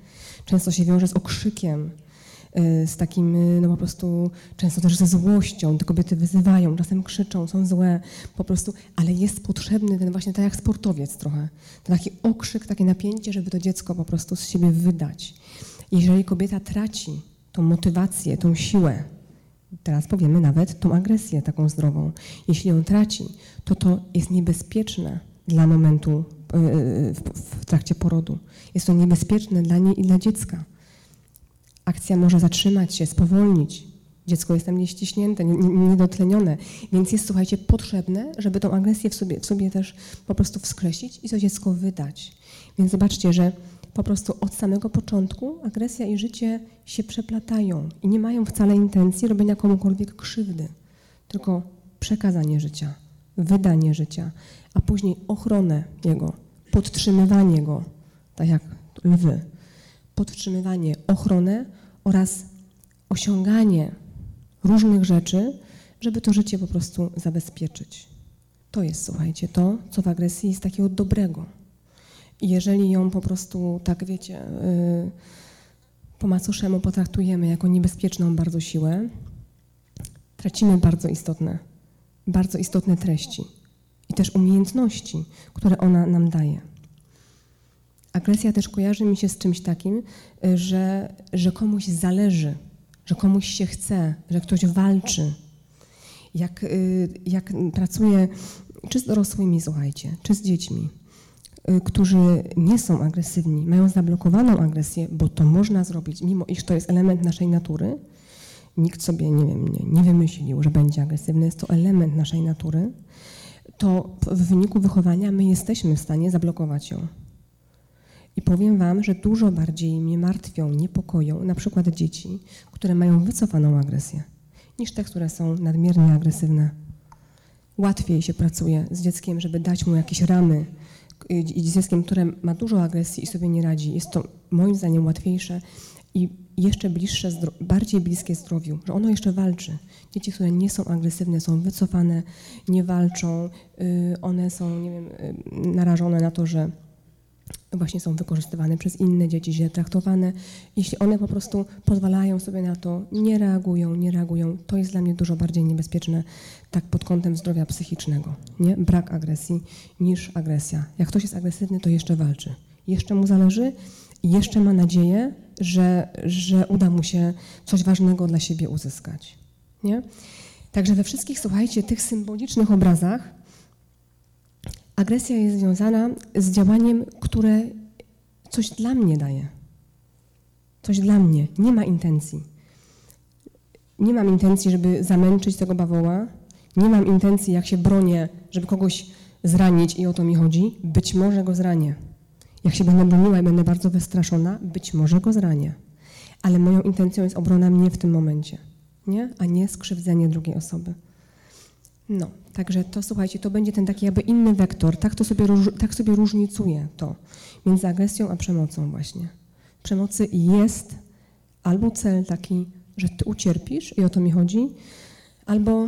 często 0.44 0.70
się 0.70 0.84
wiąże 0.84 1.08
z 1.08 1.12
okrzykiem, 1.12 1.90
y, 2.58 2.86
z 2.86 2.96
takim, 2.96 3.36
y, 3.36 3.60
no 3.60 3.68
po 3.68 3.76
prostu, 3.76 4.30
często 4.56 4.80
też 4.80 4.96
ze 4.96 5.06
złością. 5.06 5.78
Te 5.78 5.84
kobiety 5.84 6.16
wyzywają, 6.16 6.76
czasem 6.76 7.02
krzyczą, 7.02 7.46
są 7.46 7.66
złe, 7.66 8.00
po 8.36 8.44
prostu, 8.44 8.74
ale 8.96 9.12
jest 9.12 9.42
potrzebny 9.42 9.98
ten 9.98 10.12
właśnie, 10.12 10.32
tak 10.32 10.44
jak 10.44 10.56
sportowiec 10.56 11.16
trochę, 11.16 11.48
ten 11.84 11.96
taki 11.96 12.10
okrzyk, 12.22 12.66
takie 12.66 12.84
napięcie, 12.84 13.32
żeby 13.32 13.50
to 13.50 13.58
dziecko 13.58 13.94
po 13.94 14.04
prostu 14.04 14.36
z 14.36 14.48
siebie 14.48 14.70
wydać. 14.70 15.34
Jeżeli 15.92 16.24
kobieta 16.24 16.60
traci 16.60 17.20
tą 17.52 17.62
motywację, 17.62 18.38
tą 18.38 18.54
siłę, 18.54 19.04
teraz 19.82 20.06
powiemy 20.06 20.40
nawet 20.40 20.80
tą 20.80 20.94
agresję 20.94 21.42
taką 21.42 21.68
zdrową, 21.68 22.12
jeśli 22.48 22.70
ją 22.70 22.84
traci, 22.84 23.24
to 23.64 23.74
to 23.74 24.00
jest 24.14 24.30
niebezpieczne 24.30 25.20
dla 25.48 25.66
momentu 25.66 26.24
w 26.52 27.64
trakcie 27.66 27.94
porodu. 27.94 28.38
Jest 28.74 28.86
to 28.86 28.92
niebezpieczne 28.92 29.62
dla 29.62 29.78
niej 29.78 30.00
i 30.00 30.02
dla 30.02 30.18
dziecka. 30.18 30.64
Akcja 31.84 32.16
może 32.16 32.40
zatrzymać 32.40 32.94
się, 32.94 33.06
spowolnić. 33.06 33.84
Dziecko 34.26 34.54
jest 34.54 34.66
tam 34.66 34.78
nieściśnięte, 34.78 35.44
niedotlenione, 35.44 36.56
więc 36.92 37.12
jest, 37.12 37.26
słuchajcie, 37.26 37.58
potrzebne, 37.58 38.32
żeby 38.38 38.60
tą 38.60 38.70
agresję 38.70 39.10
w 39.10 39.14
sobie, 39.14 39.40
w 39.40 39.46
sobie 39.46 39.70
też 39.70 39.94
po 40.26 40.34
prostu 40.34 40.60
wskreślić 40.60 41.20
i 41.22 41.28
to 41.28 41.38
dziecko 41.38 41.74
wydać. 41.74 42.36
Więc 42.78 42.90
zobaczcie, 42.90 43.32
że 43.32 43.52
po 43.94 44.02
prostu 44.02 44.34
od 44.40 44.54
samego 44.54 44.90
początku 44.90 45.58
agresja 45.64 46.06
i 46.06 46.18
życie 46.18 46.60
się 46.84 47.04
przeplatają 47.04 47.88
i 48.02 48.08
nie 48.08 48.18
mają 48.18 48.44
wcale 48.44 48.76
intencji 48.76 49.28
robienia 49.28 49.56
komukolwiek 49.56 50.16
krzywdy, 50.16 50.68
tylko 51.28 51.62
przekazanie 52.00 52.60
życia, 52.60 52.94
wydanie 53.36 53.94
życia, 53.94 54.30
a 54.74 54.80
później 54.80 55.16
ochronę 55.28 55.84
jego, 56.04 56.32
podtrzymywanie 56.70 57.62
go, 57.62 57.84
tak 58.34 58.48
jak 58.48 58.62
lwy, 59.04 59.44
podtrzymywanie, 60.14 60.94
ochronę 61.06 61.64
oraz 62.04 62.44
osiąganie 63.08 63.94
różnych 64.64 65.04
rzeczy, 65.04 65.58
żeby 66.00 66.20
to 66.20 66.32
życie 66.32 66.58
po 66.58 66.66
prostu 66.66 67.10
zabezpieczyć. 67.16 68.08
To 68.70 68.82
jest, 68.82 69.04
słuchajcie, 69.04 69.48
to, 69.48 69.78
co 69.90 70.02
w 70.02 70.08
agresji 70.08 70.50
jest 70.50 70.62
takiego 70.62 70.88
dobrego. 70.88 71.46
I 72.40 72.48
jeżeli 72.48 72.90
ją 72.90 73.10
po 73.10 73.20
prostu, 73.20 73.80
tak 73.84 74.04
wiecie, 74.04 74.44
yy, 75.04 75.10
po 76.18 76.26
macoszemu 76.26 76.80
potraktujemy 76.80 77.46
jako 77.46 77.68
niebezpieczną 77.68 78.36
bardzo 78.36 78.60
siłę, 78.60 79.08
tracimy 80.36 80.78
bardzo 80.78 81.08
istotne, 81.08 81.58
bardzo 82.26 82.58
istotne 82.58 82.96
treści 82.96 83.61
i 84.12 84.14
też 84.14 84.34
umiejętności, 84.34 85.24
które 85.54 85.78
ona 85.78 86.06
nam 86.06 86.30
daje. 86.30 86.60
Agresja 88.12 88.52
też 88.52 88.68
kojarzy 88.68 89.04
mi 89.04 89.16
się 89.16 89.28
z 89.28 89.38
czymś 89.38 89.60
takim, 89.60 90.02
że, 90.54 91.14
że 91.32 91.52
komuś 91.52 91.86
zależy, 91.86 92.54
że 93.06 93.14
komuś 93.14 93.46
się 93.46 93.66
chce, 93.66 94.14
że 94.30 94.40
ktoś 94.40 94.66
walczy. 94.66 95.32
Jak, 96.34 96.64
y, 96.64 97.08
jak 97.26 97.52
pracuję 97.72 98.28
czy 98.88 99.00
z 99.00 99.06
dorosłymi, 99.06 99.60
słuchajcie, 99.60 100.16
czy 100.22 100.34
z 100.34 100.42
dziećmi, 100.42 100.88
y, 101.70 101.80
którzy 101.84 102.44
nie 102.56 102.78
są 102.78 103.00
agresywni, 103.00 103.66
mają 103.66 103.88
zablokowaną 103.88 104.58
agresję, 104.58 105.08
bo 105.10 105.28
to 105.28 105.44
można 105.44 105.84
zrobić, 105.84 106.22
mimo 106.22 106.44
iż 106.48 106.64
to 106.64 106.74
jest 106.74 106.90
element 106.90 107.24
naszej 107.24 107.46
natury, 107.46 107.98
nikt 108.76 109.02
sobie, 109.02 109.30
nie 109.30 109.46
wiem, 109.46 109.68
nie, 109.68 109.84
nie 109.86 110.02
wymyślił, 110.02 110.62
że 110.62 110.70
będzie 110.70 111.02
agresywny, 111.02 111.46
jest 111.46 111.58
to 111.58 111.68
element 111.68 112.16
naszej 112.16 112.40
natury, 112.40 112.92
to 113.78 114.16
w 114.26 114.42
wyniku 114.42 114.80
wychowania 114.80 115.32
my 115.32 115.44
jesteśmy 115.44 115.96
w 115.96 116.00
stanie 116.00 116.30
zablokować 116.30 116.90
ją. 116.90 117.06
I 118.36 118.42
powiem 118.42 118.78
Wam, 118.78 119.04
że 119.04 119.14
dużo 119.14 119.52
bardziej 119.52 120.00
mnie 120.00 120.18
martwią, 120.18 120.70
niepokoją 120.70 121.44
na 121.44 121.54
przykład 121.54 121.88
dzieci, 121.88 122.38
które 122.72 122.94
mają 122.94 123.24
wycofaną 123.24 123.78
agresję, 123.78 124.22
niż 124.78 124.92
te, 124.92 125.04
które 125.04 125.28
są 125.28 125.56
nadmiernie 125.58 126.12
agresywne. 126.12 126.70
Łatwiej 127.78 128.22
się 128.22 128.34
pracuje 128.34 128.86
z 128.90 129.02
dzieckiem, 129.02 129.40
żeby 129.40 129.60
dać 129.60 129.86
mu 129.86 129.96
jakieś 129.96 130.20
ramy, 130.20 130.66
i 131.28 131.62
dzieckiem, 131.62 132.02
które 132.02 132.26
ma 132.42 132.54
dużo 132.54 132.82
agresji 132.82 133.22
i 133.22 133.26
sobie 133.26 133.48
nie 133.48 133.62
radzi, 133.62 133.94
jest 133.94 134.10
to 134.10 134.28
moim 134.50 134.74
zdaniem 134.74 135.06
łatwiejsze 135.06 135.60
i 136.14 136.28
jeszcze 136.56 136.90
bliższe, 136.90 137.30
bardziej 137.60 138.00
bliskie 138.00 138.34
zdrowiu, 138.34 138.78
że 138.86 138.92
ono 138.92 139.08
jeszcze 139.08 139.32
walczy. 139.32 139.78
Dzieci, 140.12 140.32
które 140.32 140.50
nie 140.50 140.70
są 140.70 140.84
agresywne, 140.84 141.40
są 141.40 141.60
wycofane, 141.60 142.22
nie 142.68 142.84
walczą, 142.84 143.48
y, 143.80 144.16
one 144.22 144.50
są, 144.50 144.80
nie 144.80 144.90
wiem, 144.90 145.06
y, 145.06 145.34
narażone 145.68 146.20
na 146.20 146.30
to, 146.30 146.46
że 146.46 146.70
właśnie 147.72 148.00
są 148.00 148.16
wykorzystywane 148.16 148.76
przez 148.76 149.00
inne 149.00 149.28
dzieci, 149.28 149.52
źle 149.52 149.70
traktowane. 149.70 150.32
Jeśli 150.76 150.98
one 150.98 151.18
po 151.18 151.28
prostu 151.28 151.64
pozwalają 151.84 152.38
sobie 152.38 152.62
na 152.62 152.76
to, 152.76 153.02
nie 153.12 153.38
reagują, 153.38 153.94
nie 153.94 154.10
reagują, 154.10 154.58
to 154.66 154.76
jest 154.76 154.92
dla 154.92 155.00
mnie 155.00 155.14
dużo 155.14 155.36
bardziej 155.36 155.64
niebezpieczne 155.64 156.24
tak 156.70 156.84
pod 156.84 157.04
kątem 157.04 157.36
zdrowia 157.36 157.66
psychicznego, 157.66 158.34
nie? 158.60 158.76
Brak 158.76 159.12
agresji 159.12 159.60
niż 160.00 160.30
agresja. 160.34 160.84
Jak 160.98 161.08
ktoś 161.08 161.22
jest 161.22 161.36
agresywny, 161.36 161.80
to 161.80 161.90
jeszcze 161.90 162.16
walczy. 162.16 162.54
Jeszcze 162.86 163.14
mu 163.14 163.26
zależy 163.26 163.72
jeszcze 164.22 164.60
ma 164.60 164.72
nadzieję, 164.72 165.32
że, 165.62 166.08
że 166.24 166.66
uda 166.66 166.90
mu 166.90 167.02
się 167.02 167.34
coś 167.64 167.84
ważnego 167.84 168.26
dla 168.26 168.40
siebie 168.40 168.68
uzyskać, 168.68 169.38
nie? 169.84 170.02
Także 170.72 170.94
we 170.94 171.04
wszystkich, 171.04 171.40
słuchajcie, 171.40 171.82
tych 171.82 172.02
symbolicznych 172.02 172.70
obrazach 172.70 173.34
agresja 174.96 175.36
jest 175.36 175.58
związana 175.58 176.10
z 176.36 176.50
działaniem, 176.50 177.04
które 177.20 177.62
coś 178.50 178.70
dla 178.70 178.94
mnie 178.94 179.16
daje. 179.16 179.48
Coś 180.82 181.00
dla 181.00 181.18
mnie. 181.18 181.46
Nie 181.58 181.72
ma 181.72 181.84
intencji. 181.84 182.42
Nie 183.98 184.14
mam 184.14 184.28
intencji, 184.28 184.70
żeby 184.70 185.04
zamęczyć 185.04 185.56
tego 185.56 185.74
bawoła. 185.74 186.26
Nie 186.76 186.88
mam 186.88 187.06
intencji, 187.06 187.52
jak 187.52 187.66
się 187.66 187.78
bronię, 187.78 188.28
żeby 188.50 188.66
kogoś 188.66 189.06
zranić 189.44 189.98
i 189.98 190.06
o 190.06 190.12
to 190.12 190.24
mi 190.24 190.34
chodzi. 190.34 190.76
Być 190.84 191.14
może 191.14 191.44
go 191.44 191.54
zranię. 191.54 191.94
Jak 192.64 192.74
się 192.74 192.84
będę 192.84 193.04
broniła 193.04 193.38
i 193.38 193.42
będę 193.42 193.64
bardzo 193.64 193.90
wystraszona, 193.90 194.58
być 194.62 194.94
może 194.94 195.20
go 195.20 195.32
zranię. 195.32 195.74
Ale 196.42 196.58
moją 196.58 196.80
intencją 196.80 197.24
jest 197.24 197.36
obrona 197.36 197.70
mnie 197.70 197.90
w 197.90 197.98
tym 197.98 198.10
momencie, 198.10 198.58
nie? 199.06 199.34
a 199.38 199.46
nie 199.46 199.68
skrzywdzenie 199.68 200.28
drugiej 200.28 200.56
osoby. 200.56 200.94
No, 202.08 202.30
także 202.52 202.84
to 202.84 203.02
słuchajcie, 203.02 203.38
to 203.38 203.50
będzie 203.50 203.72
ten 203.72 203.86
taki 203.86 204.04
jakby 204.06 204.20
inny 204.20 204.54
wektor, 204.54 204.96
tak, 204.96 205.14
to 205.14 205.24
sobie, 205.24 205.46
tak 205.78 205.94
sobie 205.94 206.14
różnicuje 206.14 206.88
to 206.96 207.16
między 207.66 207.88
agresją 207.88 208.28
a 208.28 208.36
przemocą 208.36 208.90
właśnie. 208.90 209.28
Przemocy 209.82 210.28
jest 210.32 210.94
albo 211.62 211.90
cel 211.90 212.24
taki, 212.24 212.66
że 212.96 213.08
ty 213.08 213.24
ucierpisz 213.24 213.98
i 213.98 214.04
o 214.04 214.08
to 214.08 214.20
mi 214.20 214.30
chodzi, 214.30 214.68
albo 215.46 215.86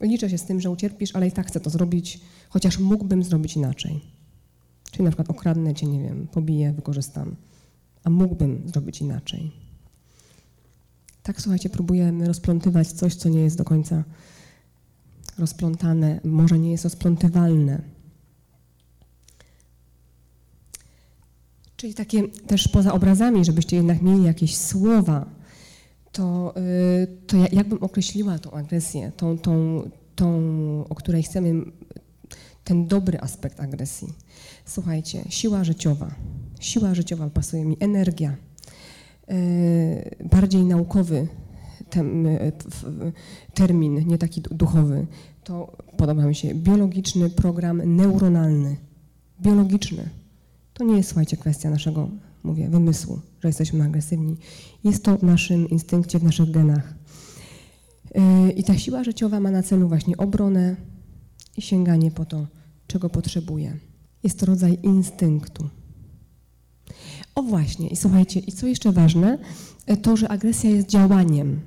liczę 0.00 0.30
się 0.30 0.38
z 0.38 0.44
tym, 0.44 0.60
że 0.60 0.70
ucierpisz, 0.70 1.16
ale 1.16 1.28
i 1.28 1.32
tak 1.32 1.46
chcę 1.46 1.60
to 1.60 1.70
zrobić, 1.70 2.20
chociaż 2.48 2.78
mógłbym 2.78 3.22
zrobić 3.22 3.56
inaczej. 3.56 4.17
Czyli 4.90 5.04
na 5.04 5.10
przykład 5.10 5.30
okradnę 5.30 5.74
cię, 5.74 5.86
nie 5.86 6.02
wiem, 6.02 6.28
pobiję, 6.32 6.72
wykorzystam, 6.72 7.36
a 8.04 8.10
mógłbym 8.10 8.62
zrobić 8.66 9.00
inaczej. 9.00 9.52
Tak, 11.22 11.40
słuchajcie, 11.40 11.70
próbujemy 11.70 12.26
rozplątywać 12.26 12.92
coś, 12.92 13.14
co 13.14 13.28
nie 13.28 13.40
jest 13.40 13.58
do 13.58 13.64
końca 13.64 14.04
rozplątane, 15.38 16.20
może 16.24 16.58
nie 16.58 16.70
jest 16.70 16.84
rozplątywalne. 16.84 17.82
Czyli 21.76 21.94
takie 21.94 22.28
też 22.28 22.68
poza 22.68 22.92
obrazami, 22.92 23.44
żebyście 23.44 23.76
jednak 23.76 24.02
mieli 24.02 24.24
jakieś 24.24 24.56
słowa, 24.56 25.26
to, 26.12 26.54
y, 27.02 27.06
to 27.26 27.36
jak 27.52 27.68
bym 27.68 27.82
określiła 27.82 28.38
tą 28.38 28.50
agresję, 28.50 29.12
tą, 29.16 29.38
tą, 29.38 29.82
tą, 30.14 30.28
o 30.88 30.94
której 30.94 31.22
chcemy, 31.22 31.54
ten 32.64 32.86
dobry 32.86 33.20
aspekt 33.20 33.60
agresji. 33.60 34.08
Słuchajcie, 34.68 35.24
siła 35.28 35.64
życiowa. 35.64 36.14
Siła 36.60 36.94
życiowa 36.94 37.30
pasuje 37.30 37.64
mi, 37.64 37.76
energia. 37.80 38.36
Y, 39.30 40.26
bardziej 40.30 40.64
naukowy 40.64 41.28
termin, 43.54 44.06
nie 44.06 44.18
taki 44.18 44.40
duchowy. 44.40 45.06
To 45.44 45.76
podoba 45.96 46.26
mi 46.26 46.34
się 46.34 46.54
biologiczny 46.54 47.30
program 47.30 47.96
neuronalny. 47.96 48.76
Biologiczny. 49.40 50.08
To 50.74 50.84
nie 50.84 50.96
jest, 50.96 51.08
słuchajcie, 51.08 51.36
kwestia 51.36 51.70
naszego, 51.70 52.08
mówię, 52.42 52.68
wymysłu, 52.68 53.20
że 53.40 53.48
jesteśmy 53.48 53.84
agresywni. 53.84 54.36
Jest 54.84 55.04
to 55.04 55.18
w 55.18 55.22
naszym 55.22 55.68
instynkcie, 55.68 56.18
w 56.18 56.24
naszych 56.24 56.50
genach. 56.50 56.94
Yy, 58.14 58.52
I 58.52 58.64
ta 58.64 58.78
siła 58.78 59.04
życiowa 59.04 59.40
ma 59.40 59.50
na 59.50 59.62
celu 59.62 59.88
właśnie 59.88 60.16
obronę 60.16 60.76
i 61.56 61.62
sięganie 61.62 62.10
po 62.10 62.24
to, 62.24 62.46
czego 62.86 63.10
potrzebuje. 63.10 63.87
Jest 64.22 64.38
to 64.40 64.46
rodzaj 64.46 64.78
instynktu. 64.82 65.68
O 67.34 67.42
właśnie, 67.42 67.88
i 67.88 67.96
słuchajcie, 67.96 68.40
i 68.40 68.52
co 68.52 68.66
jeszcze 68.66 68.92
ważne, 68.92 69.38
to, 70.02 70.16
że 70.16 70.28
agresja 70.28 70.70
jest 70.70 70.88
działaniem. 70.88 71.60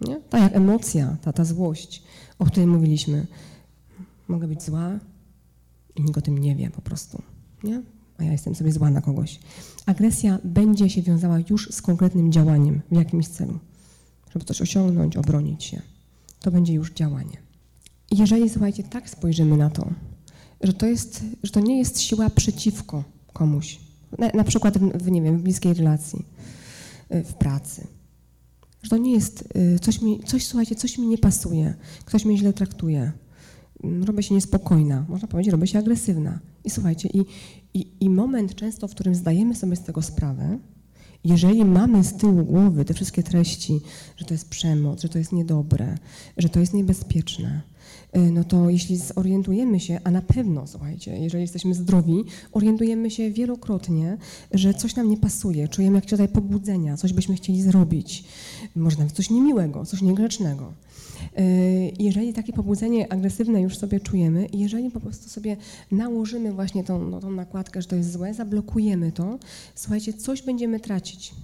Nie? 0.00 0.20
Tak 0.30 0.42
jak 0.42 0.56
emocja, 0.56 1.16
ta, 1.22 1.32
ta 1.32 1.44
złość, 1.44 2.02
o 2.38 2.44
której 2.44 2.66
mówiliśmy. 2.66 3.26
Mogę 4.28 4.48
być 4.48 4.62
zła 4.62 4.90
i 5.96 6.02
nikt 6.02 6.18
o 6.18 6.20
tym 6.20 6.38
nie 6.38 6.56
wie 6.56 6.70
po 6.70 6.82
prostu. 6.82 7.22
Nie? 7.64 7.82
A 8.18 8.24
ja 8.24 8.32
jestem 8.32 8.54
sobie 8.54 8.72
zła 8.72 8.90
na 8.90 9.00
kogoś. 9.00 9.40
Agresja 9.86 10.38
będzie 10.44 10.90
się 10.90 11.02
wiązała 11.02 11.38
już 11.50 11.68
z 11.70 11.82
konkretnym 11.82 12.32
działaniem 12.32 12.80
w 12.90 12.96
jakimś 12.96 13.28
celu. 13.28 13.58
Żeby 14.32 14.44
coś 14.44 14.60
osiągnąć, 14.60 15.16
obronić 15.16 15.64
się. 15.64 15.82
To 16.40 16.50
będzie 16.50 16.74
już 16.74 16.92
działanie. 16.92 17.36
Jeżeli, 18.10 18.50
słuchajcie, 18.50 18.82
tak 18.82 19.10
spojrzymy 19.10 19.56
na 19.56 19.70
to, 19.70 19.90
że 20.60 20.72
to, 20.72 20.86
jest, 20.86 21.24
że 21.42 21.52
to 21.52 21.60
nie 21.60 21.78
jest 21.78 22.00
siła 22.00 22.30
przeciwko 22.30 23.04
komuś, 23.32 23.80
na, 24.18 24.30
na 24.34 24.44
przykład 24.44 24.78
w, 24.78 24.98
w, 24.98 25.10
nie 25.10 25.22
wiem, 25.22 25.38
w 25.38 25.42
bliskiej 25.42 25.74
relacji, 25.74 26.24
w 27.10 27.34
pracy, 27.34 27.86
że 28.82 28.90
to 28.90 28.96
nie 28.96 29.12
jest 29.12 29.48
y, 29.56 29.78
coś 29.78 30.02
mi, 30.02 30.20
coś, 30.20 30.46
słuchajcie, 30.46 30.74
coś 30.74 30.98
mi 30.98 31.06
nie 31.06 31.18
pasuje, 31.18 31.74
ktoś 32.04 32.24
mnie 32.24 32.38
źle 32.38 32.52
traktuje, 32.52 33.12
mm, 33.84 34.04
robię 34.04 34.22
się 34.22 34.34
niespokojna, 34.34 35.06
można 35.08 35.28
powiedzieć, 35.28 35.52
robię 35.52 35.66
się 35.66 35.78
agresywna. 35.78 36.40
I 36.64 36.70
słuchajcie, 36.70 37.08
i, 37.08 37.24
i, 37.74 37.86
i 38.00 38.10
moment 38.10 38.54
często, 38.54 38.88
w 38.88 38.90
którym 38.90 39.14
zdajemy 39.14 39.54
sobie 39.54 39.76
z 39.76 39.82
tego 39.82 40.02
sprawę, 40.02 40.58
jeżeli 41.24 41.64
mamy 41.64 42.04
z 42.04 42.16
tyłu 42.16 42.44
głowy 42.44 42.84
te 42.84 42.94
wszystkie 42.94 43.22
treści, 43.22 43.80
że 44.16 44.24
to 44.24 44.34
jest 44.34 44.48
przemoc, 44.48 45.02
że 45.02 45.08
to 45.08 45.18
jest 45.18 45.32
niedobre, 45.32 45.98
że 46.36 46.48
to 46.48 46.60
jest 46.60 46.74
niebezpieczne, 46.74 47.62
Y, 47.75 47.75
no 48.20 48.44
to 48.44 48.70
jeśli 48.70 48.96
zorientujemy 48.96 49.80
się, 49.80 50.00
a 50.04 50.10
na 50.10 50.22
pewno, 50.22 50.66
słuchajcie, 50.66 51.18
jeżeli 51.18 51.42
jesteśmy 51.42 51.74
zdrowi, 51.74 52.24
orientujemy 52.52 53.10
się 53.10 53.30
wielokrotnie, 53.30 54.18
że 54.52 54.74
coś 54.74 54.96
nam 54.96 55.10
nie 55.10 55.16
pasuje, 55.16 55.68
czujemy 55.68 55.96
jakieś 55.96 56.10
rodzaj 56.10 56.28
pobudzenia, 56.28 56.96
coś 56.96 57.12
byśmy 57.12 57.34
chcieli 57.34 57.62
zrobić, 57.62 58.24
może 58.76 58.98
nawet 58.98 59.12
coś 59.12 59.30
niemiłego, 59.30 59.86
coś 59.86 60.02
niegrzecznego. 60.02 60.72
Y, 61.38 61.92
jeżeli 61.98 62.32
takie 62.32 62.52
pobudzenie 62.52 63.12
agresywne 63.12 63.60
już 63.62 63.78
sobie 63.78 64.00
czujemy, 64.00 64.48
jeżeli 64.52 64.90
po 64.90 65.00
prostu 65.00 65.28
sobie 65.28 65.56
nałożymy 65.90 66.52
właśnie 66.52 66.84
tą, 66.84 67.08
no, 67.08 67.20
tą 67.20 67.30
nakładkę, 67.30 67.82
że 67.82 67.88
to 67.88 67.96
jest 67.96 68.12
złe, 68.12 68.34
zablokujemy 68.34 69.12
to, 69.12 69.38
słuchajcie, 69.74 70.12
coś 70.12 70.42
będziemy 70.42 70.80
tracić. 70.80 71.34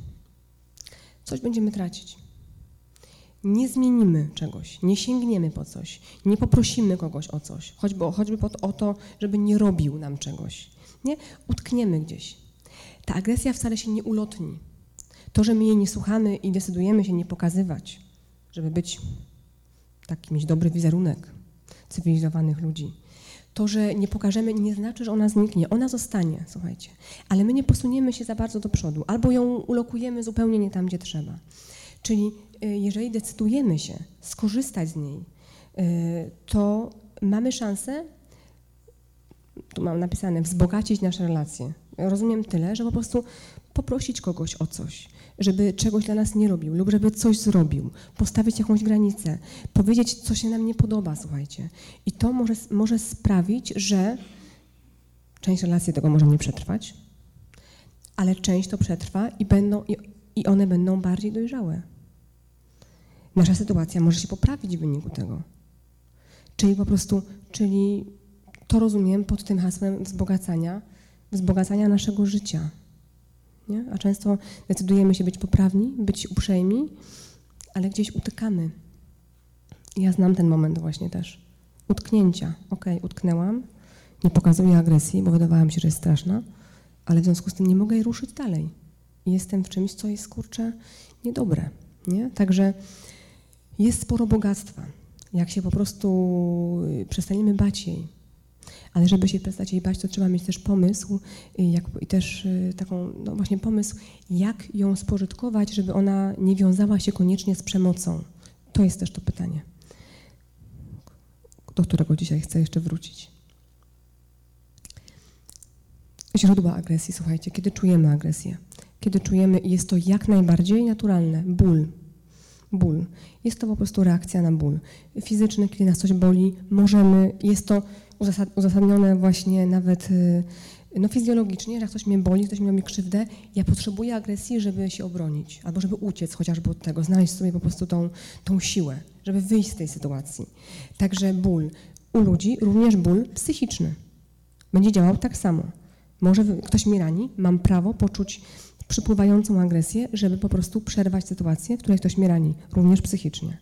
Coś 1.24 1.40
będziemy 1.40 1.72
tracić 1.72 2.21
nie 3.44 3.68
zmienimy 3.68 4.28
czegoś, 4.34 4.82
nie 4.82 4.96
sięgniemy 4.96 5.50
po 5.50 5.64
coś, 5.64 6.00
nie 6.24 6.36
poprosimy 6.36 6.96
kogoś 6.96 7.28
o 7.28 7.40
coś, 7.40 7.72
choćby, 7.76 8.04
choćby 8.12 8.38
o 8.62 8.72
to, 8.72 8.94
żeby 9.20 9.38
nie 9.38 9.58
robił 9.58 9.98
nam 9.98 10.18
czegoś. 10.18 10.70
Nie? 11.04 11.16
Utkniemy 11.48 12.00
gdzieś. 12.00 12.36
Ta 13.04 13.14
agresja 13.14 13.52
wcale 13.52 13.76
się 13.76 13.90
nie 13.90 14.02
ulotni. 14.02 14.58
To, 15.32 15.44
że 15.44 15.54
my 15.54 15.64
jej 15.64 15.76
nie 15.76 15.86
słuchamy 15.86 16.36
i 16.36 16.52
decydujemy 16.52 17.04
się 17.04 17.12
nie 17.12 17.24
pokazywać, 17.24 18.00
żeby 18.52 18.70
być 18.70 19.00
taki, 20.06 20.34
mieć 20.34 20.46
dobry 20.46 20.70
wizerunek 20.70 21.30
cywilizowanych 21.88 22.60
ludzi. 22.60 22.92
To, 23.54 23.68
że 23.68 23.94
nie 23.94 24.08
pokażemy, 24.08 24.54
nie 24.54 24.74
znaczy, 24.74 25.04
że 25.04 25.12
ona 25.12 25.28
zniknie. 25.28 25.70
Ona 25.70 25.88
zostanie, 25.88 26.44
słuchajcie. 26.48 26.90
Ale 27.28 27.44
my 27.44 27.52
nie 27.52 27.64
posuniemy 27.64 28.12
się 28.12 28.24
za 28.24 28.34
bardzo 28.34 28.60
do 28.60 28.68
przodu, 28.68 29.04
albo 29.06 29.30
ją 29.30 29.56
ulokujemy 29.56 30.22
zupełnie 30.22 30.58
nie 30.58 30.70
tam, 30.70 30.86
gdzie 30.86 30.98
trzeba. 30.98 31.38
Czyli 32.02 32.32
jeżeli 32.66 33.10
decydujemy 33.10 33.78
się 33.78 33.94
skorzystać 34.20 34.88
z 34.88 34.96
niej, 34.96 35.24
y, 35.78 36.30
to 36.46 36.90
mamy 37.22 37.52
szansę, 37.52 38.04
tu 39.74 39.82
mam 39.82 40.00
napisane, 40.00 40.42
wzbogacić 40.42 41.00
nasze 41.00 41.28
relacje. 41.28 41.72
Rozumiem 41.98 42.44
tyle, 42.44 42.76
że 42.76 42.84
po 42.84 42.92
prostu 42.92 43.24
poprosić 43.72 44.20
kogoś 44.20 44.54
o 44.54 44.66
coś, 44.66 45.08
żeby 45.38 45.72
czegoś 45.72 46.04
dla 46.04 46.14
nas 46.14 46.34
nie 46.34 46.48
robił 46.48 46.74
lub 46.74 46.90
żeby 46.90 47.10
coś 47.10 47.38
zrobił, 47.38 47.90
postawić 48.16 48.58
jakąś 48.58 48.84
granicę, 48.84 49.38
powiedzieć, 49.72 50.14
co 50.14 50.34
się 50.34 50.48
nam 50.48 50.66
nie 50.66 50.74
podoba, 50.74 51.16
słuchajcie. 51.16 51.68
I 52.06 52.12
to 52.12 52.32
może, 52.32 52.54
może 52.70 52.98
sprawić, 52.98 53.72
że 53.76 54.16
część 55.40 55.62
relacji 55.62 55.92
tego 55.92 56.10
może 56.10 56.26
nie 56.26 56.38
przetrwać, 56.38 56.94
ale 58.16 58.34
część 58.34 58.68
to 58.68 58.78
przetrwa 58.78 59.28
i, 59.28 59.44
będą, 59.44 59.84
i, 59.84 59.96
i 60.36 60.46
one 60.46 60.66
będą 60.66 61.00
bardziej 61.00 61.32
dojrzałe 61.32 61.82
nasza 63.36 63.54
sytuacja 63.54 64.00
może 64.00 64.20
się 64.20 64.28
poprawić 64.28 64.76
w 64.76 64.80
wyniku 64.80 65.10
tego. 65.10 65.42
Czyli 66.56 66.76
po 66.76 66.86
prostu, 66.86 67.22
czyli 67.52 68.04
to 68.66 68.78
rozumiem 68.78 69.24
pod 69.24 69.44
tym 69.44 69.58
hasłem 69.58 70.04
wzbogacania, 70.04 70.82
wzbogacania 71.32 71.88
naszego 71.88 72.26
życia. 72.26 72.70
Nie? 73.68 73.84
A 73.92 73.98
często 73.98 74.38
decydujemy 74.68 75.14
się 75.14 75.24
być 75.24 75.38
poprawni, 75.38 75.94
być 75.98 76.30
uprzejmi, 76.30 76.88
ale 77.74 77.90
gdzieś 77.90 78.14
utykamy. 78.14 78.70
Ja 79.96 80.12
znam 80.12 80.34
ten 80.34 80.48
moment 80.48 80.78
właśnie 80.78 81.10
też. 81.10 81.46
Utknięcia. 81.88 82.54
Okay, 82.70 83.00
utknęłam, 83.02 83.62
nie 84.24 84.30
pokazuję 84.30 84.78
agresji, 84.78 85.22
bo 85.22 85.30
wydawałam 85.30 85.70
się, 85.70 85.80
że 85.80 85.88
jest 85.88 85.98
straszna, 85.98 86.42
ale 87.04 87.20
w 87.20 87.24
związku 87.24 87.50
z 87.50 87.54
tym 87.54 87.66
nie 87.66 87.76
mogę 87.76 87.96
jej 87.96 88.04
ruszyć 88.04 88.32
dalej. 88.32 88.68
Jestem 89.26 89.64
w 89.64 89.68
czymś, 89.68 89.94
co 89.94 90.08
jest, 90.08 90.28
kurczę, 90.28 90.72
niedobre. 91.24 91.70
Nie? 92.06 92.30
Także 92.30 92.74
jest 93.82 94.02
sporo 94.02 94.26
bogactwa. 94.26 94.86
Jak 95.32 95.50
się 95.50 95.62
po 95.62 95.70
prostu 95.70 96.08
y, 97.02 97.06
przestaniemy 97.06 97.54
bać 97.54 97.86
jej, 97.86 98.06
ale 98.92 99.08
żeby 99.08 99.28
się 99.28 99.40
przestać 99.40 99.72
jej 99.72 99.82
bać, 99.82 99.98
to 99.98 100.08
trzeba 100.08 100.28
mieć 100.28 100.42
też 100.42 100.58
pomysł 100.58 101.20
y, 101.58 101.62
jak, 101.62 101.84
i 102.00 102.06
też 102.06 102.44
y, 102.44 102.74
taką, 102.76 103.12
no 103.24 103.36
właśnie 103.36 103.58
pomysł, 103.58 103.96
jak 104.30 104.74
ją 104.74 104.96
spożytkować, 104.96 105.74
żeby 105.74 105.94
ona 105.94 106.34
nie 106.38 106.56
wiązała 106.56 107.00
się 107.00 107.12
koniecznie 107.12 107.54
z 107.54 107.62
przemocą. 107.62 108.24
To 108.72 108.84
jest 108.84 109.00
też 109.00 109.10
to 109.10 109.20
pytanie, 109.20 109.62
do 111.74 111.82
którego 111.82 112.16
dzisiaj 112.16 112.40
chcę 112.40 112.60
jeszcze 112.60 112.80
wrócić. 112.80 113.30
Źródła 116.38 116.74
agresji, 116.74 117.14
słuchajcie, 117.14 117.50
kiedy 117.50 117.70
czujemy 117.70 118.10
agresję, 118.10 118.56
kiedy 119.00 119.20
czujemy, 119.20 119.60
jest 119.64 119.88
to 119.88 119.96
jak 120.06 120.28
najbardziej 120.28 120.84
naturalne, 120.84 121.42
ból, 121.46 121.88
ból. 122.72 123.04
Jest 123.44 123.60
to 123.60 123.66
po 123.66 123.76
prostu 123.76 124.04
reakcja 124.04 124.42
na 124.42 124.52
ból. 124.52 124.80
Fizyczny, 125.22 125.68
kiedy 125.68 125.84
nas 125.84 125.98
coś 125.98 126.12
boli, 126.12 126.54
możemy, 126.70 127.32
jest 127.42 127.68
to 127.68 127.82
uzasadnione 128.56 129.16
właśnie 129.16 129.66
nawet 129.66 130.10
y, 130.10 130.44
no, 130.96 131.08
fizjologicznie, 131.08 131.74
że 131.74 131.80
jak 131.80 131.90
ktoś 131.90 132.06
mnie 132.06 132.18
boli, 132.18 132.46
ktoś 132.46 132.60
mi 132.60 132.82
krzywdę, 132.82 133.26
ja 133.54 133.64
potrzebuję 133.64 134.16
agresji, 134.16 134.60
żeby 134.60 134.90
się 134.90 135.04
obronić, 135.04 135.60
albo 135.64 135.80
żeby 135.80 135.94
uciec 135.94 136.34
chociażby 136.34 136.70
od 136.70 136.82
tego, 136.82 137.04
znaleźć 137.04 137.32
sobie 137.32 137.52
po 137.52 137.60
prostu 137.60 137.86
tą, 137.86 138.08
tą 138.44 138.60
siłę, 138.60 139.00
żeby 139.24 139.40
wyjść 139.40 139.70
z 139.70 139.74
tej 139.74 139.88
sytuacji. 139.88 140.46
Także 140.98 141.34
ból 141.34 141.70
u 142.12 142.20
ludzi, 142.20 142.56
również 142.60 142.96
ból 142.96 143.28
psychiczny, 143.34 143.94
będzie 144.72 144.92
działał 144.92 145.16
tak 145.16 145.36
samo. 145.36 145.62
Może 146.20 146.44
ktoś 146.44 146.86
mnie 146.86 146.98
rani, 146.98 147.28
mam 147.36 147.58
prawo 147.58 147.94
poczuć 147.94 148.40
przypływającą 148.92 149.60
agresję, 149.60 150.08
żeby 150.12 150.38
po 150.38 150.48
prostu 150.48 150.80
przerwać 150.80 151.28
sytuację, 151.28 151.76
w 151.76 151.80
której 151.80 151.98
ktoś 151.98 152.16
mnie 152.16 152.28
rani, 152.28 152.54
również 152.72 153.02
psychicznie. 153.02 153.58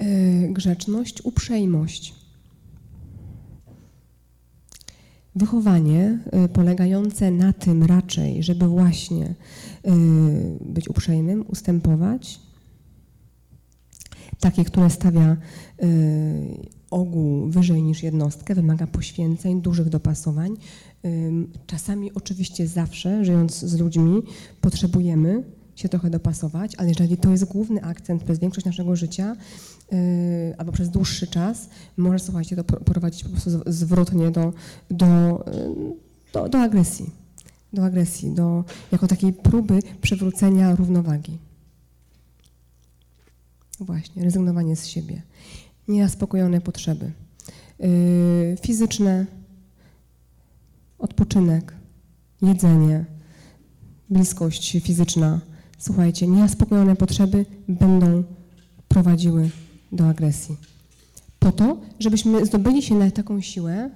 Yy, 0.00 0.52
grzeczność, 0.52 1.22
uprzejmość. 1.24 2.14
Wychowanie 5.34 6.18
yy, 6.32 6.48
polegające 6.48 7.30
na 7.30 7.52
tym 7.52 7.82
raczej, 7.82 8.42
żeby 8.42 8.68
właśnie 8.68 9.34
yy, 9.84 9.92
być 10.60 10.88
uprzejmym, 10.88 11.44
ustępować, 11.48 12.40
takie, 14.40 14.64
które 14.64 14.90
stawia 14.90 15.36
ogół 16.90 17.50
wyżej 17.50 17.82
niż 17.82 18.02
jednostkę, 18.02 18.54
wymaga 18.54 18.86
poświęceń, 18.86 19.62
dużych 19.62 19.88
dopasowań, 19.88 20.56
Czasami, 21.66 22.12
oczywiście 22.14 22.66
zawsze, 22.66 23.24
żyjąc 23.24 23.58
z 23.58 23.78
ludźmi, 23.78 24.22
potrzebujemy 24.60 25.42
się 25.74 25.88
trochę 25.88 26.10
dopasować, 26.10 26.74
ale 26.76 26.88
jeżeli 26.88 27.16
to 27.16 27.30
jest 27.30 27.44
główny 27.44 27.82
akcent 27.84 28.24
przez 28.24 28.38
większość 28.38 28.66
naszego 28.66 28.96
życia 28.96 29.36
y, 29.92 30.54
albo 30.58 30.72
przez 30.72 30.90
dłuższy 30.90 31.26
czas, 31.26 31.68
może, 31.96 32.18
słuchajcie, 32.18 32.56
to 32.56 32.64
prowadzić 32.64 33.24
po 33.24 33.30
prostu 33.30 33.50
zwrotnie 33.66 34.30
do, 34.30 34.52
do, 34.90 35.44
y, 35.48 36.32
do, 36.32 36.48
do 36.48 36.58
agresji. 36.58 37.10
Do 37.72 37.84
agresji, 37.84 38.30
do, 38.30 38.64
jako 38.92 39.06
takiej 39.06 39.32
próby 39.32 39.80
przywrócenia 40.02 40.76
równowagi. 40.76 41.38
Właśnie, 43.80 44.24
rezygnowanie 44.24 44.76
z 44.76 44.86
siebie. 44.86 45.22
Niezaspokojone 45.88 46.60
potrzeby. 46.60 47.12
Yy, 47.78 48.56
fizyczne, 48.62 49.26
odpoczynek, 51.02 51.74
jedzenie, 52.42 53.04
bliskość 54.10 54.76
fizyczna. 54.80 55.40
Słuchajcie, 55.78 56.26
niezaspokojone 56.26 56.96
potrzeby 56.96 57.46
będą 57.68 58.24
prowadziły 58.88 59.50
do 59.92 60.08
agresji. 60.08 60.56
Po 61.38 61.52
to, 61.52 61.80
żebyśmy 61.98 62.46
zdobyli 62.46 62.82
się 62.82 62.94
na 62.94 63.10
taką 63.10 63.40
siłę, 63.40 63.90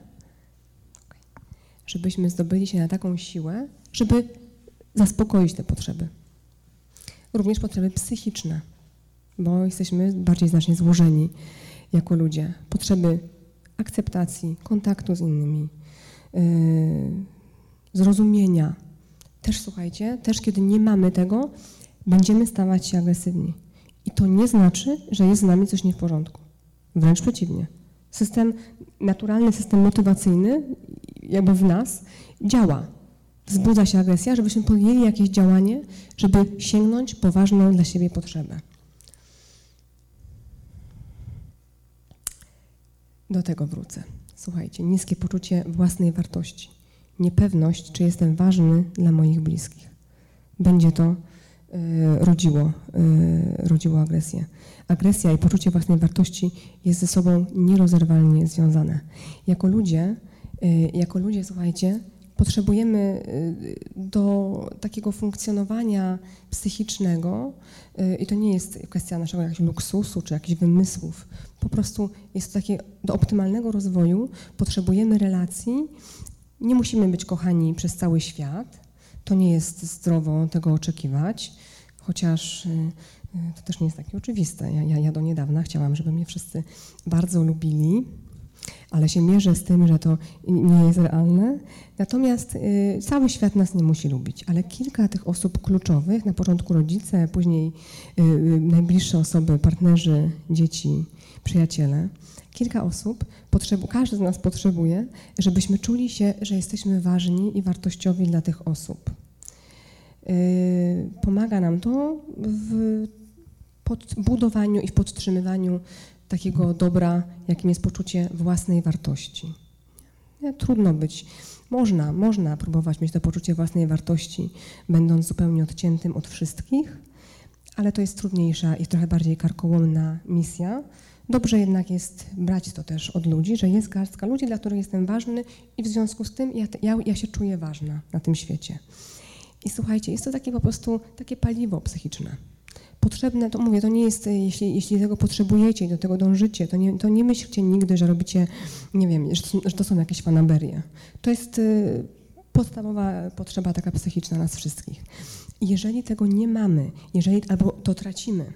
żebyśmy 1.86 2.30
zdobyli 2.30 2.66
się 2.66 2.78
na 2.78 2.88
taką 2.88 3.16
siłę, 3.16 3.68
żeby 3.92 4.28
zaspokoić 4.94 5.54
te 5.54 5.64
potrzeby. 5.64 6.08
Również 7.32 7.60
potrzeby 7.60 7.90
psychiczne, 7.90 8.60
bo 9.38 9.64
jesteśmy 9.64 10.12
bardziej 10.12 10.48
znacznie 10.48 10.74
złożeni 10.74 11.28
jako 11.92 12.14
ludzie. 12.14 12.54
Potrzeby 12.70 13.18
akceptacji, 13.76 14.56
kontaktu 14.62 15.14
z 15.14 15.20
innymi, 15.20 15.68
zrozumienia. 17.92 18.74
Też 19.42 19.60
słuchajcie, 19.60 20.18
też 20.22 20.40
kiedy 20.40 20.60
nie 20.60 20.80
mamy 20.80 21.12
tego, 21.12 21.50
będziemy 22.06 22.46
stawać 22.46 22.86
się 22.86 22.98
agresywni. 22.98 23.54
I 24.04 24.10
to 24.10 24.26
nie 24.26 24.48
znaczy, 24.48 24.96
że 25.10 25.26
jest 25.26 25.40
z 25.40 25.44
nami 25.44 25.66
coś 25.66 25.84
nie 25.84 25.92
w 25.92 25.96
porządku. 25.96 26.40
Wręcz 26.96 27.22
przeciwnie. 27.22 27.66
System, 28.10 28.52
naturalny 29.00 29.52
system 29.52 29.80
motywacyjny, 29.80 30.62
jakby 31.22 31.54
w 31.54 31.62
nas, 31.62 32.04
działa. 32.44 32.86
Wzbudza 33.46 33.86
się 33.86 33.98
agresja, 33.98 34.36
żebyśmy 34.36 34.62
podjęli 34.62 35.02
jakieś 35.02 35.28
działanie, 35.28 35.82
żeby 36.16 36.46
sięgnąć 36.58 37.14
po 37.14 37.32
ważną 37.32 37.72
dla 37.72 37.84
siebie 37.84 38.10
potrzebę. 38.10 38.60
Do 43.30 43.42
tego 43.42 43.66
wrócę. 43.66 44.02
Słuchajcie, 44.36 44.82
niskie 44.82 45.16
poczucie 45.16 45.64
własnej 45.66 46.12
wartości, 46.12 46.70
niepewność, 47.18 47.92
czy 47.92 48.02
jestem 48.02 48.36
ważny 48.36 48.84
dla 48.94 49.12
moich 49.12 49.40
bliskich. 49.40 49.90
Będzie 50.60 50.92
to 50.92 51.10
y, 51.10 51.16
rodziło, 52.24 52.60
y, 52.60 53.68
rodziło 53.68 54.00
agresję. 54.00 54.44
Agresja 54.88 55.32
i 55.32 55.38
poczucie 55.38 55.70
własnej 55.70 55.98
wartości 55.98 56.50
jest 56.84 57.00
ze 57.00 57.06
sobą 57.06 57.46
nierozerwalnie 57.54 58.46
związane. 58.46 59.00
Jako 59.46 59.66
ludzie, 59.66 60.16
y, 60.62 60.90
jako 60.94 61.18
ludzie, 61.18 61.44
słuchajcie, 61.44 62.00
potrzebujemy 62.36 63.22
do 63.96 64.70
takiego 64.80 65.12
funkcjonowania 65.12 66.18
psychicznego, 66.50 67.52
i 68.18 68.26
to 68.26 68.34
nie 68.34 68.52
jest 68.52 68.78
kwestia 68.90 69.18
naszego 69.18 69.42
jakiegoś 69.42 69.66
luksusu 69.66 70.22
czy 70.22 70.34
jakichś 70.34 70.60
wymysłów, 70.60 71.26
po 71.60 71.68
prostu 71.68 72.10
jest 72.34 72.52
to 72.52 72.58
takie, 72.58 72.78
do 73.04 73.14
optymalnego 73.14 73.72
rozwoju 73.72 74.28
potrzebujemy 74.56 75.18
relacji. 75.18 75.88
Nie 76.60 76.74
musimy 76.74 77.08
być 77.08 77.24
kochani 77.24 77.74
przez 77.74 77.96
cały 77.96 78.20
świat. 78.20 78.80
To 79.24 79.34
nie 79.34 79.52
jest 79.52 79.82
zdrowo 79.82 80.46
tego 80.46 80.72
oczekiwać, 80.72 81.52
chociaż 82.00 82.66
y, 82.66 82.68
y, 82.68 83.52
to 83.56 83.62
też 83.62 83.80
nie 83.80 83.86
jest 83.86 83.96
takie 83.96 84.16
oczywiste. 84.16 84.72
Ja, 84.72 84.82
ja, 84.82 84.98
ja 84.98 85.12
do 85.12 85.20
niedawna 85.20 85.62
chciałam, 85.62 85.96
żeby 85.96 86.12
mnie 86.12 86.26
wszyscy 86.26 86.64
bardzo 87.06 87.42
lubili, 87.42 88.06
ale 88.90 89.08
się 89.08 89.20
mierzę 89.20 89.54
z 89.54 89.64
tym, 89.64 89.88
że 89.88 89.98
to 89.98 90.18
nie 90.48 90.84
jest 90.84 90.98
realne. 90.98 91.58
Natomiast 91.98 92.54
y, 92.54 92.98
cały 93.02 93.28
świat 93.28 93.56
nas 93.56 93.74
nie 93.74 93.82
musi 93.82 94.08
lubić, 94.08 94.44
ale 94.46 94.62
kilka 94.62 95.08
tych 95.08 95.28
osób 95.28 95.62
kluczowych, 95.62 96.24
na 96.24 96.32
początku 96.32 96.74
rodzice, 96.74 97.28
później 97.28 97.72
y, 98.18 98.22
y, 98.22 98.60
najbliższe 98.60 99.18
osoby, 99.18 99.58
partnerzy, 99.58 100.30
dzieci, 100.50 101.04
przyjaciele, 101.44 102.08
kilka 102.52 102.84
osób, 102.84 103.24
potrzebu, 103.50 103.86
każdy 103.86 104.16
z 104.16 104.20
nas 104.20 104.38
potrzebuje, 104.38 105.06
żebyśmy 105.38 105.78
czuli 105.78 106.08
się, 106.08 106.34
że 106.42 106.54
jesteśmy 106.54 107.00
ważni 107.00 107.58
i 107.58 107.62
wartościowi 107.62 108.26
dla 108.26 108.40
tych 108.40 108.68
osób. 108.68 109.10
Pomaga 111.22 111.60
nam 111.60 111.80
to 111.80 112.16
w 112.36 113.06
budowaniu 114.16 114.80
i 114.80 114.88
w 114.88 114.92
podtrzymywaniu 114.92 115.80
takiego 116.28 116.74
dobra, 116.74 117.22
jakim 117.48 117.68
jest 117.68 117.82
poczucie 117.82 118.28
własnej 118.34 118.82
wartości. 118.82 119.54
Nie, 120.42 120.52
trudno 120.52 120.94
być. 120.94 121.26
Można, 121.70 122.12
można 122.12 122.56
próbować 122.56 123.00
mieć 123.00 123.12
to 123.12 123.20
poczucie 123.20 123.54
własnej 123.54 123.86
wartości, 123.86 124.50
będąc 124.88 125.26
zupełnie 125.26 125.62
odciętym 125.62 126.16
od 126.16 126.28
wszystkich, 126.28 126.96
ale 127.76 127.92
to 127.92 128.00
jest 128.00 128.18
trudniejsza 128.18 128.76
i 128.76 128.86
trochę 128.86 129.06
bardziej 129.06 129.36
karkołomna 129.36 130.18
misja, 130.26 130.82
Dobrze 131.28 131.58
jednak 131.58 131.90
jest 131.90 132.26
brać 132.36 132.72
to 132.72 132.84
też 132.84 133.10
od 133.10 133.26
ludzi, 133.26 133.56
że 133.56 133.68
jest 133.68 133.88
garstka 133.88 134.26
ludzi, 134.26 134.46
dla 134.46 134.58
których 134.58 134.78
jestem 134.78 135.06
ważny 135.06 135.44
i 135.76 135.82
w 135.82 135.86
związku 135.86 136.24
z 136.24 136.34
tym 136.34 136.52
ja, 136.52 136.66
ja, 136.82 136.96
ja 137.06 137.14
się 137.14 137.28
czuję 137.28 137.58
ważna 137.58 138.00
na 138.12 138.20
tym 138.20 138.34
świecie. 138.34 138.78
I 139.64 139.70
słuchajcie, 139.70 140.12
jest 140.12 140.24
to 140.24 140.32
takie 140.32 140.52
po 140.52 140.60
prostu 140.60 141.00
takie 141.16 141.36
paliwo 141.36 141.80
psychiczne. 141.80 142.36
Potrzebne, 143.06 143.50
to 143.50 143.58
mówię, 143.58 143.80
to 143.80 143.88
nie 143.88 144.02
jest, 144.02 144.26
jeśli, 144.26 144.74
jeśli 144.74 145.00
tego 145.00 145.16
potrzebujecie 145.16 145.84
i 145.84 145.88
do 145.88 145.98
tego 145.98 146.16
dążycie, 146.16 146.68
to 146.68 146.76
nie, 146.76 146.98
to 146.98 147.08
nie 147.08 147.24
myślcie 147.24 147.62
nigdy, 147.62 147.96
że 147.96 148.06
robicie, 148.06 148.46
nie 148.94 149.08
wiem, 149.08 149.34
że, 149.34 149.42
że 149.64 149.76
to 149.76 149.84
są 149.84 149.98
jakieś 149.98 150.22
fanaberie. 150.22 150.82
To 151.20 151.30
jest 151.30 151.58
y, 151.58 152.04
podstawowa 152.52 153.30
potrzeba 153.30 153.72
taka 153.72 153.90
psychiczna 153.90 154.38
nas 154.38 154.56
wszystkich. 154.56 155.04
Jeżeli 155.60 156.02
tego 156.02 156.26
nie 156.26 156.48
mamy, 156.48 156.90
jeżeli 157.14 157.42
albo 157.48 157.72
to 157.72 157.94
tracimy, 157.94 158.52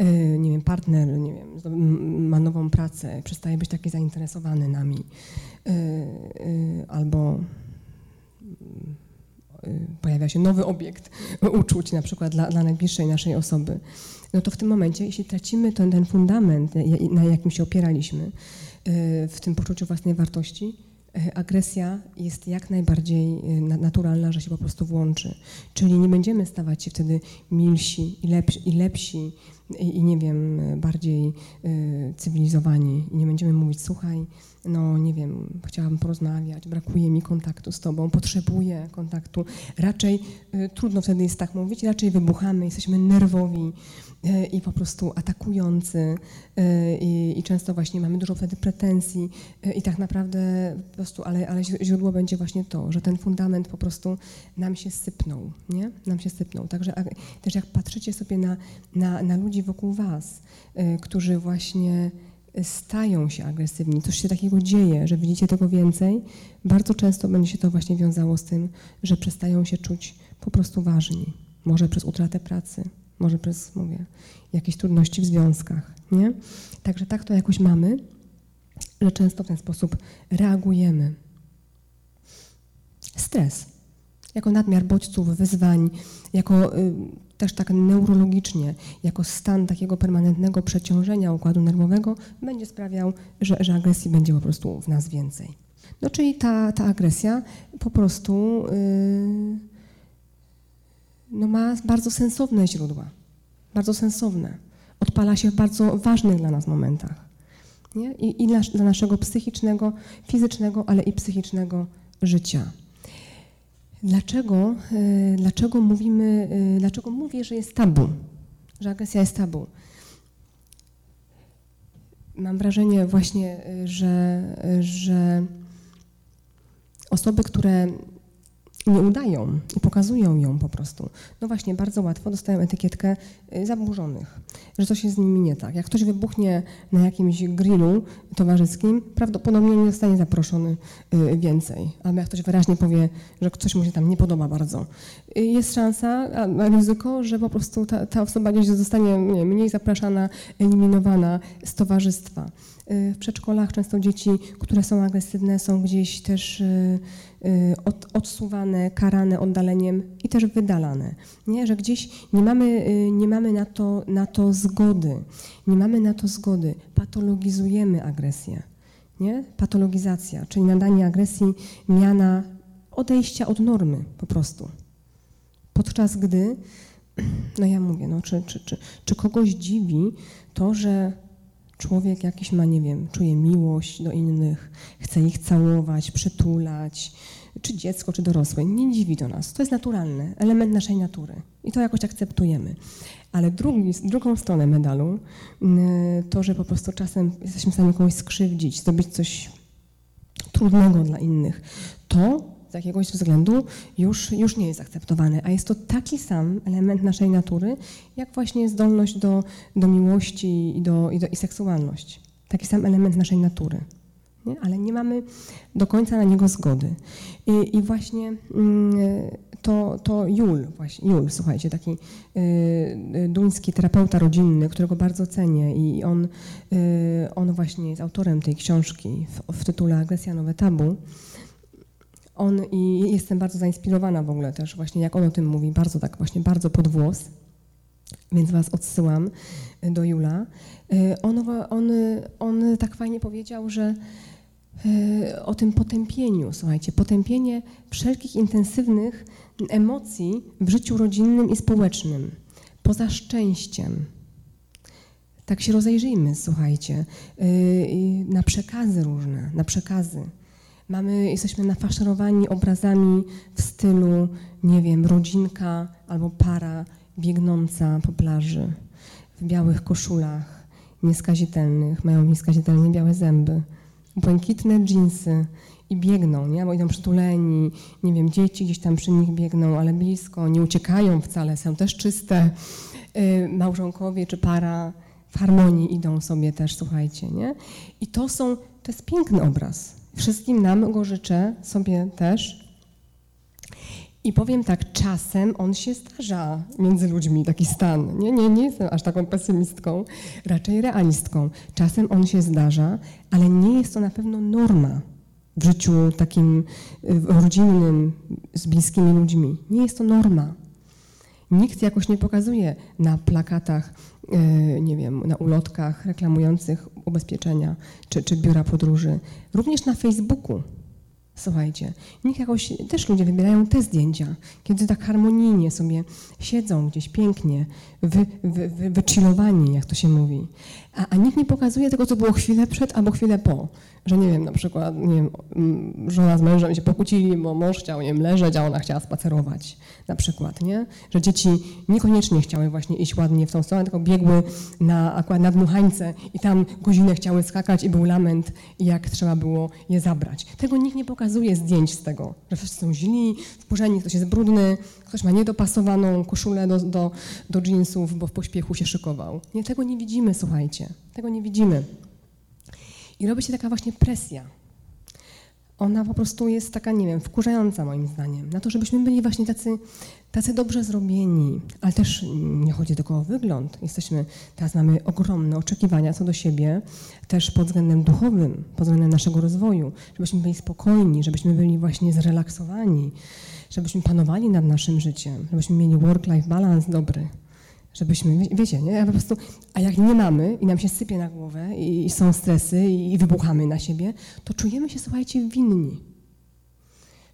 y, 0.00 0.38
nie 0.38 0.50
wiem, 0.50 0.62
partner, 0.62 1.08
nie 1.18 1.32
wiem, 1.34 2.28
ma 2.28 2.40
nową 2.40 2.70
pracę, 2.70 3.22
przestaje 3.24 3.58
być 3.58 3.68
taki 3.68 3.90
zainteresowany 3.90 4.68
nami, 4.68 5.04
albo 6.88 7.40
pojawia 10.00 10.28
się 10.28 10.38
nowy 10.38 10.64
obiekt 10.64 11.10
uczuć, 11.60 11.92
na 11.92 12.02
przykład 12.02 12.32
dla, 12.32 12.48
dla 12.48 12.64
najbliższej 12.64 13.06
naszej 13.06 13.34
osoby, 13.34 13.78
no 14.32 14.40
to 14.40 14.50
w 14.50 14.56
tym 14.56 14.68
momencie, 14.68 15.06
jeśli 15.06 15.24
tracimy 15.24 15.72
ten, 15.72 15.90
ten 15.90 16.04
fundament, 16.04 16.72
na 17.10 17.24
jakim 17.24 17.50
się 17.50 17.62
opieraliśmy, 17.62 18.24
y, 18.24 18.30
w 19.28 19.40
tym 19.40 19.54
poczuciu 19.54 19.86
własnej 19.86 20.14
wartości, 20.14 20.76
y, 20.90 20.93
agresja 21.34 21.98
jest 22.16 22.48
jak 22.48 22.70
najbardziej 22.70 23.42
naturalna, 23.60 24.32
że 24.32 24.40
się 24.40 24.50
po 24.50 24.58
prostu 24.58 24.86
włączy. 24.86 25.34
Czyli 25.74 25.98
nie 25.98 26.08
będziemy 26.08 26.46
stawać 26.46 26.82
się 26.82 26.90
wtedy 26.90 27.20
milsi 27.50 28.26
i 28.26 28.28
lepsi, 28.28 28.68
i, 28.68 28.72
lepsi, 28.72 29.32
i, 29.78 29.96
i 29.96 30.02
nie 30.02 30.18
wiem, 30.18 30.60
bardziej 30.80 31.32
cywilizowani. 32.16 33.04
I 33.12 33.16
nie 33.16 33.26
będziemy 33.26 33.52
mówić, 33.52 33.80
słuchaj, 33.80 34.26
no 34.64 34.98
nie 34.98 35.14
wiem, 35.14 35.60
chciałabym 35.66 35.98
porozmawiać, 35.98 36.68
brakuje 36.68 37.10
mi 37.10 37.22
kontaktu 37.22 37.72
z 37.72 37.80
Tobą, 37.80 38.10
potrzebuję 38.10 38.88
kontaktu. 38.90 39.44
Raczej 39.78 40.20
y, 40.54 40.70
trudno 40.74 41.02
wtedy 41.02 41.22
jest 41.22 41.38
tak 41.38 41.54
mówić, 41.54 41.82
raczej 41.82 42.10
wybuchamy, 42.10 42.64
jesteśmy 42.64 42.98
nerwowi 42.98 43.60
y, 43.68 43.72
i 44.52 44.60
po 44.60 44.72
prostu 44.72 45.12
atakujący 45.16 45.98
y, 45.98 46.98
i, 47.00 47.38
i, 47.38 47.42
często 47.42 47.74
właśnie 47.74 48.00
mamy 48.00 48.18
dużo 48.18 48.34
wtedy 48.34 48.56
pretensji 48.56 49.30
y, 49.66 49.72
i 49.72 49.82
tak 49.82 49.98
naprawdę 49.98 50.38
po 50.90 50.96
prostu, 50.96 51.22
ale, 51.24 51.48
ale 51.48 51.64
źródło 51.64 52.12
będzie 52.12 52.36
właśnie 52.36 52.64
to, 52.64 52.92
że 52.92 53.00
ten 53.00 53.16
fundament 53.16 53.68
po 53.68 53.76
prostu 53.76 54.18
nam 54.56 54.76
się 54.76 54.90
sypnął, 54.90 55.52
nie? 55.68 55.90
Nam 56.06 56.18
się 56.18 56.30
sypnął. 56.30 56.68
Także 56.68 56.94
też 57.42 57.54
jak 57.54 57.66
patrzycie 57.66 58.12
sobie 58.12 58.38
na, 58.38 58.56
na, 58.94 59.22
na 59.22 59.36
ludzi 59.36 59.62
wokół 59.62 59.92
Was, 59.92 60.42
którzy 61.00 61.38
właśnie 61.38 62.10
stają 62.62 63.28
się 63.28 63.44
agresywni, 63.44 64.02
coś 64.02 64.18
się 64.18 64.28
takiego 64.28 64.58
dzieje, 64.58 65.08
że 65.08 65.16
widzicie 65.16 65.46
tego 65.46 65.68
więcej, 65.68 66.22
bardzo 66.64 66.94
często 66.94 67.28
będzie 67.28 67.52
się 67.52 67.58
to 67.58 67.70
właśnie 67.70 67.96
wiązało 67.96 68.36
z 68.36 68.44
tym, 68.44 68.68
że 69.02 69.16
przestają 69.16 69.64
się 69.64 69.78
czuć 69.78 70.14
po 70.40 70.50
prostu 70.50 70.82
ważni. 70.82 71.32
Może 71.64 71.88
przez 71.88 72.04
utratę 72.04 72.40
pracy, 72.40 72.84
może 73.18 73.38
przez, 73.38 73.76
mówię, 73.76 74.06
jakieś 74.52 74.76
trudności 74.76 75.22
w 75.22 75.24
związkach, 75.24 75.94
nie? 76.12 76.32
Także 76.82 77.06
tak 77.06 77.24
to 77.24 77.34
jakoś 77.34 77.60
mamy, 77.60 77.96
że 79.00 79.12
często 79.12 79.44
w 79.44 79.46
ten 79.46 79.56
sposób 79.56 79.96
reagujemy. 80.30 81.14
Stres, 83.00 83.66
jako 84.34 84.50
nadmiar 84.50 84.84
bodźców, 84.84 85.28
wyzwań, 85.28 85.90
jako 86.32 86.78
y, 86.78 86.92
też 87.38 87.52
tak 87.52 87.70
neurologicznie, 87.70 88.74
jako 89.02 89.24
stan 89.24 89.66
takiego 89.66 89.96
permanentnego 89.96 90.62
przeciążenia 90.62 91.32
układu 91.32 91.60
nerwowego, 91.60 92.16
będzie 92.42 92.66
sprawiał, 92.66 93.12
że, 93.40 93.56
że 93.60 93.74
agresji 93.74 94.10
będzie 94.10 94.32
po 94.34 94.40
prostu 94.40 94.80
w 94.80 94.88
nas 94.88 95.08
więcej. 95.08 95.48
No 96.02 96.10
czyli 96.10 96.34
ta, 96.34 96.72
ta 96.72 96.84
agresja 96.84 97.42
po 97.78 97.90
prostu 97.90 98.64
yy, 98.70 99.73
no 101.34 101.46
ma 101.46 101.76
bardzo 101.84 102.10
sensowne 102.10 102.68
źródła, 102.68 103.04
bardzo 103.74 103.94
sensowne. 103.94 104.58
Odpala 105.00 105.36
się 105.36 105.50
w 105.50 105.54
bardzo 105.54 105.98
ważnych 105.98 106.36
dla 106.36 106.50
nas 106.50 106.66
momentach. 106.66 107.24
Nie? 107.94 108.12
I, 108.12 108.42
i 108.42 108.46
dla, 108.46 108.60
dla 108.60 108.84
naszego 108.84 109.18
psychicznego, 109.18 109.92
fizycznego, 110.28 110.84
ale 110.86 111.02
i 111.02 111.12
psychicznego 111.12 111.86
życia. 112.22 112.70
Dlaczego, 114.02 114.74
e, 114.92 115.36
dlaczego 115.36 115.80
mówimy, 115.80 116.48
e, 116.76 116.78
dlaczego 116.80 117.10
mówię, 117.10 117.44
że 117.44 117.54
jest 117.54 117.74
tabu, 117.74 118.08
że 118.80 118.90
agresja 118.90 119.20
jest 119.20 119.36
tabu? 119.36 119.66
Mam 122.34 122.58
wrażenie 122.58 123.06
właśnie, 123.06 123.66
e, 123.66 123.88
że, 123.88 124.42
że 124.80 125.46
osoby, 127.10 127.44
które 127.44 127.86
nie 128.86 129.00
udają 129.00 129.58
i 129.76 129.80
pokazują 129.80 130.36
ją 130.36 130.58
po 130.58 130.68
prostu. 130.68 131.10
No 131.40 131.48
właśnie, 131.48 131.74
bardzo 131.74 132.02
łatwo 132.02 132.30
dostają 132.30 132.58
etykietkę 132.58 133.16
y, 133.56 133.66
zaburzonych, 133.66 134.40
że 134.78 134.86
coś 134.86 135.04
jest 135.04 135.16
z 135.16 135.18
nimi 135.18 135.40
nie 135.40 135.56
tak. 135.56 135.74
Jak 135.74 135.86
ktoś 135.86 136.04
wybuchnie 136.04 136.62
na 136.92 137.04
jakimś 137.04 137.44
grillu 137.44 138.02
towarzyskim, 138.36 139.02
prawdopodobnie 139.14 139.76
nie 139.76 139.90
zostanie 139.90 140.16
zaproszony 140.16 140.76
y, 141.14 141.38
więcej. 141.38 141.90
Albo 142.02 142.18
jak 142.18 142.28
ktoś 142.28 142.42
wyraźnie 142.42 142.76
powie, 142.76 143.08
że 143.42 143.50
coś 143.50 143.74
mu 143.74 143.84
się 143.84 143.92
tam 143.92 144.08
nie 144.08 144.16
podoba 144.16 144.48
bardzo. 144.48 144.86
Y, 145.38 145.40
jest 145.40 145.74
szansa, 145.74 146.28
ryzyko, 146.70 147.24
że 147.24 147.38
po 147.38 147.50
prostu 147.50 147.86
ta, 147.86 148.06
ta 148.06 148.22
osoba 148.22 148.52
gdzieś 148.52 148.66
zostanie 148.66 149.18
nie, 149.18 149.44
mniej 149.44 149.68
zapraszana, 149.68 150.28
eliminowana 150.58 151.40
z 151.64 151.74
towarzystwa. 151.74 152.50
W 152.86 153.16
przedszkolach 153.18 153.72
często 153.72 154.00
dzieci, 154.00 154.30
które 154.58 154.82
są 154.82 155.02
agresywne, 155.02 155.58
są 155.58 155.82
gdzieś 155.82 156.20
też 156.22 156.62
Y, 157.44 157.74
od, 157.84 158.06
odsuwane, 158.12 158.90
karane 158.90 159.40
oddaleniem 159.40 160.02
i 160.24 160.28
też 160.28 160.46
wydalane. 160.46 161.14
Nie? 161.46 161.66
Że 161.66 161.76
gdzieś 161.76 162.28
nie 162.32 162.42
mamy, 162.42 162.64
y, 162.64 163.10
nie 163.10 163.28
mamy 163.28 163.52
na, 163.52 163.64
to, 163.64 164.04
na 164.06 164.26
to 164.26 164.52
zgody. 164.52 165.22
Nie 165.66 165.76
mamy 165.76 166.00
na 166.00 166.14
to 166.14 166.28
zgody. 166.28 166.74
Patologizujemy 166.94 168.04
agresję. 168.04 168.62
Nie? 169.20 169.44
Patologizacja, 169.56 170.46
czyli 170.46 170.64
nadanie 170.64 171.06
agresji 171.06 171.46
miana 171.88 172.42
odejścia 172.90 173.46
od 173.46 173.60
normy 173.60 174.04
po 174.18 174.26
prostu. 174.26 174.68
Podczas 175.72 176.16
gdy, 176.16 176.56
no 177.58 177.66
ja 177.66 177.80
mówię, 177.80 178.08
no, 178.08 178.22
czy, 178.22 178.42
czy, 178.46 178.60
czy, 178.60 178.76
czy 179.04 179.14
kogoś 179.14 179.48
dziwi 179.48 180.12
to, 180.54 180.74
że 180.74 181.12
człowiek 181.88 182.24
jakiś 182.24 182.52
ma, 182.52 182.64
nie 182.64 182.80
wiem, 182.80 183.08
czuje 183.12 183.36
miłość 183.36 184.02
do 184.02 184.12
innych, 184.12 184.70
chce 185.00 185.20
ich 185.20 185.38
całować, 185.38 186.10
przytulać, 186.10 187.12
czy 187.62 187.76
dziecko, 187.76 188.12
czy 188.12 188.22
dorosłe. 188.22 188.64
Nie 188.64 188.92
dziwi 188.92 189.16
to 189.16 189.28
nas. 189.28 189.52
To 189.52 189.62
jest 189.62 189.72
naturalny, 189.72 190.34
element 190.36 190.72
naszej 190.72 190.96
natury. 190.96 191.34
I 191.64 191.72
to 191.72 191.80
jakoś 191.80 192.04
akceptujemy. 192.04 192.74
Ale 193.32 193.50
drugi, 193.50 193.92
drugą 194.04 194.36
stronę 194.36 194.66
medalu 194.66 195.18
mm, 195.62 196.22
to, 196.30 196.42
że 196.42 196.54
po 196.54 196.64
prostu 196.64 196.92
czasem 196.92 197.30
jesteśmy 197.42 197.72
w 197.72 197.74
stanie 197.74 197.92
kogoś 197.92 198.14
skrzywdzić, 198.14 198.82
zrobić 198.82 199.06
coś 199.06 199.50
trudnego 200.52 201.02
dla 201.02 201.18
innych, 201.18 201.62
to 202.08 202.53
z 202.74 202.76
jakiegoś 202.76 203.06
względu 203.06 203.64
już, 203.98 204.32
już 204.32 204.56
nie 204.56 204.68
jest 204.68 204.80
akceptowane. 204.80 205.40
A 205.44 205.50
jest 205.50 205.66
to 205.66 205.74
taki 205.74 206.18
sam 206.18 206.60
element 206.64 207.02
naszej 207.02 207.30
natury, 207.30 207.76
jak 208.16 208.34
właśnie 208.34 208.68
zdolność 208.68 209.18
do, 209.18 209.44
do 209.76 209.88
miłości 209.88 210.78
i, 210.78 210.82
do, 210.82 211.10
i, 211.10 211.18
do, 211.18 211.26
i 211.26 211.36
seksualność. 211.36 212.20
Taki 212.48 212.66
sam 212.66 212.86
element 212.86 213.16
naszej 213.16 213.38
natury. 213.38 213.80
Nie? 214.46 214.60
Ale 214.60 214.78
nie 214.78 214.92
mamy 214.92 215.22
do 215.74 215.86
końca 215.86 216.16
na 216.16 216.24
niego 216.24 216.48
zgody. 216.48 216.94
I, 217.46 217.76
i 217.76 217.82
właśnie 217.82 218.36
mm, 218.54 218.96
to, 219.62 219.98
to 220.02 220.26
Jul, 220.26 220.66
właśnie, 220.76 221.10
Jul, 221.10 221.30
słuchajcie, 221.30 221.70
taki 221.70 221.90
y, 221.90 221.96
y, 223.16 223.28
duński 223.28 223.72
terapeuta 223.72 224.18
rodzinny, 224.18 224.68
którego 224.68 224.96
bardzo 224.96 225.26
cenię 225.26 225.74
i 225.76 226.04
on, 226.04 226.24
y, 226.24 227.28
on 227.34 227.52
właśnie 227.52 227.90
jest 227.90 228.02
autorem 228.02 228.42
tej 228.42 228.54
książki 228.54 229.26
w, 229.28 229.52
w 229.52 229.64
tytule 229.64 229.98
Agresja 229.98 230.34
Nowe 230.34 230.54
Tabu. 230.54 230.96
On 232.34 232.60
i 232.72 233.10
jestem 233.12 233.38
bardzo 233.38 233.58
zainspirowana 233.58 234.22
w 234.22 234.30
ogóle 234.30 234.52
też 234.52 234.76
właśnie 234.76 235.02
jak 235.02 235.16
on 235.16 235.24
o 235.24 235.30
tym 235.30 235.46
mówi, 235.46 235.70
bardzo 235.70 236.00
tak 236.00 236.16
właśnie, 236.16 236.40
bardzo 236.40 236.70
pod 236.70 236.88
włos, 236.88 237.24
więc 238.32 238.50
was 238.50 238.68
odsyłam 238.68 239.30
do 239.82 240.04
Jula. 240.04 240.46
Y, 240.92 241.22
on, 241.22 241.48
on, 241.70 241.90
on 242.38 242.76
tak 242.76 242.96
fajnie 242.96 243.20
powiedział, 243.20 243.70
że 243.70 243.94
y, 244.86 245.42
o 245.44 245.54
tym 245.54 245.72
potępieniu, 245.72 246.52
słuchajcie, 246.52 246.92
potępienie 246.92 247.62
wszelkich 247.90 248.36
intensywnych 248.36 249.24
emocji 249.68 250.44
w 250.60 250.68
życiu 250.68 250.96
rodzinnym 250.96 251.50
i 251.50 251.56
społecznym, 251.56 252.30
poza 252.82 253.10
szczęściem. 253.10 254.04
Tak 255.46 255.60
się 255.60 255.72
rozejrzyjmy, 255.72 256.34
słuchajcie, 256.34 257.04
na 258.28 258.42
przekazy 258.42 259.02
różne, 259.02 259.50
na 259.54 259.64
przekazy. 259.64 260.22
Mamy, 260.88 261.30
jesteśmy 261.30 261.64
nafaszerowani 261.64 262.48
obrazami 262.48 263.24
w 263.54 263.62
stylu, 263.62 264.28
nie 264.62 264.82
wiem, 264.82 265.06
rodzinka 265.06 265.88
albo 266.08 266.30
para 266.30 266.84
biegnąca 267.18 268.00
po 268.02 268.12
plaży 268.12 268.72
w 269.40 269.44
białych 269.44 269.84
koszulach 269.84 270.66
nieskazitelnych, 271.02 272.04
mają 272.04 272.24
nieskazitelne 272.24 272.90
białe 272.90 273.14
zęby, 273.14 273.62
błękitne 274.16 274.84
dżinsy 274.84 275.46
i 275.90 275.96
biegną, 275.96 276.46
nie? 276.46 276.66
Bo 276.66 276.72
idą 276.72 276.88
przytuleni, 276.88 277.70
nie 278.02 278.12
wiem, 278.12 278.30
dzieci 278.30 278.64
gdzieś 278.64 278.78
tam 278.78 278.96
przy 278.96 279.10
nich 279.10 279.30
biegną, 279.30 279.78
ale 279.78 279.92
blisko, 279.92 280.48
nie 280.48 280.62
uciekają 280.62 281.20
wcale, 281.20 281.56
są 281.56 281.76
też 281.76 281.96
czyste. 281.96 282.50
Yy, 283.14 283.48
małżonkowie 283.48 284.26
czy 284.26 284.36
para 284.38 284.92
w 285.28 285.38
harmonii 285.38 285.94
idą 285.94 286.20
sobie 286.20 286.52
też, 286.52 286.76
słuchajcie, 286.76 287.28
nie? 287.28 287.54
I 288.00 288.06
to 288.06 288.28
są, 288.28 288.56
to 288.56 288.92
jest 288.92 289.04
piękny 289.04 289.42
obraz. 289.42 290.03
Wszystkim 290.14 290.62
nam 290.62 290.92
go 290.92 291.04
życzę, 291.04 291.54
sobie 291.62 292.08
też. 292.16 292.64
I 294.24 294.32
powiem 294.32 294.64
tak, 294.64 294.92
czasem 294.92 295.54
on 295.58 295.74
się 295.74 295.94
zdarza 295.94 296.62
między 296.78 297.08
ludźmi, 297.08 297.44
taki 297.44 297.64
stan. 297.64 298.18
Nie, 298.18 298.32
nie, 298.32 298.48
nie 298.48 298.64
jestem 298.64 298.88
aż 298.92 299.02
taką 299.02 299.26
pesymistką, 299.26 300.04
raczej 300.46 300.80
realistką. 300.80 301.50
Czasem 301.74 302.06
on 302.10 302.26
się 302.26 302.42
zdarza, 302.42 302.98
ale 303.30 303.48
nie 303.48 303.78
jest 303.78 303.94
to 303.94 304.00
na 304.00 304.10
pewno 304.10 304.40
norma 304.40 305.00
w 305.56 305.64
życiu 305.64 305.92
takim 306.16 306.64
rodzinnym, 307.24 308.12
z 308.54 308.66
bliskimi 308.66 309.12
ludźmi. 309.12 309.56
Nie 309.70 309.82
jest 309.82 309.98
to 309.98 310.04
norma. 310.04 310.54
Nikt 311.54 311.82
jakoś 311.82 312.08
nie 312.08 312.18
pokazuje 312.18 312.76
na 312.98 313.18
plakatach, 313.18 313.94
e, 314.32 314.80
nie 314.80 314.96
wiem, 314.96 315.22
na 315.26 315.36
ulotkach 315.36 316.06
reklamujących 316.06 316.88
ubezpieczenia 317.04 317.76
czy, 318.08 318.22
czy 318.22 318.36
biura 318.36 318.64
podróży. 318.64 319.20
Również 319.54 319.86
na 319.86 319.94
Facebooku 319.94 320.62
Słuchajcie, 321.36 321.92
niech 322.24 322.38
jakoś 322.38 322.72
też 322.88 323.08
ludzie 323.08 323.24
wybierają 323.24 323.66
te 323.66 323.82
zdjęcia, 323.82 324.36
kiedy 324.64 324.86
tak 324.86 325.04
harmonijnie 325.04 325.70
sobie 325.70 326.04
siedzą 326.40 326.88
gdzieś 326.88 327.08
pięknie, 327.08 327.66
wy, 328.02 328.26
wy, 328.44 328.68
wy, 328.68 328.90
wychillowani, 328.90 329.74
jak 329.74 329.84
to 329.84 329.94
się 329.94 330.08
mówi. 330.08 330.46
A, 330.96 331.06
a 331.10 331.16
nikt 331.16 331.36
nie 331.36 331.44
pokazuje 331.44 331.90
tego, 331.90 332.06
co 332.06 332.16
było 332.16 332.32
chwilę 332.32 332.66
przed 332.66 332.98
albo 332.98 333.10
chwilę 333.10 333.38
po. 333.38 333.68
Że 334.06 334.16
nie 334.18 334.28
wiem, 334.32 334.44
na 334.44 334.52
przykład 334.52 334.96
nie 334.96 335.14
wiem, 335.14 335.30
żona 336.10 336.38
z 336.38 336.42
mężem 336.42 336.74
się 336.74 336.82
pokłócili, 336.82 337.36
bo 337.36 337.54
mąż 337.54 337.78
chciał 337.78 338.02
nie 338.02 338.08
wiem, 338.08 338.22
leżeć, 338.22 338.56
a 338.56 338.66
ona 338.66 338.78
chciała 338.78 339.00
spacerować. 339.00 339.76
Na 340.08 340.16
przykład, 340.16 340.62
nie? 340.62 340.86
Że 341.10 341.20
dzieci 341.20 341.48
niekoniecznie 341.88 342.40
chciały 342.40 342.70
właśnie 342.70 342.96
iść 342.96 343.16
ładnie 343.16 343.46
w 343.46 343.52
tą 343.52 343.62
stronę, 343.62 343.84
tylko 343.84 343.98
biegły 343.98 344.42
na, 344.80 345.14
akurat 345.14 345.42
na 345.42 345.50
dmuchańce 345.50 346.14
i 346.34 346.38
tam 346.38 346.66
godzinę 346.82 347.14
chciały 347.14 347.42
skakać 347.42 347.84
i 347.84 347.90
był 347.90 348.04
lament, 348.04 348.52
jak 348.78 349.10
trzeba 349.10 349.36
było 349.36 349.70
je 349.88 350.00
zabrać. 350.00 350.44
Tego 350.44 350.76
nikt 350.76 350.96
nie 350.96 351.04
pokazuje 351.04 351.56
zdjęć 351.56 351.94
z 351.94 352.02
tego, 352.02 352.34
że 352.50 352.56
wszyscy 352.56 352.80
są 352.80 352.94
źli, 352.94 353.34
wkurzeni, 353.58 354.00
ktoś 354.00 354.14
jest 354.14 354.26
brudny, 354.26 354.76
ktoś 355.04 355.24
ma 355.24 355.30
niedopasowaną 355.30 356.24
koszulę 356.24 356.66
do, 356.66 356.78
do, 356.78 357.10
do 357.50 357.60
jeansów, 357.66 358.18
bo 358.18 358.26
w 358.26 358.32
pośpiechu 358.32 358.74
się 358.74 358.86
szykował. 358.86 359.40
Nie, 359.54 359.64
tego 359.64 359.82
nie 359.82 359.96
widzimy, 359.96 360.34
słuchajcie. 360.34 360.83
Tego 361.12 361.28
nie 361.28 361.42
widzimy. 361.42 361.82
I 363.20 363.26
robi 363.26 363.42
się 363.42 363.52
taka 363.52 363.68
właśnie 363.68 363.92
presja. 363.92 364.44
Ona 365.78 366.04
po 366.04 366.14
prostu 366.14 366.48
jest 366.48 366.72
taka, 366.72 366.92
nie 366.92 367.06
wiem, 367.06 367.20
wkurzająca 367.20 367.84
moim 367.84 368.06
zdaniem. 368.06 368.50
Na 368.50 368.60
to, 368.60 368.70
żebyśmy 368.70 369.04
byli 369.04 369.22
właśnie 369.22 369.46
tacy, 369.46 369.78
tacy 370.32 370.54
dobrze 370.54 370.84
zrobieni, 370.84 371.60
ale 371.80 371.92
też 371.92 372.24
nie 372.42 372.72
chodzi 372.72 372.96
tylko 372.96 373.18
o 373.18 373.24
wygląd. 373.24 373.78
Jesteśmy, 373.82 374.24
teraz 374.56 374.74
mamy 374.74 375.04
ogromne 375.04 375.56
oczekiwania 375.56 376.12
co 376.12 376.24
do 376.24 376.32
siebie, 376.32 376.82
też 377.28 377.50
pod 377.50 377.66
względem 377.66 378.02
duchowym, 378.02 378.64
pod 378.76 378.84
względem 378.84 379.10
naszego 379.10 379.40
rozwoju, 379.40 379.92
żebyśmy 380.14 380.40
byli 380.40 380.54
spokojni, 380.54 381.22
żebyśmy 381.22 381.54
byli 381.54 381.78
właśnie 381.78 382.12
zrelaksowani, 382.12 383.10
żebyśmy 383.70 384.02
panowali 384.02 384.48
nad 384.48 384.64
naszym 384.64 385.00
życiem, 385.00 385.46
żebyśmy 385.50 385.76
mieli 385.76 385.96
work-life 385.96 386.48
balance 386.48 386.92
dobry 386.92 387.28
żebyśmy, 387.94 388.48
wiecie, 388.50 388.82
nie? 388.82 389.02
A 389.02 389.06
po 389.06 389.12
prostu, 389.12 389.36
a 389.74 389.80
jak 389.80 389.98
nie 389.98 390.14
mamy 390.14 390.58
i 390.60 390.66
nam 390.66 390.78
się 390.78 390.88
sypie 390.88 391.18
na 391.18 391.28
głowę 391.28 391.76
i, 391.76 392.10
są 392.10 392.32
stresy 392.32 392.86
i, 392.86 393.18
wybuchamy 393.18 393.66
na 393.66 393.78
siebie, 393.78 394.14
to 394.44 394.54
czujemy 394.54 394.90
się, 394.90 394.98
słuchajcie, 394.98 395.48
winni. 395.48 396.00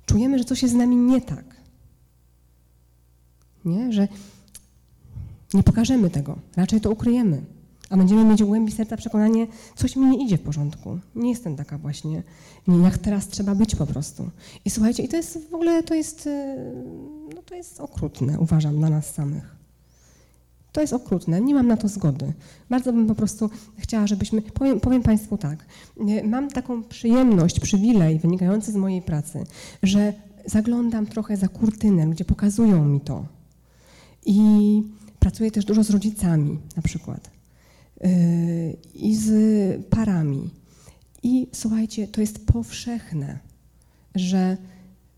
Czujemy, 0.07 0.39
że 0.39 0.45
coś 0.45 0.63
jest 0.63 0.75
z 0.75 0.77
nami 0.77 0.97
nie 0.97 1.21
tak. 1.21 1.45
Nie? 3.65 3.93
Że 3.93 4.09
nie 5.55 5.63
pokażemy 5.63 6.11
tego, 6.11 6.39
raczej 6.57 6.81
to 6.81 6.91
ukryjemy. 6.91 7.43
A 7.91 7.97
będziemy 7.97 8.25
mieć 8.25 8.43
w 8.43 8.47
głębi 8.47 8.73
serca 8.73 8.97
przekonanie, 8.97 9.47
coś 9.77 9.97
mi 9.97 10.07
nie 10.07 10.25
idzie 10.25 10.39
w 10.39 10.43
porządku. 10.43 10.99
Nie 11.15 11.31
jestem 11.31 11.57
taka 11.57 11.79
właśnie, 11.79 12.23
nie, 12.69 12.79
jak 12.79 12.99
teraz 12.99 13.29
trzeba 13.29 13.55
być 13.55 13.77
po 13.77 13.87
prostu. 13.87 14.31
I 14.65 14.71
słuchajcie, 14.71 15.03
i 15.03 15.09
to 15.09 15.17
jest 15.17 15.51
w 15.51 15.55
ogóle, 15.55 15.83
to 15.83 15.95
jest, 15.95 16.29
no 17.35 17.43
to 17.43 17.55
jest 17.55 17.81
okrutne, 17.81 18.39
uważam, 18.39 18.77
dla 18.77 18.91
nas 18.91 19.15
samych. 19.15 19.60
To 20.73 20.81
jest 20.81 20.93
okrutne, 20.93 21.41
nie 21.41 21.55
mam 21.55 21.67
na 21.67 21.77
to 21.77 21.89
zgody. 21.89 22.33
Bardzo 22.71 22.93
bym 22.93 23.07
po 23.07 23.15
prostu 23.15 23.51
chciała, 23.79 24.07
żebyśmy. 24.07 24.43
Powiem, 24.43 24.81
powiem, 24.81 25.03
Państwu 25.03 25.39
tak. 25.39 25.67
Mam 26.25 26.49
taką 26.49 26.85
przyjemność, 26.85 27.61
przywilej 27.61 28.19
wynikający 28.19 28.73
z 28.73 28.77
mojej 28.77 29.03
pracy, 29.03 29.45
że 29.83 30.13
zaglądam 30.47 31.07
trochę 31.07 31.37
za 31.37 31.49
kurtynę, 31.49 32.07
ludzie 32.07 32.25
pokazują 32.25 32.85
mi 32.85 33.01
to. 33.01 33.27
I 34.27 34.41
pracuję 35.19 35.51
też 35.51 35.65
dużo 35.65 35.85
z 35.85 35.91
rodzicami, 35.91 36.59
na 36.77 36.83
przykład, 36.83 37.31
yy, 38.01 38.09
i 38.95 39.17
z 39.17 39.87
parami. 39.87 40.51
I 41.23 41.49
słuchajcie, 41.53 42.09
to 42.09 42.21
jest 42.21 42.47
powszechne, 42.47 43.39
że, 44.15 44.57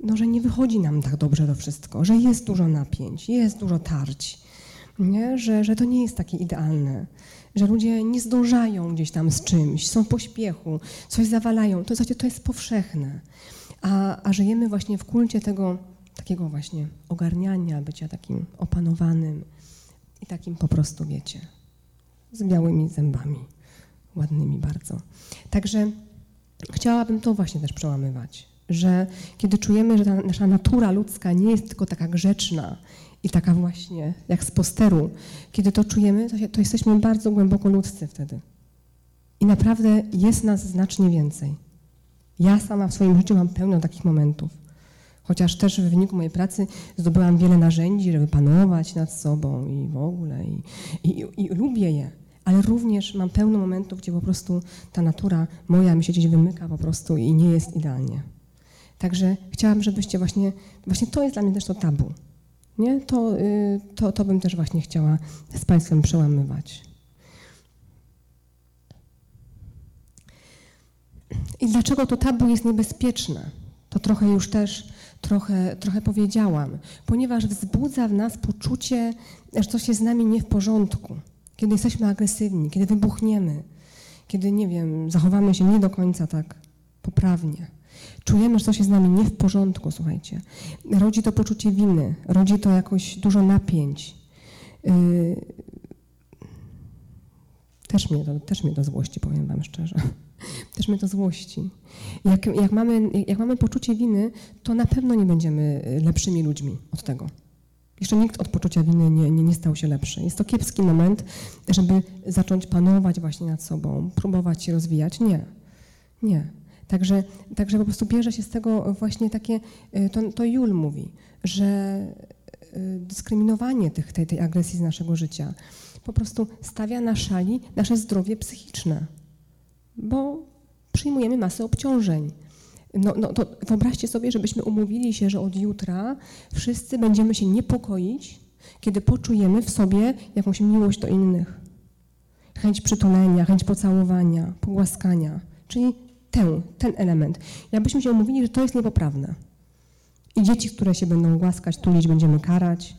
no, 0.01 0.17
że 0.17 0.27
nie 0.27 0.41
wychodzi 0.41 0.81
nam 0.81 1.03
tak 1.03 1.17
dobrze 1.17 1.47
to 1.47 1.55
wszystko, 1.55 2.05
że 2.05 2.17
jest 2.17 2.47
dużo 2.47 2.69
napięć, 2.69 3.29
jest 3.29 3.59
dużo 3.59 3.79
tarć 3.79 4.42
nie? 4.99 5.39
Że, 5.39 5.65
że 5.65 5.77
to 5.77 5.85
nie 5.85 6.03
jest 6.03 6.17
takie 6.17 6.37
idealne, 6.37 7.07
że 7.55 7.67
ludzie 7.67 8.05
nie 8.05 8.21
zdążają 8.21 8.95
gdzieś 8.95 9.11
tam 9.11 9.31
z 9.31 9.45
czymś, 9.45 9.89
są 9.89 10.05
w 10.05 10.09
pośpiechu, 10.09 10.81
coś 11.09 11.27
zawalają. 11.27 11.85
To, 11.85 11.95
to 12.19 12.27
jest 12.27 12.45
powszechne. 12.45 13.21
A, 13.83 14.23
a 14.23 14.33
żyjemy 14.33 14.69
właśnie 14.69 14.99
w 14.99 15.05
kulcie 15.05 15.41
tego 15.41 15.79
takiego 16.15 16.49
właśnie 16.49 16.87
ogarniania, 17.09 17.83
bycia 17.83 18.09
takim 18.09 18.47
opanowanym 18.59 19.45
i 20.23 20.27
takim 20.27 20.55
po 20.55 20.69
prostu, 20.69 21.05
wiecie, 21.05 21.41
z 22.33 22.43
białymi 22.43 22.89
zębami, 22.89 23.39
ładnymi 24.17 24.59
bardzo. 24.59 25.01
Także 25.51 25.91
chciałabym 26.73 27.21
to 27.21 27.35
właśnie 27.35 27.61
też 27.61 27.73
przełamywać, 27.73 28.49
że 28.69 29.07
kiedy 29.39 29.59
czujemy, 29.59 29.99
że 29.99 30.05
ta 30.05 30.15
nasza 30.15 30.47
natura 30.47 30.91
ludzka 30.91 31.33
nie 31.33 31.51
jest 31.51 31.69
tylko 31.69 31.87
taka 31.87 32.09
grzeczna 32.09 32.77
i 33.23 33.31
taka 33.31 33.55
właśnie, 33.55 34.15
jak 34.29 34.45
z 34.45 34.51
posteru, 34.51 35.11
kiedy 35.53 35.73
to 35.73 35.85
czujemy, 35.85 36.31
to, 36.31 36.39
się, 36.39 36.49
to 36.49 36.61
jesteśmy 36.61 36.99
bardzo 36.99 37.31
głęboko 37.31 37.69
ludzcy 37.69 38.07
wtedy. 38.07 38.41
I 39.41 39.47
naprawdę 39.47 40.03
jest 40.13 40.45
nas 40.45 40.67
znacznie 40.67 41.11
więcej. 41.11 41.55
Ja 42.39 42.61
sama 42.61 42.89
w 42.89 42.95
swoim 42.95 43.17
życiu 43.17 43.35
mam 43.35 43.49
pełno 43.49 43.81
takich 43.81 44.05
momentów. 44.05 44.51
Chociaż 45.23 45.57
też 45.57 45.81
w 45.81 45.91
wyniku 45.91 46.17
mojej 46.17 46.31
pracy 46.31 46.67
zdobyłam 46.97 47.39
wiele 47.39 47.59
narzędzi, 47.59 48.13
żeby 48.13 48.27
panować 48.27 48.95
nad 48.95 49.13
sobą 49.13 49.67
i 49.67 49.89
w 49.89 49.97
ogóle. 49.97 50.45
I, 50.45 50.63
i, 51.09 51.27
i 51.37 51.49
lubię 51.49 51.91
je. 51.91 52.11
Ale 52.45 52.63
również 52.63 53.15
mam 53.15 53.31
pełno 53.31 53.59
momentów, 53.59 54.01
gdzie 54.01 54.13
po 54.13 54.21
prostu 54.21 54.63
ta 54.93 55.03
natura 55.03 55.47
moja 55.69 55.95
mi 55.95 56.05
się 56.05 56.13
gdzieś 56.13 56.27
wymyka 56.27 56.69
po 56.69 56.79
prostu 56.79 57.17
i 57.17 57.35
nie 57.35 57.51
jest 57.51 57.77
idealnie. 57.77 58.23
Także 58.99 59.37
chciałam, 59.51 59.83
żebyście 59.83 60.19
właśnie, 60.19 60.53
właśnie 60.87 61.07
to 61.07 61.23
jest 61.23 61.35
dla 61.35 61.43
mnie 61.43 61.53
też 61.53 61.65
to 61.65 61.75
tabu. 61.75 62.13
Nie? 62.83 63.01
To, 63.01 63.39
y, 63.39 63.81
to, 63.95 64.13
to 64.13 64.25
bym 64.25 64.41
też 64.41 64.57
właśnie 64.57 64.81
chciała 64.81 65.19
z 65.55 65.65
Państwem 65.65 66.03
przełamywać. 66.03 66.83
I 71.61 71.69
dlaczego 71.69 72.07
to 72.07 72.17
tabu 72.17 72.49
jest 72.49 72.65
niebezpieczne? 72.65 73.51
To 73.91 73.99
trochę 73.99 74.27
już 74.27 74.51
też 74.51 74.89
trochę, 75.21 75.77
trochę 75.77 76.03
powiedziałam, 76.03 76.79
ponieważ 77.07 77.47
wzbudza 77.47 78.09
w 78.09 78.13
nas 78.13 78.39
poczucie, 78.39 79.15
że 79.57 79.65
coś 79.65 79.89
jest 79.89 80.01
z 80.01 80.03
nami 80.03 80.25
nie 80.25 80.41
w 80.41 80.47
porządku. 80.47 81.17
Kiedy 81.57 81.73
jesteśmy 81.73 82.07
agresywni, 82.07 82.71
kiedy 82.71 82.87
wybuchniemy, 82.87 83.63
kiedy, 84.29 84.53
nie 84.53 84.69
wiem, 84.69 85.11
zachowamy 85.11 85.55
się 85.55 85.65
nie 85.65 85.81
do 85.81 85.91
końca 85.91 86.27
tak 86.27 86.55
poprawnie. 87.03 87.67
Czujemy, 88.25 88.59
że 88.59 88.65
coś 88.65 88.79
jest 88.79 88.89
z 88.89 88.93
nami 88.93 89.09
nie 89.09 89.25
w 89.25 89.37
porządku, 89.37 89.91
słuchajcie. 89.91 90.41
Rodzi 90.91 91.23
to 91.23 91.33
poczucie 91.33 91.73
winy, 91.73 92.15
rodzi 92.29 92.59
to 92.59 92.71
jakoś 92.71 93.19
dużo 93.19 93.43
napięć. 93.43 94.15
Yy, 94.85 95.37
też 97.89 98.11
mnie, 98.11 98.25
to, 98.25 98.41
też 98.41 98.65
mnie 98.65 98.73
do 98.73 98.85
złości, 98.85 99.21
powiem 99.21 99.47
Wam 99.47 99.65
szczerze. 99.65 99.97
Też 100.77 100.89
mnie 100.89 100.99
to 100.99 101.09
złości. 101.09 101.71
Jak, 102.25 102.47
jak, 102.47 102.73
mamy, 102.73 103.11
jak 103.27 103.39
mamy 103.39 103.57
poczucie 103.57 103.95
winy, 103.95 104.31
to 104.63 104.75
na 104.75 104.87
pewno 104.87 105.15
nie 105.15 105.25
będziemy 105.25 105.85
lepszymi 106.05 106.43
ludźmi 106.43 106.79
od 106.93 107.03
tego. 107.03 107.27
Jeszcze 108.01 108.17
nikt 108.17 108.41
od 108.41 108.49
poczucia 108.49 108.83
winy 108.83 109.11
nie, 109.11 109.31
nie, 109.31 109.43
nie 109.43 109.55
stał 109.55 109.77
się 109.77 109.89
lepszy. 109.89 110.23
Jest 110.23 110.39
to 110.39 110.45
kiepski 110.45 110.83
moment, 110.83 111.25
żeby 111.69 112.03
zacząć 112.27 112.67
panować 112.67 113.21
właśnie 113.21 113.47
nad 113.47 113.63
sobą, 113.63 114.11
próbować 114.15 114.65
się 114.65 114.73
rozwijać. 114.73 115.21
Nie. 115.21 115.45
Nie. 116.23 116.62
Także, 116.93 117.25
także 117.57 117.79
po 117.79 117.85
prostu 117.85 118.07
bierze 118.07 118.33
się 118.33 118.43
z 118.43 118.49
tego 118.49 118.95
właśnie 118.95 119.31
takie, 119.31 119.61
y, 119.97 120.11
to, 120.11 120.33
to 120.33 120.45
Jul 120.45 120.75
mówi, 120.75 121.13
że 121.45 121.99
y, 122.77 122.99
dyskryminowanie 123.01 123.91
tych, 123.91 124.13
tej, 124.13 124.27
tej 124.27 124.41
agresji 124.41 124.79
z 124.79 124.83
naszego 124.83 125.17
życia 125.17 125.55
po 126.05 126.13
prostu 126.13 126.47
stawia 126.63 127.01
na 127.01 127.17
szali 127.17 127.61
nasze 127.77 127.97
zdrowie 127.97 128.37
psychiczne. 128.37 129.07
Bo 129.97 130.47
przyjmujemy 130.93 131.37
masę 131.37 131.65
obciążeń. 131.65 132.31
No, 132.95 133.15
no 133.17 133.33
to 133.33 133.47
wyobraźcie 133.67 134.09
sobie, 134.09 134.33
żebyśmy 134.33 134.65
umówili 134.65 135.15
się, 135.15 135.31
że 135.31 135.41
od 135.41 135.57
jutra 135.57 136.17
wszyscy 136.55 136.99
będziemy 136.99 137.35
się 137.35 137.47
niepokoić, 137.47 138.41
kiedy 138.81 139.01
poczujemy 139.01 139.63
w 139.63 139.71
sobie 139.71 140.15
jakąś 140.35 140.61
miłość 140.61 140.99
do 140.99 141.09
innych. 141.09 141.61
Chęć 142.59 142.81
przytulenia, 142.81 143.45
chęć 143.45 143.65
pocałowania, 143.65 144.53
pogłaskania. 144.61 145.41
Czyli 145.69 146.12
ten, 146.33 146.63
ten 146.79 146.93
element. 146.97 147.39
Jakbyśmy 147.73 148.03
się 148.03 148.11
umówili, 148.11 148.43
że 148.43 148.49
to 148.49 148.63
jest 148.63 148.75
niepoprawne. 148.75 149.35
I 150.37 150.43
dzieci, 150.43 150.71
które 150.71 150.95
się 150.95 151.07
będą 151.07 151.39
głaskać, 151.39 151.79
tulić, 151.79 152.09
będziemy 152.09 152.41
karać. 152.41 152.97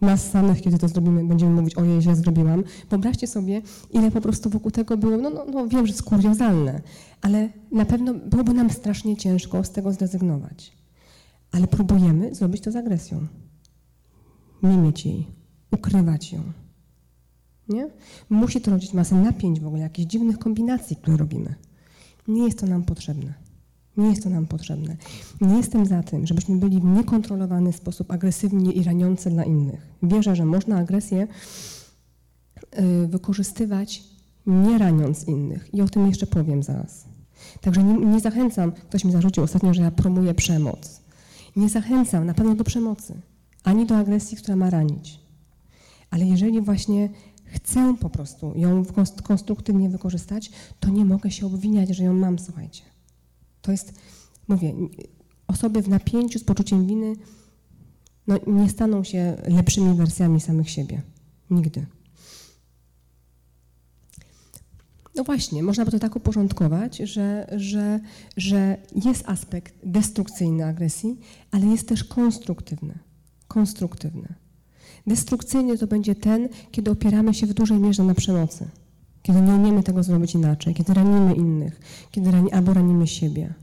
Nas 0.00 0.30
samych, 0.30 0.62
kiedy 0.62 0.78
to 0.78 0.88
zrobimy, 0.88 1.24
będziemy 1.24 1.52
mówić, 1.52 1.74
ojej, 1.74 2.02
źle 2.02 2.16
zrobiłam. 2.16 2.64
Wyobraźcie 2.90 3.26
sobie, 3.26 3.62
ile 3.90 4.10
po 4.10 4.20
prostu 4.20 4.50
wokół 4.50 4.70
tego 4.70 4.96
było, 4.96 5.16
no, 5.16 5.30
no, 5.30 5.44
no 5.44 5.68
wiem, 5.68 5.86
że 5.86 5.92
jest 5.92 6.02
kuriozalne, 6.02 6.80
ale 7.20 7.48
na 7.72 7.84
pewno 7.84 8.14
byłoby 8.14 8.54
nam 8.54 8.70
strasznie 8.70 9.16
ciężko 9.16 9.64
z 9.64 9.70
tego 9.70 9.92
zrezygnować. 9.92 10.72
Ale 11.52 11.66
próbujemy 11.66 12.34
zrobić 12.34 12.62
to 12.62 12.72
z 12.72 12.76
agresją. 12.76 13.26
Nie 14.62 14.76
mieć 14.76 15.06
jej, 15.06 15.26
ukrywać 15.72 16.32
ją. 16.32 16.42
Nie? 17.68 17.88
Musi 18.30 18.60
to 18.60 18.70
rodzić 18.70 18.94
masę 18.94 19.14
napięć 19.14 19.60
w 19.60 19.66
ogóle, 19.66 19.82
jakichś 19.82 20.10
dziwnych 20.10 20.38
kombinacji, 20.38 20.96
które 20.96 21.16
robimy. 21.16 21.54
Nie 22.28 22.44
jest 22.44 22.58
to 22.58 22.66
nam 22.66 22.82
potrzebne. 22.82 23.34
Nie 23.96 24.08
jest 24.08 24.22
to 24.22 24.30
nam 24.30 24.46
potrzebne. 24.46 24.96
Nie 25.40 25.56
jestem 25.56 25.86
za 25.86 26.02
tym, 26.02 26.26
żebyśmy 26.26 26.56
byli 26.56 26.80
w 26.80 26.84
niekontrolowany 26.84 27.72
sposób 27.72 28.10
agresywni 28.10 28.78
i 28.78 28.82
raniący 28.82 29.30
dla 29.30 29.44
innych. 29.44 29.86
Wierzę, 30.02 30.36
że 30.36 30.44
można 30.44 30.76
agresję 30.76 31.26
y, 32.78 33.06
wykorzystywać 33.06 34.02
nie 34.46 34.78
raniąc 34.78 35.24
innych. 35.28 35.74
I 35.74 35.82
o 35.82 35.88
tym 35.88 36.06
jeszcze 36.06 36.26
powiem 36.26 36.62
zaraz. 36.62 37.04
Także 37.60 37.84
nie, 37.84 37.94
nie 37.94 38.20
zachęcam, 38.20 38.72
ktoś 38.72 39.04
mi 39.04 39.12
zarzucił 39.12 39.42
ostatnio, 39.42 39.74
że 39.74 39.82
ja 39.82 39.90
promuję 39.90 40.34
przemoc. 40.34 41.00
Nie 41.56 41.68
zachęcam 41.68 42.26
na 42.26 42.34
pewno 42.34 42.54
do 42.54 42.64
przemocy, 42.64 43.14
ani 43.64 43.86
do 43.86 43.96
agresji, 43.96 44.36
która 44.36 44.56
ma 44.56 44.70
ranić. 44.70 45.20
Ale 46.10 46.24
jeżeli 46.24 46.60
właśnie 46.60 47.08
chcę 47.54 47.96
po 48.00 48.10
prostu 48.10 48.52
ją 48.56 48.84
konstruktywnie 49.22 49.90
wykorzystać, 49.90 50.50
to 50.80 50.88
nie 50.88 51.04
mogę 51.04 51.30
się 51.30 51.46
obwiniać, 51.46 51.88
że 51.88 52.04
ją 52.04 52.14
mam, 52.14 52.38
słuchajcie. 52.38 52.82
To 53.62 53.72
jest, 53.72 53.94
mówię, 54.48 54.74
osoby 55.46 55.82
w 55.82 55.88
napięciu 55.88 56.38
z 56.38 56.44
poczuciem 56.44 56.86
winy 56.86 57.16
no, 58.26 58.38
nie 58.46 58.70
staną 58.70 59.04
się 59.04 59.36
lepszymi 59.48 59.94
wersjami 59.94 60.40
samych 60.40 60.70
siebie. 60.70 61.02
Nigdy. 61.50 61.86
No 65.14 65.24
właśnie, 65.24 65.62
można 65.62 65.84
by 65.84 65.90
to 65.90 65.98
tak 65.98 66.16
uporządkować, 66.16 66.96
że, 66.96 67.46
że, 67.56 68.00
że 68.36 68.76
jest 69.04 69.28
aspekt 69.28 69.74
destrukcyjny 69.82 70.66
agresji, 70.66 71.20
ale 71.50 71.66
jest 71.66 71.88
też 71.88 72.04
konstruktywny. 72.04 72.98
Konstruktywny. 73.48 74.34
Destrukcyjny 75.06 75.78
to 75.78 75.86
będzie 75.86 76.14
ten, 76.14 76.48
kiedy 76.70 76.90
opieramy 76.90 77.34
się 77.34 77.46
w 77.46 77.54
dużej 77.54 77.78
mierze 77.78 78.04
na 78.04 78.14
przemocy, 78.14 78.68
kiedy 79.22 79.40
nie 79.40 79.54
umiemy 79.54 79.82
tego 79.82 80.02
zrobić 80.02 80.34
inaczej, 80.34 80.74
kiedy 80.74 80.94
ranimy 80.94 81.34
innych, 81.34 81.80
kiedy 82.10 82.30
rani, 82.30 82.52
albo 82.52 82.74
ranimy 82.74 83.06
siebie. 83.06 83.54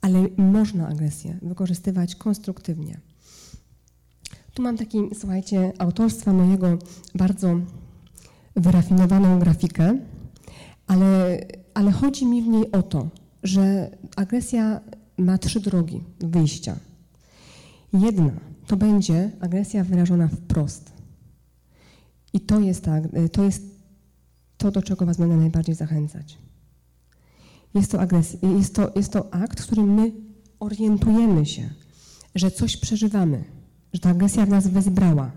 Ale 0.00 0.28
można 0.36 0.88
agresję 0.88 1.38
wykorzystywać 1.42 2.16
konstruktywnie. 2.16 3.00
Tu 4.54 4.62
mam 4.62 4.76
taki, 4.76 4.98
słuchajcie, 5.18 5.72
autorstwa 5.78 6.32
mojego 6.32 6.78
bardzo 7.14 7.60
wyrafinowaną 8.56 9.38
grafikę, 9.38 9.98
ale, 10.86 11.40
ale 11.74 11.92
chodzi 11.92 12.26
mi 12.26 12.42
w 12.42 12.46
niej 12.46 12.72
o 12.72 12.82
to, 12.82 13.08
że 13.42 13.90
agresja 14.16 14.80
ma 15.18 15.38
trzy 15.38 15.60
drogi 15.60 16.00
wyjścia. 16.20 16.76
Jedna 17.92 18.32
to 18.66 18.76
będzie 18.76 19.30
agresja 19.40 19.84
wyrażona 19.84 20.28
wprost. 20.28 20.92
I 22.32 22.40
to 22.40 22.60
jest, 22.60 22.84
tak, 22.84 23.02
to 23.32 23.44
jest 23.44 23.62
to, 24.56 24.70
do 24.70 24.82
czego 24.82 25.06
Was 25.06 25.16
będę 25.16 25.36
najbardziej 25.36 25.74
zachęcać. 25.74 26.38
Jest 27.74 27.92
to, 27.92 28.00
agresja, 28.00 28.38
jest, 28.48 28.74
to, 28.74 28.92
jest 28.96 29.12
to 29.12 29.34
akt, 29.34 29.60
w 29.60 29.66
którym 29.66 29.94
my 29.94 30.12
orientujemy 30.60 31.46
się, 31.46 31.70
że 32.34 32.50
coś 32.50 32.76
przeżywamy, 32.76 33.44
że 33.92 34.00
ta 34.00 34.10
agresja 34.10 34.46
w 34.46 34.48
nas 34.48 34.66
wezbrała. 34.66 35.32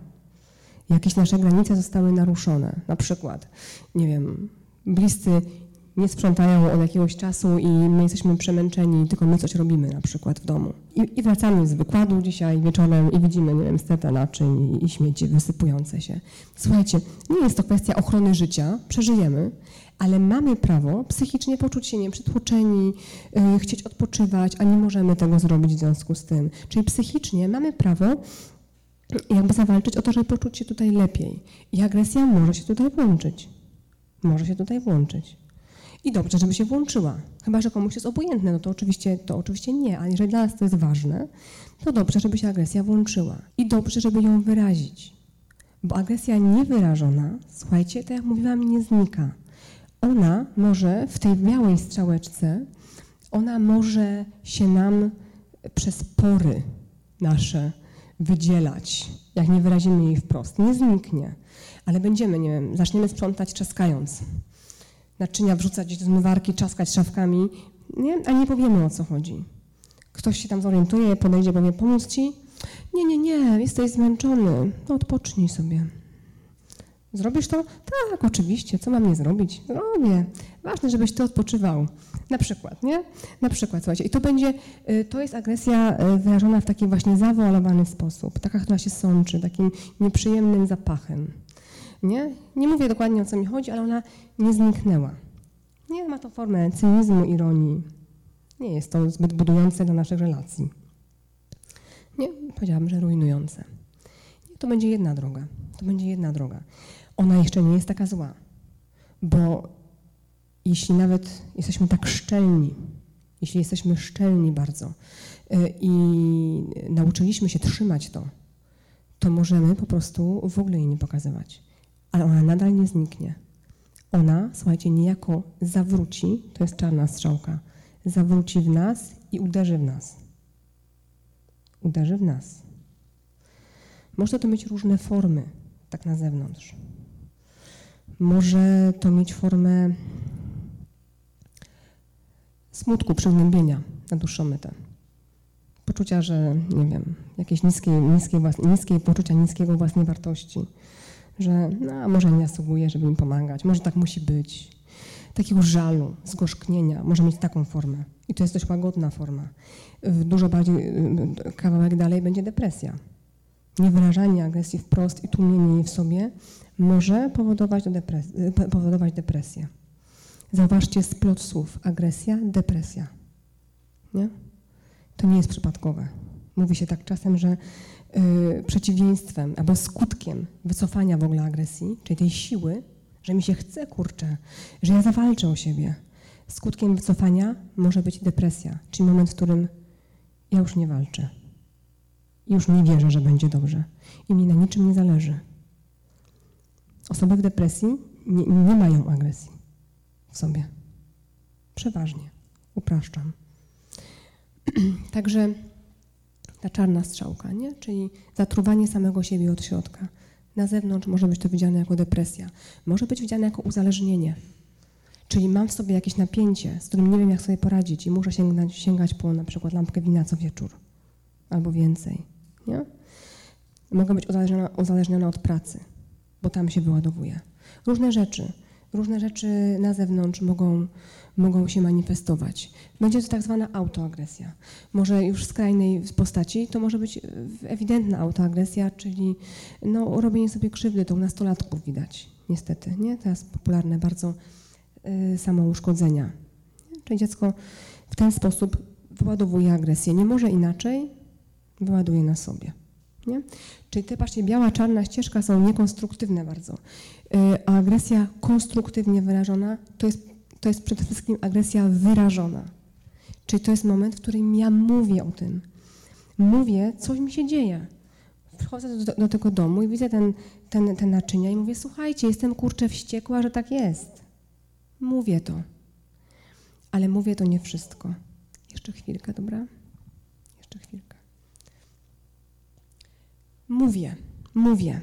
Jakieś 0.89 1.15
nasze 1.15 1.39
granice 1.39 1.75
zostały 1.75 2.11
naruszone. 2.11 2.79
Na 2.87 2.95
przykład, 2.95 3.47
nie 3.95 4.07
wiem, 4.07 4.49
bliscy 4.85 5.41
nie 5.99 6.07
sprzątają 6.07 6.71
od 6.71 6.81
jakiegoś 6.81 7.15
czasu 7.15 7.57
i 7.57 7.67
my 7.67 8.03
jesteśmy 8.03 8.37
przemęczeni, 8.37 9.07
tylko 9.07 9.25
my 9.25 9.37
coś 9.37 9.55
robimy 9.55 9.89
na 9.89 10.01
przykład 10.01 10.39
w 10.39 10.45
domu. 10.45 10.73
I, 10.95 11.19
i 11.19 11.23
wracamy 11.23 11.67
z 11.67 11.73
wykładu 11.73 12.21
dzisiaj 12.21 12.61
wieczorem 12.61 13.11
i 13.11 13.19
widzimy, 13.19 13.53
nie 13.53 13.63
wiem, 13.63 13.79
stertę 13.79 14.11
naczyń 14.11 14.79
i, 14.81 14.85
i 14.85 14.89
śmieci 14.89 15.27
wysypujące 15.27 16.01
się. 16.01 16.19
Słuchajcie, 16.55 16.99
nie 17.29 17.39
jest 17.39 17.57
to 17.57 17.63
kwestia 17.63 17.95
ochrony 17.95 18.35
życia, 18.35 18.79
przeżyjemy, 18.87 19.51
ale 19.99 20.19
mamy 20.19 20.55
prawo 20.55 21.03
psychicznie 21.03 21.57
poczuć 21.57 21.87
się 21.87 21.97
nieprzytłoczeni, 21.97 22.93
yy, 23.35 23.59
chcieć 23.59 23.83
odpoczywać, 23.83 24.53
a 24.59 24.63
nie 24.63 24.77
możemy 24.77 25.15
tego 25.15 25.39
zrobić 25.39 25.75
w 25.75 25.79
związku 25.79 26.15
z 26.15 26.25
tym. 26.25 26.49
Czyli 26.69 26.85
psychicznie 26.85 27.47
mamy 27.47 27.73
prawo 27.73 28.05
jakby 29.29 29.53
zawalczyć 29.53 29.97
o 29.97 30.01
to, 30.01 30.11
żeby 30.11 30.25
poczuć 30.25 30.57
się 30.57 30.65
tutaj 30.65 30.91
lepiej. 30.91 31.39
I 31.71 31.81
agresja 31.81 32.25
może 32.25 32.53
się 32.53 32.63
tutaj 32.63 32.89
włączyć. 32.89 33.49
Może 34.23 34.45
się 34.45 34.55
tutaj 34.55 34.79
włączyć. 34.79 35.37
I 36.03 36.11
dobrze, 36.11 36.37
żeby 36.37 36.53
się 36.53 36.65
włączyła. 36.65 37.17
Chyba, 37.43 37.61
że 37.61 37.71
komuś 37.71 37.95
jest 37.95 38.05
obojętne, 38.05 38.51
no 38.51 38.59
to 38.59 38.69
oczywiście, 38.69 39.17
to 39.17 39.37
oczywiście 39.37 39.73
nie, 39.73 39.99
ale 39.99 40.11
jeżeli 40.11 40.29
dla 40.29 40.45
nas 40.45 40.55
to 40.55 40.65
jest 40.65 40.75
ważne, 40.75 41.27
to 41.83 41.91
dobrze, 41.91 42.19
żeby 42.19 42.37
się 42.37 42.49
agresja 42.49 42.83
włączyła. 42.83 43.41
I 43.57 43.67
dobrze, 43.67 44.01
żeby 44.01 44.21
ją 44.21 44.41
wyrazić. 44.41 45.13
Bo 45.83 45.95
agresja 45.95 46.37
niewyrażona, 46.37 47.29
słuchajcie, 47.49 48.03
tak 48.03 48.11
jak 48.11 48.25
mówiłam, 48.25 48.63
nie 48.63 48.83
znika. 48.83 49.31
Ona 50.01 50.45
może 50.57 51.07
w 51.07 51.19
tej 51.19 51.35
białej 51.35 51.77
strzałeczce, 51.77 52.65
ona 53.31 53.59
może 53.59 54.25
się 54.43 54.67
nam 54.67 55.11
przez 55.75 56.03
pory 56.03 56.61
nasze 57.21 57.71
wydzielać, 58.19 59.09
jak 59.35 59.47
nie 59.47 59.61
wyrazimy 59.61 60.05
jej 60.05 60.15
wprost. 60.17 60.59
Nie 60.59 60.73
zniknie, 60.73 61.35
ale 61.85 61.99
będziemy, 61.99 62.39
nie 62.39 62.49
wiem, 62.49 62.77
zaczniemy 62.77 63.07
sprzątać 63.07 63.53
trzaskając 63.53 64.21
naczynia 65.19 65.55
wrzucać 65.55 65.97
do 65.97 66.05
zmywarki, 66.05 66.53
czaskać 66.53 66.89
szafkami, 66.89 67.49
nie? 67.97 68.17
a 68.25 68.31
nie 68.31 68.47
powiemy 68.47 68.85
o 68.85 68.89
co 68.89 69.03
chodzi. 69.03 69.43
Ktoś 70.11 70.39
się 70.39 70.49
tam 70.49 70.61
zorientuje, 70.61 71.15
podejdzie, 71.15 71.53
powie, 71.53 71.71
pomóc 71.71 72.07
ci? 72.07 72.31
Nie, 72.93 73.05
nie, 73.05 73.17
nie, 73.17 73.59
jesteś 73.59 73.91
zmęczony, 73.91 74.71
no 74.89 74.95
odpocznij 74.95 75.49
sobie. 75.49 75.85
Zrobisz 77.13 77.47
to? 77.47 77.63
Tak, 77.63 78.23
oczywiście, 78.23 78.79
co 78.79 78.91
mam 78.91 79.07
nie 79.07 79.15
zrobić? 79.15 79.61
Robię. 79.67 80.25
Ważne, 80.63 80.89
żebyś 80.89 81.13
ty 81.13 81.23
odpoczywał. 81.23 81.87
Na 82.29 82.37
przykład, 82.37 82.83
nie? 82.83 83.03
Na 83.41 83.49
przykład, 83.49 83.83
słuchajcie, 83.83 84.03
i 84.03 84.09
to 84.09 84.19
będzie, 84.19 84.53
y, 84.89 85.05
to 85.05 85.21
jest 85.21 85.35
agresja 85.35 85.97
y, 86.15 86.17
wyrażona 86.17 86.61
w 86.61 86.65
taki 86.65 86.87
właśnie 86.87 87.17
zawoalowany 87.17 87.85
sposób, 87.85 88.39
taka, 88.39 88.59
która 88.59 88.77
się 88.77 88.89
sączy, 88.89 89.39
takim 89.39 89.71
nieprzyjemnym 89.99 90.67
zapachem. 90.67 91.31
Nie? 92.03 92.35
nie 92.55 92.67
mówię 92.67 92.87
dokładnie 92.87 93.21
o 93.21 93.25
co 93.25 93.37
mi 93.37 93.45
chodzi, 93.45 93.71
ale 93.71 93.81
ona 93.81 94.03
nie 94.39 94.53
zniknęła. 94.53 95.11
Nie 95.89 96.07
ma 96.07 96.19
to 96.19 96.29
formę 96.29 96.71
cynizmu, 96.71 97.25
ironii. 97.25 97.83
Nie 98.59 98.73
jest 98.73 98.91
to 98.91 99.09
zbyt 99.09 99.33
budujące 99.33 99.85
dla 99.85 99.93
naszych 99.93 100.19
relacji. 100.19 100.69
Nie, 102.17 102.29
powiedziałabym, 102.55 102.89
że 102.89 102.99
rujnujące. 102.99 103.63
Nie, 104.49 104.57
to 104.57 104.67
będzie 104.67 104.89
jedna 104.89 105.15
droga. 105.15 105.47
To 105.77 105.85
będzie 105.85 106.07
jedna 106.07 106.31
droga. 106.31 106.63
Ona 107.17 107.37
jeszcze 107.37 107.63
nie 107.63 107.73
jest 107.73 107.87
taka 107.87 108.05
zła, 108.05 108.33
bo 109.21 109.69
jeśli 110.65 110.95
nawet 110.95 111.41
jesteśmy 111.55 111.87
tak 111.87 112.07
szczelni, 112.07 112.75
jeśli 113.41 113.57
jesteśmy 113.57 113.97
szczelni 113.97 114.51
bardzo 114.51 114.87
y, 115.53 115.73
i 115.81 115.89
nauczyliśmy 116.89 117.49
się 117.49 117.59
trzymać 117.59 118.09
to, 118.09 118.27
to 119.19 119.29
możemy 119.29 119.75
po 119.75 119.85
prostu 119.85 120.49
w 120.49 120.59
ogóle 120.59 120.77
jej 120.77 120.87
nie 120.87 120.97
pokazywać 120.97 121.68
ale 122.11 122.25
ona 122.25 122.43
nadal 122.43 122.75
nie 122.75 122.87
zniknie. 122.87 123.35
Ona, 124.11 124.49
słuchajcie, 124.53 124.89
niejako 124.89 125.43
zawróci, 125.61 126.43
to 126.53 126.63
jest 126.63 126.75
czarna 126.75 127.07
strzałka, 127.07 127.59
zawróci 128.05 128.61
w 128.61 128.69
nas 128.69 129.15
i 129.31 129.39
uderzy 129.39 129.77
w 129.77 129.83
nas. 129.83 130.15
Uderzy 131.81 132.17
w 132.17 132.21
nas. 132.21 132.61
Może 134.17 134.39
to 134.39 134.47
mieć 134.47 134.65
różne 134.65 134.97
formy, 134.97 135.43
tak 135.89 136.05
na 136.05 136.15
zewnątrz. 136.15 136.75
Może 138.19 138.93
to 138.99 139.11
mieć 139.11 139.33
formę 139.33 139.89
smutku, 142.71 143.15
przygnębienia 143.15 143.81
na 144.11 144.17
dłuższą 144.17 144.43
metę. 144.43 144.71
Poczucia, 145.85 146.21
że, 146.21 146.55
nie 146.69 146.85
wiem, 146.85 147.15
jakieś 147.37 147.63
niskie, 147.63 147.91
niskie, 147.91 148.41
niskie 148.63 148.99
poczucia 148.99 149.33
niskiego 149.33 149.77
własnej 149.77 150.05
wartości 150.05 150.59
że 151.39 151.69
no, 151.69 152.09
może 152.09 152.31
nie 152.31 152.47
zasługuje, 152.47 152.89
żeby 152.89 153.05
im 153.05 153.15
pomagać, 153.15 153.65
może 153.65 153.79
tak 153.79 153.95
musi 153.95 154.21
być. 154.21 154.79
takiego 155.33 155.61
żalu, 155.61 156.15
zgorzknienia, 156.23 157.03
może 157.03 157.23
mieć 157.23 157.37
taką 157.37 157.65
formę. 157.65 158.03
I 158.27 158.33
to 158.33 158.43
jest 158.43 158.53
dość 158.53 158.69
łagodna 158.69 159.09
forma. 159.09 159.47
Dużo 160.03 160.49
bardziej, 160.49 160.93
kawałek 161.55 161.95
dalej 161.95 162.21
będzie 162.21 162.43
depresja. 162.43 162.93
Niewyrażanie 163.79 164.45
agresji 164.45 164.79
wprost 164.79 165.23
i 165.23 165.27
tłumienie 165.27 165.73
jej 165.73 165.83
w 165.83 165.89
sobie 165.89 166.31
może 166.77 167.29
powodować, 167.29 167.83
depresję, 167.89 168.51
powodować 168.51 169.13
depresję. 169.13 169.67
Zauważcie 170.51 171.03
splot 171.03 171.41
słów. 171.41 171.79
Agresja, 171.83 172.37
depresja. 172.43 173.07
Nie? 174.13 174.29
To 175.15 175.27
nie 175.27 175.37
jest 175.37 175.49
przypadkowe. 175.49 176.07
Mówi 176.55 176.75
się 176.75 176.87
tak 176.87 177.03
czasem, 177.03 177.37
że 177.37 177.47
y, 177.51 177.57
przeciwieństwem 178.67 179.53
albo 179.57 179.75
skutkiem 179.75 180.45
wycofania 180.65 181.17
w 181.17 181.23
ogóle 181.23 181.43
agresji, 181.43 181.97
czyli 182.03 182.17
tej 182.17 182.29
siły, 182.29 182.83
że 183.23 183.33
mi 183.33 183.43
się 183.43 183.53
chce, 183.53 183.87
kurczę, 183.87 184.37
że 184.81 184.93
ja 184.93 185.01
zawalczę 185.01 185.47
o 185.49 185.55
siebie. 185.55 185.95
Skutkiem 186.47 186.95
wycofania 186.95 187.55
może 187.75 188.03
być 188.03 188.19
depresja, 188.19 188.79
czyli 188.91 189.09
moment, 189.09 189.29
w 189.29 189.35
którym 189.35 189.67
ja 190.51 190.59
już 190.59 190.75
nie 190.75 190.87
walczę. 190.87 191.29
Już 192.47 192.67
nie 192.67 192.83
wierzę, 192.83 193.11
że 193.11 193.21
będzie 193.21 193.49
dobrze. 193.49 193.83
I 194.29 194.33
mi 194.33 194.45
na 194.45 194.53
niczym 194.53 194.87
nie 194.87 194.93
zależy. 194.93 195.39
Osoby 197.09 197.35
w 197.35 197.41
depresji 197.41 197.87
nie, 198.25 198.45
nie 198.45 198.75
mają 198.75 199.07
agresji 199.07 199.51
w 200.31 200.37
sobie. 200.37 200.67
Przeważnie. 201.75 202.29
Upraszczam. 202.75 203.33
Także 205.11 205.53
ta 206.61 206.69
czarna 206.69 207.03
strzałka, 207.03 207.51
nie? 207.53 207.75
czyli 207.75 208.09
zatruwanie 208.35 208.87
samego 208.87 209.23
siebie 209.23 209.51
od 209.51 209.63
środka. 209.63 210.07
Na 210.55 210.67
zewnątrz 210.67 211.07
może 211.07 211.27
być 211.27 211.39
to 211.39 211.49
widziane 211.49 211.79
jako 211.79 211.95
depresja, 211.95 212.49
może 212.85 213.07
być 213.07 213.21
widziane 213.21 213.45
jako 213.45 213.61
uzależnienie. 213.61 214.35
Czyli 215.27 215.49
mam 215.49 215.67
w 215.67 215.71
sobie 215.71 215.93
jakieś 215.93 216.17
napięcie, 216.17 216.79
z 216.81 216.87
którym 216.87 217.11
nie 217.11 217.17
wiem, 217.17 217.29
jak 217.29 217.41
sobie 217.41 217.57
poradzić 217.57 218.07
i 218.07 218.11
muszę 218.11 218.31
sięgnąć, 218.31 218.75
sięgać 218.75 219.13
po 219.13 219.33
na 219.33 219.43
przykład 219.43 219.73
lampkę 219.73 220.01
wina 220.01 220.25
co 220.25 220.37
wieczór 220.37 220.71
albo 221.49 221.71
więcej. 221.71 222.25
Nie? 222.67 222.85
Mogę 223.91 224.13
być 224.13 224.27
uzależniona, 224.29 224.69
uzależniona 224.77 225.27
od 225.27 225.39
pracy, 225.39 225.79
bo 226.41 226.49
tam 226.49 226.69
się 226.69 226.81
wyładowuje. 226.81 227.39
Różne 227.85 228.11
rzeczy, 228.11 228.51
różne 228.93 229.19
rzeczy 229.19 229.77
na 229.79 229.93
zewnątrz 229.93 230.41
mogą, 230.41 230.87
mogą 231.37 231.67
się 231.67 231.81
manifestować. 231.81 232.71
Będzie 233.01 233.21
to 233.21 233.27
tak 233.27 233.41
zwana 233.41 233.67
autoagresja. 233.73 234.51
Może 234.93 235.23
już 235.23 235.43
w 235.43 235.47
skrajnej 235.47 236.01
postaci 236.15 236.67
to 236.67 236.79
może 236.79 236.99
być 236.99 237.19
ewidentna 237.63 238.19
autoagresja, 238.19 238.91
czyli 238.91 239.35
no, 239.81 240.21
robienie 240.21 240.49
sobie 240.49 240.69
krzywdy, 240.69 241.05
to 241.05 241.15
u 241.15 241.17
nastolatków 241.17 241.85
widać, 241.85 242.29
niestety. 242.49 242.93
Nie? 242.97 243.17
Teraz 243.17 243.43
popularne 243.43 243.97
bardzo 243.97 244.33
y, 245.33 245.37
samouszkodzenia. 245.37 246.31
Czyli 247.03 247.19
dziecko 247.19 247.53
w 248.09 248.15
ten 248.15 248.31
sposób 248.31 248.77
wyładowuje 249.11 249.73
agresję. 249.73 250.13
Nie 250.13 250.25
może 250.25 250.49
inaczej, 250.49 251.09
wyładuje 251.81 252.23
na 252.23 252.35
sobie. 252.35 252.78
Nie? 253.27 253.41
Czyli 253.89 254.05
te, 254.05 254.17
patrzcie, 254.17 254.43
biała, 254.43 254.71
czarna 254.71 255.05
ścieżka 255.05 255.41
są 255.41 255.67
niekonstruktywne 255.67 256.45
bardzo. 256.45 256.77
A 257.65 257.77
agresja 257.77 258.27
konstruktywnie 258.39 259.21
wyrażona 259.21 259.77
to 259.97 260.07
jest, 260.07 260.29
to 260.59 260.69
jest 260.69 260.83
przede 260.83 261.05
wszystkim 261.05 261.37
agresja 261.41 261.87
wyrażona. 261.89 262.63
Czyli 263.45 263.63
to 263.63 263.71
jest 263.71 263.83
moment, 263.83 264.15
w 264.15 264.21
którym 264.21 264.55
ja 264.55 264.69
mówię 264.69 265.23
o 265.23 265.31
tym. 265.31 265.61
Mówię, 266.37 266.93
co 266.99 267.13
mi 267.13 267.31
się 267.31 267.47
dzieje. 267.47 267.87
Wchodzę 268.63 269.05
do, 269.05 269.13
do 269.13 269.27
tego 269.27 269.51
domu 269.51 269.83
i 269.83 269.87
widzę 269.87 270.09
ten, 270.09 270.33
ten, 270.69 270.95
ten 270.95 271.09
naczynia 271.09 271.51
i 271.51 271.55
mówię, 271.55 271.75
słuchajcie, 271.75 272.27
jestem 272.27 272.55
kurczę 272.55 272.89
wściekła, 272.89 273.41
że 273.41 273.51
tak 273.51 273.71
jest. 273.71 274.21
Mówię 274.99 275.41
to. 275.41 275.61
Ale 276.91 277.09
mówię 277.09 277.35
to 277.35 277.43
nie 277.43 277.59
wszystko. 277.59 278.13
Jeszcze 278.71 278.91
chwilkę, 278.91 279.33
dobra? 279.33 279.65
Jeszcze 280.57 280.79
chwilkę. 280.79 281.08
Mówię, 283.69 284.15
mówię. 284.53 285.01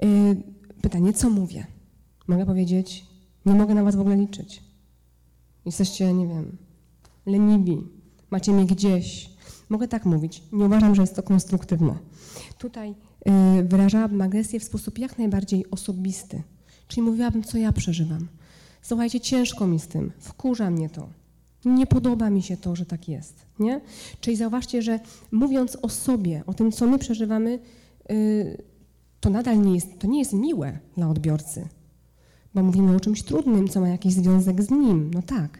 Yy, 0.00 0.42
pytanie, 0.82 1.12
co 1.12 1.30
mówię? 1.30 1.66
Mogę 2.28 2.46
powiedzieć, 2.46 3.06
nie 3.46 3.54
mogę 3.54 3.74
na 3.74 3.84
was 3.84 3.96
w 3.96 4.00
ogóle 4.00 4.16
liczyć. 4.16 4.62
Jesteście, 5.64 6.12
nie 6.12 6.26
wiem, 6.26 6.56
leniwi, 7.26 7.78
macie 8.30 8.52
mnie 8.52 8.66
gdzieś. 8.66 9.30
Mogę 9.68 9.88
tak 9.88 10.04
mówić. 10.04 10.42
Nie 10.52 10.64
uważam, 10.64 10.94
że 10.94 11.02
jest 11.02 11.16
to 11.16 11.22
konstruktywne. 11.22 11.98
Tutaj 12.58 12.94
yy, 13.26 13.64
wyrażałabym 13.64 14.20
agresję 14.20 14.60
w 14.60 14.64
sposób 14.64 14.98
jak 14.98 15.18
najbardziej 15.18 15.70
osobisty. 15.70 16.42
Czyli 16.88 17.02
mówiłabym, 17.02 17.42
co 17.42 17.58
ja 17.58 17.72
przeżywam. 17.72 18.28
Słuchajcie, 18.82 19.20
ciężko 19.20 19.66
mi 19.66 19.80
z 19.80 19.88
tym, 19.88 20.12
wkurza 20.18 20.70
mnie 20.70 20.90
to. 20.90 21.08
Nie 21.64 21.86
podoba 21.86 22.30
mi 22.30 22.42
się 22.42 22.56
to, 22.56 22.76
że 22.76 22.86
tak 22.86 23.08
jest. 23.08 23.46
Nie? 23.58 23.80
Czyli 24.20 24.36
zauważcie, 24.36 24.82
że 24.82 25.00
mówiąc 25.30 25.78
o 25.82 25.88
sobie, 25.88 26.42
o 26.46 26.54
tym, 26.54 26.72
co 26.72 26.86
my 26.86 26.98
przeżywamy, 26.98 27.58
yy, 28.08 28.62
to 29.20 29.30
nadal 29.30 29.60
nie 29.60 29.74
jest, 29.74 29.98
to 29.98 30.06
nie 30.06 30.18
jest 30.18 30.32
miłe 30.32 30.78
dla 30.96 31.08
odbiorcy, 31.08 31.68
bo 32.54 32.62
mówimy 32.62 32.96
o 32.96 33.00
czymś 33.00 33.22
trudnym, 33.22 33.68
co 33.68 33.80
ma 33.80 33.88
jakiś 33.88 34.12
związek 34.12 34.62
z 34.62 34.70
nim. 34.70 35.10
No 35.14 35.22
tak, 35.22 35.58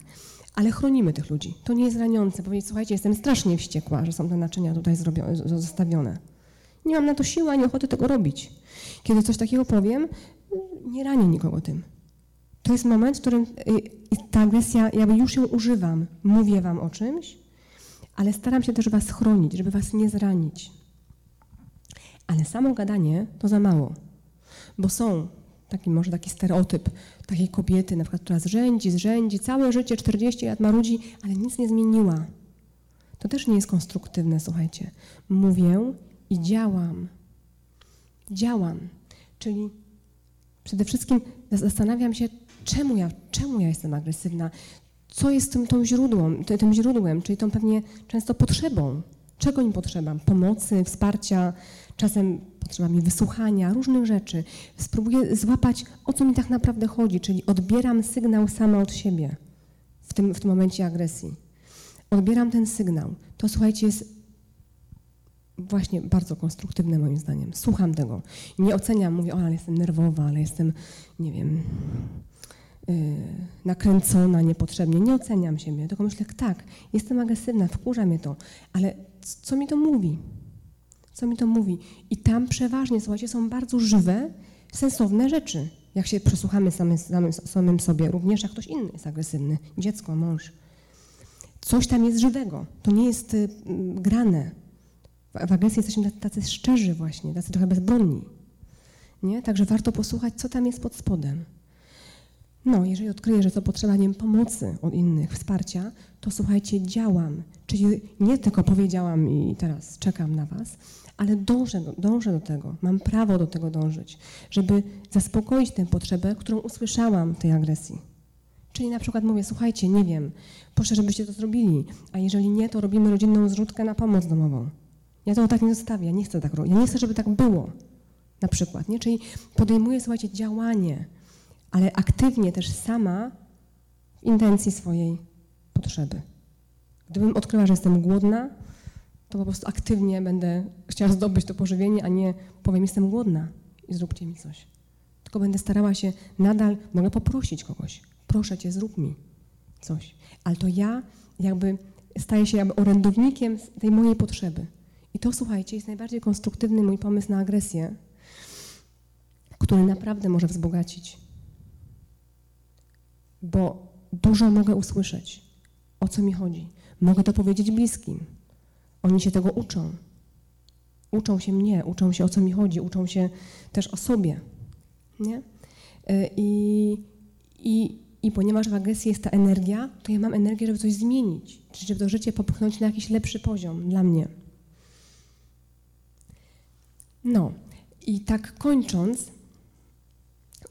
ale 0.55 0.71
chronimy 0.71 1.13
tych 1.13 1.29
ludzi. 1.29 1.53
To 1.63 1.73
nie 1.73 1.85
jest 1.85 1.97
raniące. 1.97 2.43
Powiedzieć, 2.43 2.67
słuchajcie, 2.67 2.93
jestem 2.93 3.15
strasznie 3.15 3.57
wściekła, 3.57 4.05
że 4.05 4.11
są 4.11 4.29
te 4.29 4.37
naczynia 4.37 4.73
tutaj 4.73 4.95
zostawione. 5.45 6.17
Nie 6.85 6.95
mam 6.95 7.05
na 7.05 7.13
to 7.13 7.23
siły 7.23 7.51
ani 7.51 7.63
ochoty 7.63 7.87
tego 7.87 8.07
robić. 8.07 8.51
Kiedy 9.03 9.23
coś 9.23 9.37
takiego 9.37 9.65
powiem, 9.65 10.07
nie 10.85 11.03
ranię 11.03 11.27
nikogo 11.27 11.61
tym. 11.61 11.83
To 12.63 12.71
jest 12.71 12.85
moment, 12.85 13.17
w 13.17 13.21
którym 13.21 13.43
y, 13.43 14.25
ta 14.31 14.41
agresja, 14.41 14.89
jakby 14.89 15.15
już 15.17 15.35
ją 15.35 15.45
używam, 15.45 16.05
mówię 16.23 16.61
wam 16.61 16.79
o 16.79 16.89
czymś, 16.89 17.37
ale 18.15 18.33
staram 18.33 18.63
się 18.63 18.73
też 18.73 18.89
was 18.89 19.11
chronić, 19.11 19.53
żeby 19.53 19.71
was 19.71 19.93
nie 19.93 20.09
zranić. 20.09 20.71
Ale 22.27 22.45
samo 22.45 22.73
gadanie 22.73 23.27
to 23.39 23.47
za 23.47 23.59
mało, 23.59 23.93
bo 24.77 24.89
są 24.89 25.27
taki 25.69 25.89
może 25.89 26.11
taki 26.11 26.29
stereotyp 26.29 26.89
takiej 27.25 27.47
kobiety, 27.47 27.95
na 27.95 28.03
przykład, 28.03 28.21
która 28.21 28.39
zrzędzi, 28.39 28.91
zrzędzi, 28.91 29.39
całe 29.39 29.71
życie, 29.71 29.97
40 29.97 30.45
lat 30.45 30.59
marudzi, 30.59 30.99
ale 31.23 31.33
nic 31.33 31.57
nie 31.57 31.67
zmieniła. 31.67 32.25
To 33.19 33.27
też 33.27 33.47
nie 33.47 33.55
jest 33.55 33.67
konstruktywne, 33.67 34.39
słuchajcie. 34.39 34.91
Mówię 35.29 35.93
i 36.29 36.41
działam. 36.41 37.07
Działam. 38.31 38.79
Czyli 39.39 39.69
przede 40.63 40.85
wszystkim 40.85 41.21
zastanawiam 41.51 42.13
się, 42.13 42.29
czemu 42.63 42.97
ja, 42.97 43.09
czemu 43.31 43.59
ja 43.59 43.67
jestem 43.67 43.93
agresywna, 43.93 44.49
co 45.07 45.29
jest 45.29 45.53
tym, 45.53 45.67
tą 45.67 45.85
źródłem, 45.85 46.43
tym 46.45 46.73
źródłem, 46.73 47.21
czyli 47.21 47.37
tą 47.37 47.51
pewnie 47.51 47.81
często 48.07 48.33
potrzebą. 48.33 49.01
Czego 49.37 49.63
mi 49.63 49.73
potrzeba? 49.73 50.15
Pomocy, 50.25 50.83
wsparcia, 50.83 51.53
czasem 51.97 52.39
potrzeba 52.59 52.89
mi 52.89 53.01
wysłuchania, 53.01 53.73
różnych 53.73 54.05
rzeczy. 54.05 54.43
Spróbuję 54.77 55.35
złapać, 55.35 55.85
o 56.05 56.13
co 56.13 56.25
mi 56.25 56.33
tak 56.33 56.49
naprawdę 56.49 56.87
chodzi, 56.87 57.19
czyli 57.19 57.45
odbieram 57.45 58.03
sygnał 58.03 58.47
sama 58.47 58.79
od 58.79 58.93
siebie 58.93 59.35
w 60.01 60.13
tym, 60.13 60.33
w 60.33 60.39
tym 60.39 60.49
momencie 60.49 60.85
agresji. 60.85 61.33
Odbieram 62.09 62.51
ten 62.51 62.67
sygnał. 62.67 63.13
To 63.37 63.49
słuchajcie, 63.49 63.85
jest 63.85 64.22
właśnie 65.69 66.01
bardzo 66.01 66.35
konstruktywne 66.35 66.99
moim 66.99 67.17
zdaniem. 67.17 67.51
Słucham 67.53 67.93
tego. 67.93 68.21
Nie 68.59 68.75
oceniam, 68.75 69.13
mówię, 69.13 69.33
o, 69.33 69.37
ale 69.37 69.51
jestem 69.51 69.77
nerwowa, 69.77 70.23
ale 70.23 70.39
jestem, 70.39 70.73
nie 71.19 71.31
wiem, 71.31 71.63
yy, 72.87 72.95
nakręcona 73.65 74.41
niepotrzebnie. 74.41 74.99
Nie 74.99 75.13
oceniam 75.13 75.59
siebie, 75.59 75.87
tylko 75.87 76.03
myślę, 76.03 76.25
tak, 76.37 76.63
jestem 76.93 77.19
agresywna, 77.19 77.67
wkurza 77.67 78.05
mnie 78.05 78.19
to, 78.19 78.35
ale 78.73 78.95
co 79.21 79.55
mi 79.55 79.67
to 79.67 79.77
mówi? 79.77 80.19
Co 81.13 81.27
mi 81.27 81.37
to 81.37 81.47
mówi? 81.47 81.77
I 82.09 82.17
tam 82.17 82.47
przeważnie, 82.47 83.01
słuchajcie, 83.01 83.27
są 83.27 83.49
bardzo 83.49 83.79
żywe, 83.79 84.33
sensowne 84.73 85.29
rzeczy. 85.29 85.69
Jak 85.95 86.07
się 86.07 86.19
przesłuchamy 86.19 86.71
samym, 86.71 86.97
samym, 86.97 87.33
samym 87.33 87.79
sobie, 87.79 88.11
również 88.11 88.43
jak 88.43 88.51
ktoś 88.51 88.67
inny 88.67 88.89
jest 88.93 89.07
agresywny, 89.07 89.57
dziecko, 89.77 90.15
mąż. 90.15 90.51
Coś 91.61 91.87
tam 91.87 92.05
jest 92.05 92.19
żywego. 92.19 92.65
To 92.81 92.91
nie 92.91 93.05
jest 93.05 93.33
y, 93.33 93.49
grane. 93.95 94.51
W, 95.33 95.51
agresji 95.51 95.79
jesteśmy 95.79 96.11
tacy 96.11 96.41
szczerzy 96.41 96.93
właśnie, 96.93 97.33
tacy 97.33 97.51
trochę 97.51 97.67
bezbronni. 97.67 98.21
Nie? 99.23 99.41
Także 99.41 99.65
warto 99.65 99.91
posłuchać, 99.91 100.33
co 100.35 100.49
tam 100.49 100.65
jest 100.65 100.81
pod 100.81 100.95
spodem. 100.95 101.45
No, 102.65 102.85
jeżeli 102.85 103.09
odkryję, 103.09 103.43
że 103.43 103.51
to 103.51 103.61
potrzeba 103.61 103.95
nie 103.95 104.13
pomocy 104.13 104.77
od 104.81 104.93
innych, 104.93 105.33
wsparcia, 105.33 105.91
to 106.21 106.31
słuchajcie, 106.31 106.81
działam. 106.81 107.43
Czyli 107.67 108.01
nie 108.19 108.37
tylko 108.37 108.63
powiedziałam 108.63 109.29
i 109.29 109.55
teraz 109.55 109.99
czekam 109.99 110.35
na 110.35 110.45
Was, 110.45 110.77
ale 111.17 111.35
dążę 111.35 111.81
do, 111.81 111.93
dążę 111.97 112.31
do 112.31 112.39
tego, 112.39 112.75
mam 112.81 112.99
prawo 112.99 113.37
do 113.37 113.47
tego 113.47 113.71
dążyć, 113.71 114.17
żeby 114.49 114.83
zaspokoić 115.11 115.71
tę 115.71 115.85
potrzebę, 115.85 116.35
którą 116.35 116.57
usłyszałam 116.59 117.35
tej 117.35 117.51
agresji. 117.51 118.01
Czyli 118.73 118.89
na 118.89 118.99
przykład 118.99 119.23
mówię, 119.23 119.43
słuchajcie, 119.43 119.89
nie 119.89 120.03
wiem, 120.03 120.31
proszę, 120.75 120.95
żebyście 120.95 121.25
to 121.25 121.33
zrobili, 121.33 121.85
a 122.11 122.19
jeżeli 122.19 122.49
nie, 122.49 122.69
to 122.69 122.81
robimy 122.81 123.11
rodzinną 123.11 123.49
zrzutkę 123.49 123.83
na 123.83 123.95
pomoc 123.95 124.25
domową. 124.27 124.69
Ja 125.25 125.35
to 125.35 125.47
tak 125.47 125.61
nie 125.61 125.75
zostawię, 125.75 126.05
ja 126.05 126.11
nie 126.11 126.23
chcę 126.23 126.41
tak 126.41 126.53
robić, 126.53 126.73
ja 126.73 126.79
nie 126.79 126.87
chcę, 126.87 126.97
żeby 126.97 127.13
tak 127.13 127.29
było. 127.29 127.69
Na 128.41 128.47
przykład, 128.47 128.89
nie? 128.89 128.99
Czyli 128.99 129.19
podejmuję, 129.55 130.01
słuchajcie, 130.01 130.29
działanie, 130.29 131.05
ale 131.71 131.93
aktywnie 131.93 132.51
też 132.51 132.69
sama 132.69 133.31
w 134.21 134.23
intencji 134.23 134.71
swojej 134.71 135.17
potrzeby. 135.73 136.21
Gdybym 137.09 137.37
odkryła, 137.37 137.65
że 137.65 137.73
jestem 137.73 138.01
głodna, 138.01 138.49
to 139.29 139.37
po 139.37 139.45
prostu 139.45 139.67
aktywnie 139.67 140.21
będę 140.21 140.65
chciała 140.87 141.11
zdobyć 141.11 141.45
to 141.45 141.55
pożywienie, 141.55 142.03
a 142.03 142.07
nie 142.07 142.33
powiem, 142.63 142.81
jestem 142.81 143.09
głodna 143.09 143.47
i 143.87 143.93
zróbcie 143.93 144.25
mi 144.25 144.35
coś. 144.35 144.67
Tylko 145.23 145.39
będę 145.39 145.57
starała 145.57 145.93
się 145.93 146.13
nadal, 146.39 146.77
mogę 146.93 147.11
poprosić 147.11 147.63
kogoś, 147.63 148.01
proszę 148.27 148.57
cię, 148.57 148.71
zrób 148.71 148.97
mi 148.97 149.15
coś. 149.81 150.15
Ale 150.43 150.55
to 150.55 150.67
ja 150.67 151.01
jakby 151.39 151.77
staję 152.19 152.45
się 152.45 152.57
jakby 152.57 152.75
orędownikiem 152.75 153.57
tej 153.79 153.91
mojej 153.91 154.15
potrzeby. 154.15 154.65
I 155.13 155.19
to, 155.19 155.33
słuchajcie, 155.33 155.75
jest 155.75 155.87
najbardziej 155.87 156.21
konstruktywny 156.21 156.83
mój 156.83 156.97
pomysł 156.97 157.31
na 157.31 157.37
agresję, 157.37 157.95
który 159.57 159.83
naprawdę 159.83 160.29
może 160.29 160.47
wzbogacić. 160.47 161.17
Bo 163.41 163.93
dużo 164.13 164.51
mogę 164.51 164.75
usłyszeć, 164.75 165.41
o 165.99 166.07
co 166.07 166.21
mi 166.21 166.33
chodzi. 166.33 166.67
Mogę 167.01 167.23
to 167.23 167.33
powiedzieć 167.33 167.71
bliskim. 167.71 168.25
Oni 169.03 169.21
się 169.21 169.31
tego 169.31 169.51
uczą. 169.51 169.91
Uczą 171.11 171.39
się 171.39 171.53
mnie, 171.53 171.85
uczą 171.85 172.11
się 172.11 172.25
o 172.25 172.29
co 172.29 172.41
mi 172.41 172.51
chodzi, 172.51 172.79
uczą 172.79 173.05
się 173.05 173.29
też 173.71 173.87
o 173.87 173.97
sobie. 173.97 174.39
Nie? 175.19 175.37
Y, 175.37 176.29
I, 176.37 176.97
i, 177.59 177.99
I 178.23 178.31
ponieważ 178.31 178.69
w 178.69 178.73
agresji 178.73 179.09
jest 179.09 179.23
ta 179.23 179.29
energia, 179.29 179.89
to 180.03 180.11
ja 180.11 180.19
mam 180.19 180.33
energię, 180.33 180.67
żeby 180.67 180.79
coś 180.79 180.93
zmienić, 180.93 181.61
żeby 181.73 181.99
to 181.99 182.09
życie 182.09 182.33
popchnąć 182.33 182.79
na 182.79 182.87
jakiś 182.87 183.09
lepszy 183.09 183.39
poziom 183.39 183.89
dla 183.89 184.03
mnie. 184.03 184.27
No, 187.25 187.51
i 188.07 188.19
tak 188.19 188.53
kończąc, 188.57 189.31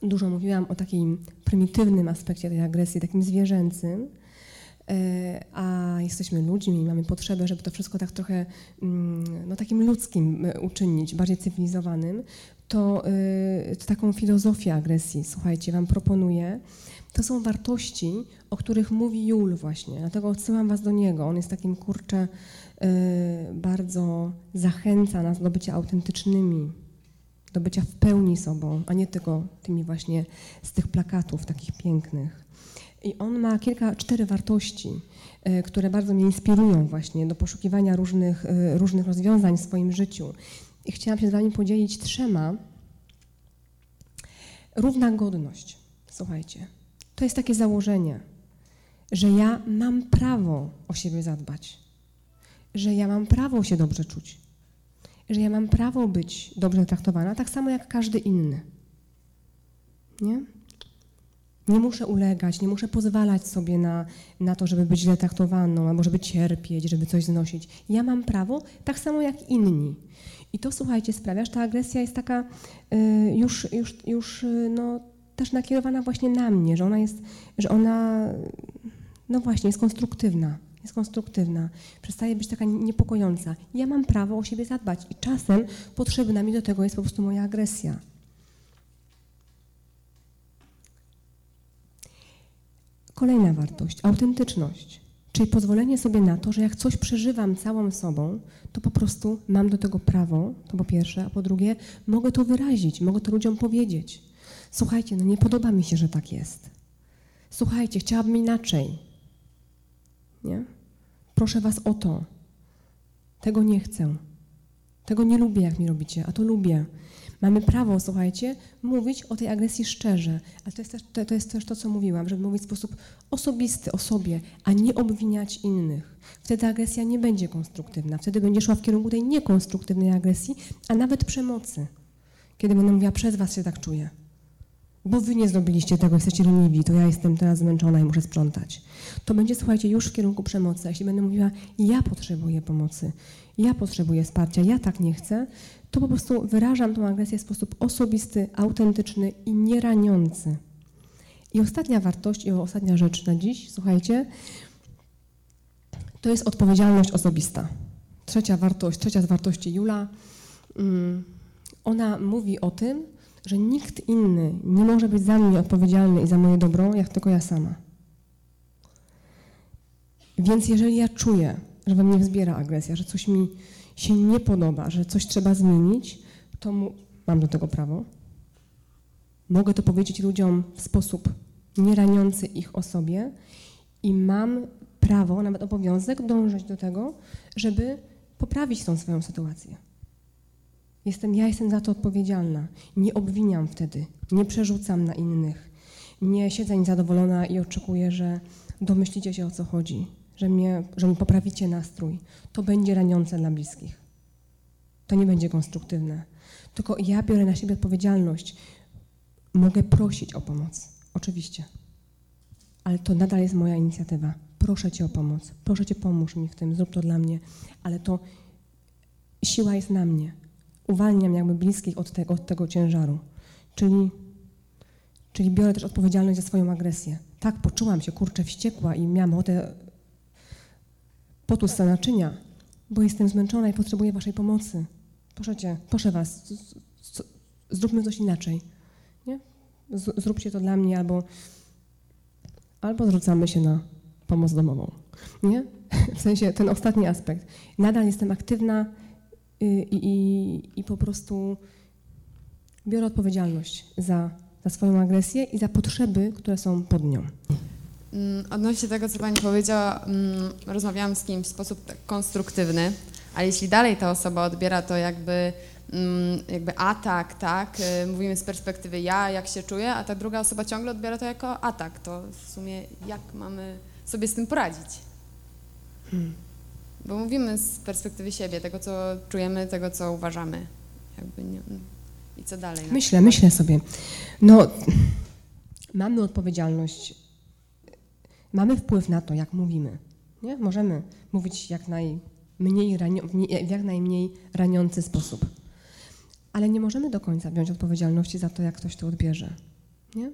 dużo 0.02 0.30
mówiłam 0.30 0.66
o 0.68 0.74
takim 0.74 1.18
prymitywnym 1.44 2.08
aspekcie 2.08 2.48
tej 2.48 2.60
agresji, 2.60 3.00
takim 3.00 3.22
zwierzęcym, 3.22 4.08
e, 4.88 5.44
a 5.52 5.96
jesteśmy 6.00 6.42
ludźmi 6.42 6.80
i 6.80 6.84
mamy 6.84 7.04
potrzebę, 7.04 7.48
żeby 7.48 7.62
to 7.62 7.70
wszystko 7.70 7.98
tak 7.98 8.12
trochę 8.12 8.46
mm, 8.82 9.48
no, 9.48 9.56
takim 9.56 9.86
ludzkim 9.86 10.44
e, 10.44 10.60
uczynić, 10.60 11.14
bardziej 11.14 11.36
cywilizowanym, 11.36 12.22
to, 12.68 13.06
e, 13.06 13.76
to 13.76 13.84
taką 13.86 14.12
filozofię 14.12 14.74
agresji, 14.74 15.24
słuchajcie, 15.24 15.72
Wam 15.72 15.86
proponuję. 15.86 16.60
To 17.12 17.22
są 17.22 17.42
wartości, 17.42 18.12
o 18.50 18.56
których 18.56 18.90
mówi 18.90 19.26
Jul 19.26 19.56
właśnie, 19.56 19.98
dlatego 19.98 20.28
odsyłam 20.28 20.68
Was 20.68 20.80
do 20.80 20.90
niego. 20.90 21.26
On 21.26 21.36
jest 21.36 21.50
takim, 21.50 21.76
kurczę, 21.76 22.28
bardzo 23.54 24.32
zachęca 24.54 25.22
nas 25.22 25.40
do 25.40 25.50
bycia 25.50 25.74
autentycznymi, 25.74 26.72
do 27.52 27.60
bycia 27.60 27.82
w 27.82 27.94
pełni 27.94 28.36
sobą, 28.36 28.82
a 28.86 28.92
nie 28.92 29.06
tylko 29.06 29.46
tymi 29.62 29.84
właśnie 29.84 30.24
z 30.62 30.72
tych 30.72 30.88
plakatów 30.88 31.46
takich 31.46 31.72
pięknych. 31.72 32.44
I 33.04 33.18
on 33.18 33.38
ma 33.38 33.58
kilka, 33.58 33.96
cztery 33.96 34.26
wartości, 34.26 35.00
e, 35.42 35.62
które 35.62 35.90
bardzo 35.90 36.14
mnie 36.14 36.24
inspirują 36.24 36.86
właśnie 36.86 37.26
do 37.26 37.34
poszukiwania 37.34 37.96
różnych, 37.96 38.46
e, 38.46 38.78
różnych 38.78 39.06
rozwiązań 39.06 39.56
w 39.56 39.60
swoim 39.60 39.92
życiu. 39.92 40.32
I 40.84 40.92
chciałam 40.92 41.18
się 41.18 41.28
z 41.28 41.30
Wami 41.30 41.50
podzielić 41.50 41.98
trzema. 41.98 42.54
Równa 44.76 45.12
godność. 45.12 45.78
Słuchajcie, 46.10 46.66
to 47.14 47.24
jest 47.24 47.36
takie 47.36 47.54
założenie, 47.54 48.20
że 49.12 49.30
ja 49.30 49.62
mam 49.66 50.02
prawo 50.02 50.70
o 50.88 50.94
siebie 50.94 51.22
zadbać, 51.22 51.78
że 52.74 52.94
ja 52.94 53.08
mam 53.08 53.26
prawo 53.26 53.62
się 53.62 53.76
dobrze 53.76 54.04
czuć, 54.04 54.38
że 55.30 55.40
ja 55.40 55.50
mam 55.50 55.68
prawo 55.68 56.08
być 56.08 56.54
dobrze 56.56 56.86
traktowana, 56.86 57.34
tak 57.34 57.50
samo 57.50 57.70
jak 57.70 57.88
każdy 57.88 58.18
inny. 58.18 58.60
Nie? 60.20 60.40
Nie 61.68 61.80
muszę 61.80 62.06
ulegać, 62.06 62.60
nie 62.60 62.68
muszę 62.68 62.88
pozwalać 62.88 63.46
sobie 63.46 63.78
na, 63.78 64.06
na 64.40 64.56
to, 64.56 64.66
żeby 64.66 64.86
być 64.86 65.00
źle 65.00 65.16
traktowaną, 65.16 65.88
albo 65.88 66.02
żeby 66.02 66.18
cierpieć, 66.18 66.90
żeby 66.90 67.06
coś 67.06 67.24
znosić. 67.24 67.68
Ja 67.88 68.02
mam 68.02 68.24
prawo 68.24 68.62
tak 68.84 68.98
samo 68.98 69.22
jak 69.22 69.50
inni. 69.50 69.94
I 70.52 70.58
to, 70.58 70.72
słuchajcie, 70.72 71.12
sprawia, 71.12 71.44
że 71.44 71.52
ta 71.52 71.62
agresja 71.62 72.00
jest 72.00 72.14
taka 72.14 72.44
y, 72.94 73.34
już, 73.36 73.72
już, 73.72 74.06
już 74.06 74.42
y, 74.42 74.70
no, 74.74 75.00
też 75.36 75.52
nakierowana 75.52 76.02
właśnie 76.02 76.28
na 76.28 76.50
mnie, 76.50 76.76
że 76.76 76.84
ona 76.84 76.98
jest, 76.98 77.22
że 77.58 77.68
ona, 77.68 78.28
no 79.28 79.40
właśnie, 79.40 79.68
jest 79.68 79.80
konstruktywna 79.80 80.58
jest 80.82 80.94
konstruktywna, 80.94 81.68
przestaje 82.02 82.36
być 82.36 82.48
taka 82.48 82.64
niepokojąca. 82.64 83.56
Ja 83.74 83.86
mam 83.86 84.04
prawo 84.04 84.38
o 84.38 84.44
siebie 84.44 84.64
zadbać 84.64 85.06
i 85.10 85.14
czasem 85.14 85.64
potrzebna 85.94 86.42
mi 86.42 86.52
do 86.52 86.62
tego 86.62 86.84
jest 86.84 86.96
po 86.96 87.02
prostu 87.02 87.22
moja 87.22 87.42
agresja. 87.42 87.98
Kolejna 93.14 93.52
wartość 93.52 93.98
autentyczność, 94.02 95.00
czyli 95.32 95.50
pozwolenie 95.50 95.98
sobie 95.98 96.20
na 96.20 96.36
to, 96.36 96.52
że 96.52 96.62
jak 96.62 96.76
coś 96.76 96.96
przeżywam 96.96 97.56
całą 97.56 97.90
sobą, 97.90 98.40
to 98.72 98.80
po 98.80 98.90
prostu 98.90 99.38
mam 99.48 99.68
do 99.68 99.78
tego 99.78 99.98
prawo, 99.98 100.54
to 100.68 100.76
po 100.76 100.84
pierwsze, 100.84 101.24
a 101.24 101.30
po 101.30 101.42
drugie, 101.42 101.76
mogę 102.06 102.32
to 102.32 102.44
wyrazić, 102.44 103.00
mogę 103.00 103.20
to 103.20 103.32
ludziom 103.32 103.56
powiedzieć. 103.56 104.22
Słuchajcie, 104.70 105.16
no 105.16 105.24
nie 105.24 105.36
podoba 105.36 105.72
mi 105.72 105.84
się, 105.84 105.96
że 105.96 106.08
tak 106.08 106.32
jest. 106.32 106.70
Słuchajcie, 107.50 108.00
chciałabym 108.00 108.36
inaczej. 108.36 109.11
Nie? 110.44 110.64
Proszę 111.34 111.60
was 111.60 111.78
o 111.84 111.94
to. 111.94 112.24
Tego 113.40 113.62
nie 113.62 113.80
chcę. 113.80 114.14
Tego 115.04 115.24
nie 115.24 115.38
lubię, 115.38 115.62
jak 115.62 115.78
mi 115.78 115.86
robicie, 115.86 116.24
a 116.26 116.32
to 116.32 116.42
lubię. 116.42 116.84
Mamy 117.40 117.60
prawo, 117.60 118.00
słuchajcie, 118.00 118.56
mówić 118.82 119.22
o 119.22 119.36
tej 119.36 119.48
agresji 119.48 119.84
szczerze, 119.84 120.40
ale 120.64 120.72
to 120.72 120.82
jest, 120.82 120.92
też, 120.92 121.02
to, 121.12 121.24
to 121.24 121.34
jest 121.34 121.52
też 121.52 121.64
to, 121.64 121.76
co 121.76 121.88
mówiłam, 121.88 122.28
żeby 122.28 122.42
mówić 122.42 122.62
w 122.62 122.64
sposób 122.64 122.96
osobisty 123.30 123.92
o 123.92 123.98
sobie, 123.98 124.40
a 124.64 124.72
nie 124.72 124.94
obwiniać 124.94 125.56
innych. 125.56 126.16
Wtedy 126.42 126.66
agresja 126.66 127.02
nie 127.02 127.18
będzie 127.18 127.48
konstruktywna, 127.48 128.18
wtedy 128.18 128.40
będzie 128.40 128.60
szła 128.60 128.74
w 128.74 128.82
kierunku 128.82 129.10
tej 129.10 129.22
niekonstruktywnej 129.22 130.10
agresji, 130.10 130.54
a 130.88 130.94
nawet 130.94 131.24
przemocy. 131.24 131.86
Kiedy 132.58 132.74
będę 132.74 132.92
mówiła, 132.92 133.12
przez 133.12 133.36
was 133.36 133.54
się 133.54 133.62
tak 133.62 133.80
czuję 133.80 134.21
bo 135.04 135.20
wy 135.20 135.34
nie 135.34 135.48
zrobiliście 135.48 135.98
tego, 135.98 136.16
jesteście 136.16 136.44
leniwi, 136.44 136.84
to 136.84 136.92
ja 136.92 137.06
jestem 137.06 137.36
teraz 137.36 137.58
zmęczona 137.58 138.00
i 138.00 138.04
muszę 138.04 138.22
sprzątać. 138.22 138.82
To 139.24 139.34
będzie, 139.34 139.54
słuchajcie, 139.54 139.88
już 139.88 140.06
w 140.06 140.12
kierunku 140.12 140.42
przemocy. 140.42 140.88
Jeśli 140.88 141.06
będę 141.06 141.22
mówiła, 141.22 141.50
ja 141.78 142.02
potrzebuję 142.02 142.62
pomocy, 142.62 143.12
ja 143.58 143.74
potrzebuję 143.74 144.24
wsparcia, 144.24 144.62
ja 144.62 144.78
tak 144.78 145.00
nie 145.00 145.14
chcę, 145.14 145.46
to 145.90 146.00
po 146.00 146.08
prostu 146.08 146.46
wyrażam 146.46 146.94
tą 146.94 147.06
agresję 147.06 147.38
w 147.38 147.40
sposób 147.40 147.74
osobisty, 147.80 148.48
autentyczny 148.56 149.32
i 149.46 149.52
nieraniący. 149.52 150.56
I 151.54 151.60
ostatnia 151.60 152.00
wartość, 152.00 152.44
i 152.44 152.52
ostatnia 152.52 152.96
rzecz 152.96 153.26
na 153.26 153.34
dziś, 153.34 153.70
słuchajcie, 153.70 154.26
to 156.20 156.28
jest 156.30 156.48
odpowiedzialność 156.48 157.10
osobista. 157.10 157.68
Trzecia 158.26 158.56
wartość, 158.56 158.98
trzecia 158.98 159.22
z 159.22 159.26
wartości 159.26 159.74
Jula, 159.74 160.08
mm, 160.76 161.24
ona 161.84 162.18
mówi 162.18 162.60
o 162.60 162.70
tym, 162.70 163.02
że 163.46 163.58
nikt 163.58 164.08
inny 164.08 164.54
nie 164.64 164.84
może 164.84 165.08
być 165.08 165.22
za 165.22 165.38
mnie 165.38 165.58
odpowiedzialny 165.58 166.22
i 166.22 166.26
za 166.26 166.38
moje 166.38 166.58
dobro, 166.58 166.94
jak 166.94 167.08
tylko 167.08 167.30
ja 167.30 167.40
sama. 167.40 167.74
Więc 170.38 170.68
jeżeli 170.68 170.96
ja 170.96 171.08
czuję, 171.08 171.60
że 171.86 171.94
we 171.94 172.04
mnie 172.04 172.18
wzbiera 172.18 172.56
agresja, 172.56 172.96
że 172.96 173.04
coś 173.04 173.28
mi 173.28 173.48
się 173.96 174.14
nie 174.14 174.40
podoba, 174.40 174.90
że 174.90 175.04
coś 175.04 175.26
trzeba 175.26 175.54
zmienić, 175.54 176.18
to 176.60 176.72
mu, 176.72 176.94
mam 177.26 177.40
do 177.40 177.48
tego 177.48 177.68
prawo. 177.68 178.04
Mogę 179.48 179.74
to 179.74 179.82
powiedzieć 179.82 180.20
ludziom 180.20 180.62
w 180.74 180.80
sposób 180.80 181.28
nie 181.76 181.94
raniący 181.94 182.46
ich 182.46 182.76
o 182.76 182.82
sobie 182.82 183.32
i 184.02 184.14
mam 184.14 184.66
prawo, 185.00 185.42
nawet 185.42 185.62
obowiązek 185.62 186.26
dążyć 186.26 186.64
do 186.64 186.76
tego, 186.76 187.14
żeby 187.56 187.98
poprawić 188.38 188.84
tą 188.84 188.96
swoją 188.96 189.22
sytuację. 189.22 189.76
Jestem, 191.04 191.34
ja 191.34 191.48
jestem 191.48 191.70
za 191.70 191.80
to 191.80 191.92
odpowiedzialna. 191.92 192.66
Nie 192.96 193.14
obwiniam 193.14 193.68
wtedy, 193.68 194.06
nie 194.32 194.44
przerzucam 194.44 195.04
na 195.04 195.14
innych. 195.14 195.70
Nie 196.22 196.50
siedzę 196.50 196.76
niezadowolona 196.76 197.46
i 197.46 197.58
oczekuję, 197.58 198.10
że 198.10 198.40
domyślicie 198.80 199.34
się 199.34 199.46
o 199.46 199.50
co 199.50 199.64
chodzi, 199.64 200.06
że, 200.36 200.48
mnie, 200.48 200.82
że 200.96 201.06
mi 201.08 201.16
poprawicie 201.16 201.68
nastrój. 201.68 202.18
To 202.52 202.62
będzie 202.62 202.94
raniące 202.94 203.38
dla 203.38 203.50
bliskich. 203.50 204.00
To 205.06 205.16
nie 205.16 205.26
będzie 205.26 205.48
konstruktywne. 205.48 206.22
Tylko 206.74 206.96
ja 206.98 207.22
biorę 207.22 207.44
na 207.44 207.56
siebie 207.56 207.74
odpowiedzialność. 207.74 208.56
Mogę 209.54 209.82
prosić 209.82 210.34
o 210.34 210.40
pomoc, 210.40 210.88
oczywiście. 211.14 211.64
Ale 212.84 212.98
to 212.98 213.14
nadal 213.14 213.40
jest 213.40 213.54
moja 213.54 213.76
inicjatywa. 213.76 214.34
Proszę 214.58 214.90
Cię 214.90 215.04
o 215.04 215.08
pomoc. 215.08 215.52
Proszę 215.64 215.86
Cię, 215.86 215.94
pomóż 215.94 216.36
mi 216.36 216.48
w 216.48 216.54
tym, 216.54 216.74
zrób 216.74 216.90
to 216.90 217.00
dla 217.00 217.18
mnie. 217.18 217.40
Ale 217.82 218.00
to 218.00 218.18
siła 219.44 219.74
jest 219.74 219.90
na 219.90 220.04
mnie 220.04 220.41
uwalniam 220.88 221.34
jakby 221.34 221.54
bliskich 221.54 221.98
od 221.98 222.10
tego, 222.10 222.34
od 222.34 222.46
tego 222.46 222.68
ciężaru. 222.68 223.18
Czyli, 223.74 224.10
czyli 225.32 225.50
biorę 225.50 225.72
też 225.72 225.84
odpowiedzialność 225.84 226.40
za 226.40 226.46
swoją 226.46 226.72
agresję. 226.72 227.18
Tak, 227.40 227.60
poczułam 227.60 228.00
się, 228.00 228.12
kurczę, 228.12 228.44
wściekła 228.44 228.94
i 228.94 229.06
miałam 229.06 229.34
ochotę 229.34 229.74
potu 231.46 231.66
naczynia, 231.78 232.36
bo 232.90 233.02
jestem 233.02 233.28
zmęczona 233.28 233.68
i 233.68 233.72
potrzebuję 233.72 234.12
waszej 234.12 234.32
pomocy. 234.32 234.84
Proszę 235.34 235.56
cię, 235.56 235.76
proszę 235.90 236.10
was, 236.10 236.52
zróbmy 237.70 238.02
coś 238.02 238.18
inaczej. 238.18 238.60
Nie? 239.26 239.40
Zróbcie 240.16 240.50
to 240.50 240.60
dla 240.60 240.76
mnie 240.76 240.98
albo 240.98 241.22
albo 242.80 243.06
zrzucamy 243.06 243.48
się 243.48 243.60
na 243.60 243.80
pomoc 244.26 244.52
domową. 244.52 244.92
Nie? 245.42 245.64
W 246.16 246.20
sensie 246.20 246.52
ten 246.52 246.68
ostatni 246.68 247.06
aspekt. 247.06 247.46
Nadal 247.78 248.06
jestem 248.06 248.30
aktywna 248.30 248.86
i, 249.62 249.88
i, 250.02 250.80
i 250.80 250.84
po 250.84 250.96
prostu 250.96 251.56
biorę 252.86 253.06
odpowiedzialność 253.06 253.84
za, 253.98 254.30
za 254.64 254.70
swoją 254.70 255.00
agresję 255.00 255.44
i 255.44 255.58
za 255.58 255.68
potrzeby, 255.68 256.32
które 256.36 256.58
są 256.58 256.82
pod 256.82 257.04
nią. 257.04 257.26
Mm, 258.12 258.44
Odnośnie 258.50 258.88
tego, 258.88 259.08
co 259.08 259.18
Pani 259.18 259.36
powiedziała, 259.40 259.98
mm, 259.98 260.52
rozmawiałam 260.66 261.14
z 261.14 261.24
kimś 261.24 261.46
w 261.46 261.50
sposób 261.50 261.84
tak 261.84 261.96
konstruktywny, 262.06 262.92
ale 263.34 263.46
jeśli 263.46 263.68
dalej 263.68 263.96
ta 263.96 264.10
osoba 264.10 264.44
odbiera 264.44 264.82
to 264.82 264.96
jakby, 264.96 265.52
mm, 265.92 266.38
jakby 266.48 266.78
atak, 266.78 267.34
tak, 267.34 267.76
y, 268.04 268.06
mówimy 268.06 268.36
z 268.36 268.44
perspektywy 268.44 269.00
ja, 269.00 269.30
jak 269.30 269.48
się 269.48 269.62
czuję, 269.62 269.94
a 269.94 270.04
ta 270.04 270.14
druga 270.14 270.40
osoba 270.40 270.64
ciągle 270.64 270.90
odbiera 270.90 271.18
to 271.18 271.24
jako 271.24 271.64
atak, 271.64 271.98
to 271.98 272.22
w 272.32 272.50
sumie 272.50 272.82
jak 273.06 273.20
mamy 273.34 273.78
sobie 274.04 274.28
z 274.28 274.34
tym 274.34 274.46
poradzić? 274.46 274.98
Bo 277.06 277.18
mówimy 277.18 277.58
z 277.58 277.78
perspektywy 277.78 278.32
siebie, 278.32 278.60
tego, 278.60 278.78
co 278.78 278.92
czujemy, 279.28 279.66
tego, 279.66 279.90
co 279.90 280.12
uważamy. 280.12 280.66
Jakby 281.18 281.44
nie, 281.44 281.60
I 282.36 282.44
co 282.44 282.56
dalej? 282.56 282.84
Myślę, 282.92 283.20
myślę 283.20 283.50
sobie. 283.50 283.80
No, 284.42 284.70
mamy 285.94 286.22
odpowiedzialność, 286.22 287.14
mamy 288.52 288.76
wpływ 288.76 289.08
na 289.08 289.20
to, 289.20 289.34
jak 289.34 289.52
mówimy. 289.52 289.98
Nie? 290.42 290.56
Możemy 290.56 291.02
mówić 291.32 291.70
jak 291.70 291.88
najmniej 291.88 292.96
ranio, 292.96 293.22
w 293.26 293.70
jak 293.70 293.82
najmniej 293.82 294.32
raniący 294.54 295.02
sposób. 295.02 295.46
Ale 296.52 296.68
nie 296.68 296.80
możemy 296.80 297.10
do 297.10 297.20
końca 297.20 297.50
wziąć 297.50 297.70
odpowiedzialności 297.70 298.38
za 298.38 298.48
to, 298.48 298.62
jak 298.62 298.76
ktoś 298.76 298.96
to 298.96 299.06
odbierze. 299.06 299.54
Nie? 300.14 300.30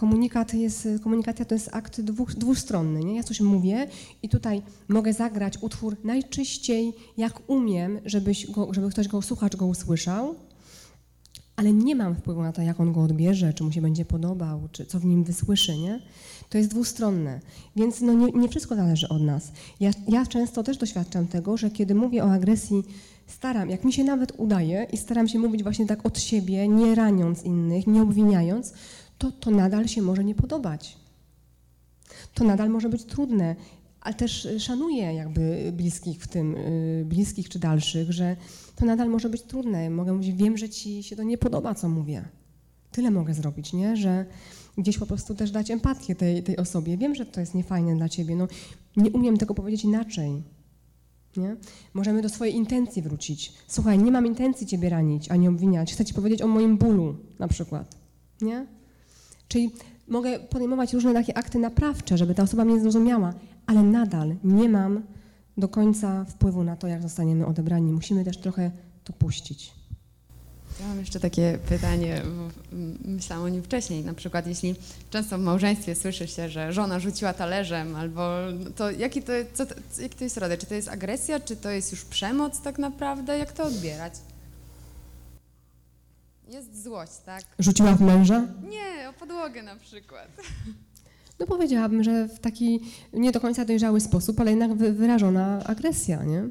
Komunikat 0.00 0.54
jest, 0.54 0.88
komunikacja 1.02 1.44
to 1.44 1.54
jest 1.54 1.68
akt 1.72 2.00
dwóch, 2.00 2.34
dwustronny. 2.34 3.04
Nie? 3.04 3.16
Ja 3.16 3.22
coś 3.22 3.40
mówię 3.40 3.86
i 4.22 4.28
tutaj 4.28 4.62
mogę 4.88 5.12
zagrać 5.12 5.58
utwór 5.60 5.96
najczyściej, 6.04 6.92
jak 7.16 7.40
umiem, 7.46 7.98
żebyś 8.04 8.50
go, 8.50 8.74
żeby 8.74 8.90
ktoś 8.90 9.08
go, 9.08 9.22
słuchacz 9.22 9.56
go 9.56 9.66
usłyszał, 9.66 10.34
ale 11.56 11.72
nie 11.72 11.96
mam 11.96 12.14
wpływu 12.14 12.42
na 12.42 12.52
to, 12.52 12.62
jak 12.62 12.80
on 12.80 12.92
go 12.92 13.02
odbierze, 13.02 13.54
czy 13.54 13.64
mu 13.64 13.72
się 13.72 13.82
będzie 13.82 14.04
podobał, 14.04 14.68
czy 14.72 14.86
co 14.86 15.00
w 15.00 15.04
nim 15.04 15.24
wysłyszy, 15.24 15.76
nie? 15.76 16.00
To 16.48 16.58
jest 16.58 16.70
dwustronne, 16.70 17.40
więc 17.76 18.00
no 18.00 18.12
nie, 18.12 18.32
nie 18.32 18.48
wszystko 18.48 18.76
zależy 18.76 19.08
od 19.08 19.22
nas. 19.22 19.52
Ja, 19.80 19.90
ja 20.08 20.26
często 20.26 20.62
też 20.62 20.76
doświadczam 20.76 21.26
tego, 21.26 21.56
że 21.56 21.70
kiedy 21.70 21.94
mówię 21.94 22.24
o 22.24 22.32
agresji, 22.32 22.82
staram, 23.26 23.70
jak 23.70 23.84
mi 23.84 23.92
się 23.92 24.04
nawet 24.04 24.32
udaje 24.36 24.86
i 24.92 24.96
staram 24.96 25.28
się 25.28 25.38
mówić 25.38 25.62
właśnie 25.62 25.86
tak 25.86 26.06
od 26.06 26.20
siebie, 26.20 26.68
nie 26.68 26.94
raniąc 26.94 27.42
innych, 27.42 27.86
nie 27.86 28.02
obwiniając, 28.02 28.72
to 29.20 29.32
to 29.32 29.50
nadal 29.50 29.88
się 29.88 30.02
może 30.02 30.24
nie 30.24 30.34
podobać. 30.34 30.96
To 32.34 32.44
nadal 32.44 32.70
może 32.70 32.88
być 32.88 33.04
trudne, 33.04 33.56
ale 34.00 34.14
też 34.14 34.44
y, 34.44 34.60
szanuję 34.60 35.14
jakby 35.14 35.72
bliskich 35.76 36.22
w 36.22 36.28
tym, 36.28 36.54
y, 36.56 37.04
bliskich 37.06 37.48
czy 37.48 37.58
dalszych, 37.58 38.12
że 38.12 38.36
to 38.76 38.86
nadal 38.86 39.08
może 39.08 39.28
być 39.30 39.42
trudne. 39.42 39.90
Mogę 39.90 40.12
mówić, 40.12 40.32
wiem, 40.32 40.58
że 40.58 40.68
ci 40.68 41.02
się 41.02 41.16
to 41.16 41.22
nie 41.22 41.38
podoba, 41.38 41.74
co 41.74 41.88
mówię. 41.88 42.28
Tyle 42.92 43.10
mogę 43.10 43.34
zrobić, 43.34 43.72
nie? 43.72 43.96
Że 43.96 44.26
gdzieś 44.78 44.98
po 44.98 45.06
prostu 45.06 45.34
też 45.34 45.50
dać 45.50 45.70
empatię 45.70 46.14
tej, 46.14 46.42
tej 46.42 46.56
osobie. 46.56 46.96
Wiem, 46.96 47.14
że 47.14 47.26
to 47.26 47.40
jest 47.40 47.54
niefajne 47.54 47.96
dla 47.96 48.08
ciebie. 48.08 48.36
No, 48.36 48.48
nie 48.96 49.10
umiem 49.10 49.36
tego 49.36 49.54
powiedzieć 49.54 49.84
inaczej. 49.84 50.42
Nie? 51.36 51.56
Możemy 51.94 52.22
do 52.22 52.28
swojej 52.28 52.54
intencji 52.54 53.02
wrócić. 53.02 53.52
Słuchaj, 53.68 53.98
nie 53.98 54.12
mam 54.12 54.26
intencji 54.26 54.66
ciebie 54.66 54.88
ranić, 54.88 55.30
ani 55.30 55.48
obwiniać. 55.48 55.92
Chcę 55.92 56.04
ci 56.04 56.14
powiedzieć 56.14 56.42
o 56.42 56.46
moim 56.46 56.78
bólu 56.78 57.16
na 57.38 57.48
przykład. 57.48 57.96
Nie? 58.40 58.79
Czyli 59.50 59.70
mogę 60.08 60.40
podejmować 60.40 60.92
różne 60.92 61.14
takie 61.14 61.38
akty 61.38 61.58
naprawcze, 61.58 62.18
żeby 62.18 62.34
ta 62.34 62.42
osoba 62.42 62.64
mnie 62.64 62.80
zrozumiała, 62.80 63.34
ale 63.66 63.82
nadal 63.82 64.36
nie 64.44 64.68
mam 64.68 65.02
do 65.56 65.68
końca 65.68 66.24
wpływu 66.24 66.64
na 66.64 66.76
to, 66.76 66.86
jak 66.86 67.02
zostaniemy 67.02 67.46
odebrani. 67.46 67.92
Musimy 67.92 68.24
też 68.24 68.38
trochę 68.38 68.70
to 69.04 69.12
puścić. 69.12 69.72
Ja 70.80 70.88
mam 70.88 70.98
jeszcze 70.98 71.20
takie 71.20 71.58
pytanie, 71.68 72.22
myślałam 73.04 73.44
o 73.44 73.48
nim 73.48 73.62
wcześniej. 73.62 74.04
Na 74.04 74.14
przykład, 74.14 74.46
jeśli 74.46 74.74
często 75.10 75.38
w 75.38 75.40
małżeństwie 75.40 75.94
słyszy 75.94 76.26
się, 76.26 76.48
że 76.48 76.72
żona 76.72 77.00
rzuciła 77.00 77.32
talerzem, 77.32 77.96
albo 77.96 78.36
to 78.76 78.90
jaki 78.90 79.22
to, 79.22 79.32
co, 79.54 79.64
jaki 80.02 80.16
to 80.16 80.24
jest 80.24 80.36
rodzaj? 80.36 80.58
Czy 80.58 80.66
to 80.66 80.74
jest 80.74 80.88
agresja, 80.88 81.40
czy 81.40 81.56
to 81.56 81.70
jest 81.70 81.92
już 81.92 82.04
przemoc 82.04 82.60
tak 82.60 82.78
naprawdę? 82.78 83.38
Jak 83.38 83.52
to 83.52 83.64
odbierać? 83.64 84.12
Jest 86.50 86.82
złość, 86.84 87.12
tak? 87.26 87.42
Rzuciła 87.58 87.94
w 87.94 88.00
męża? 88.00 88.46
Nie, 88.70 89.08
o 89.10 89.12
podłogę 89.12 89.62
na 89.62 89.76
przykład. 89.76 90.28
No 91.40 91.46
powiedziałabym, 91.46 92.02
że 92.04 92.28
w 92.28 92.38
taki 92.38 92.80
nie 93.12 93.32
do 93.32 93.40
końca 93.40 93.64
dojrzały 93.64 94.00
sposób, 94.00 94.40
ale 94.40 94.50
jednak 94.50 94.74
wy- 94.74 94.92
wyrażona 94.92 95.64
agresja, 95.64 96.24
nie? 96.24 96.48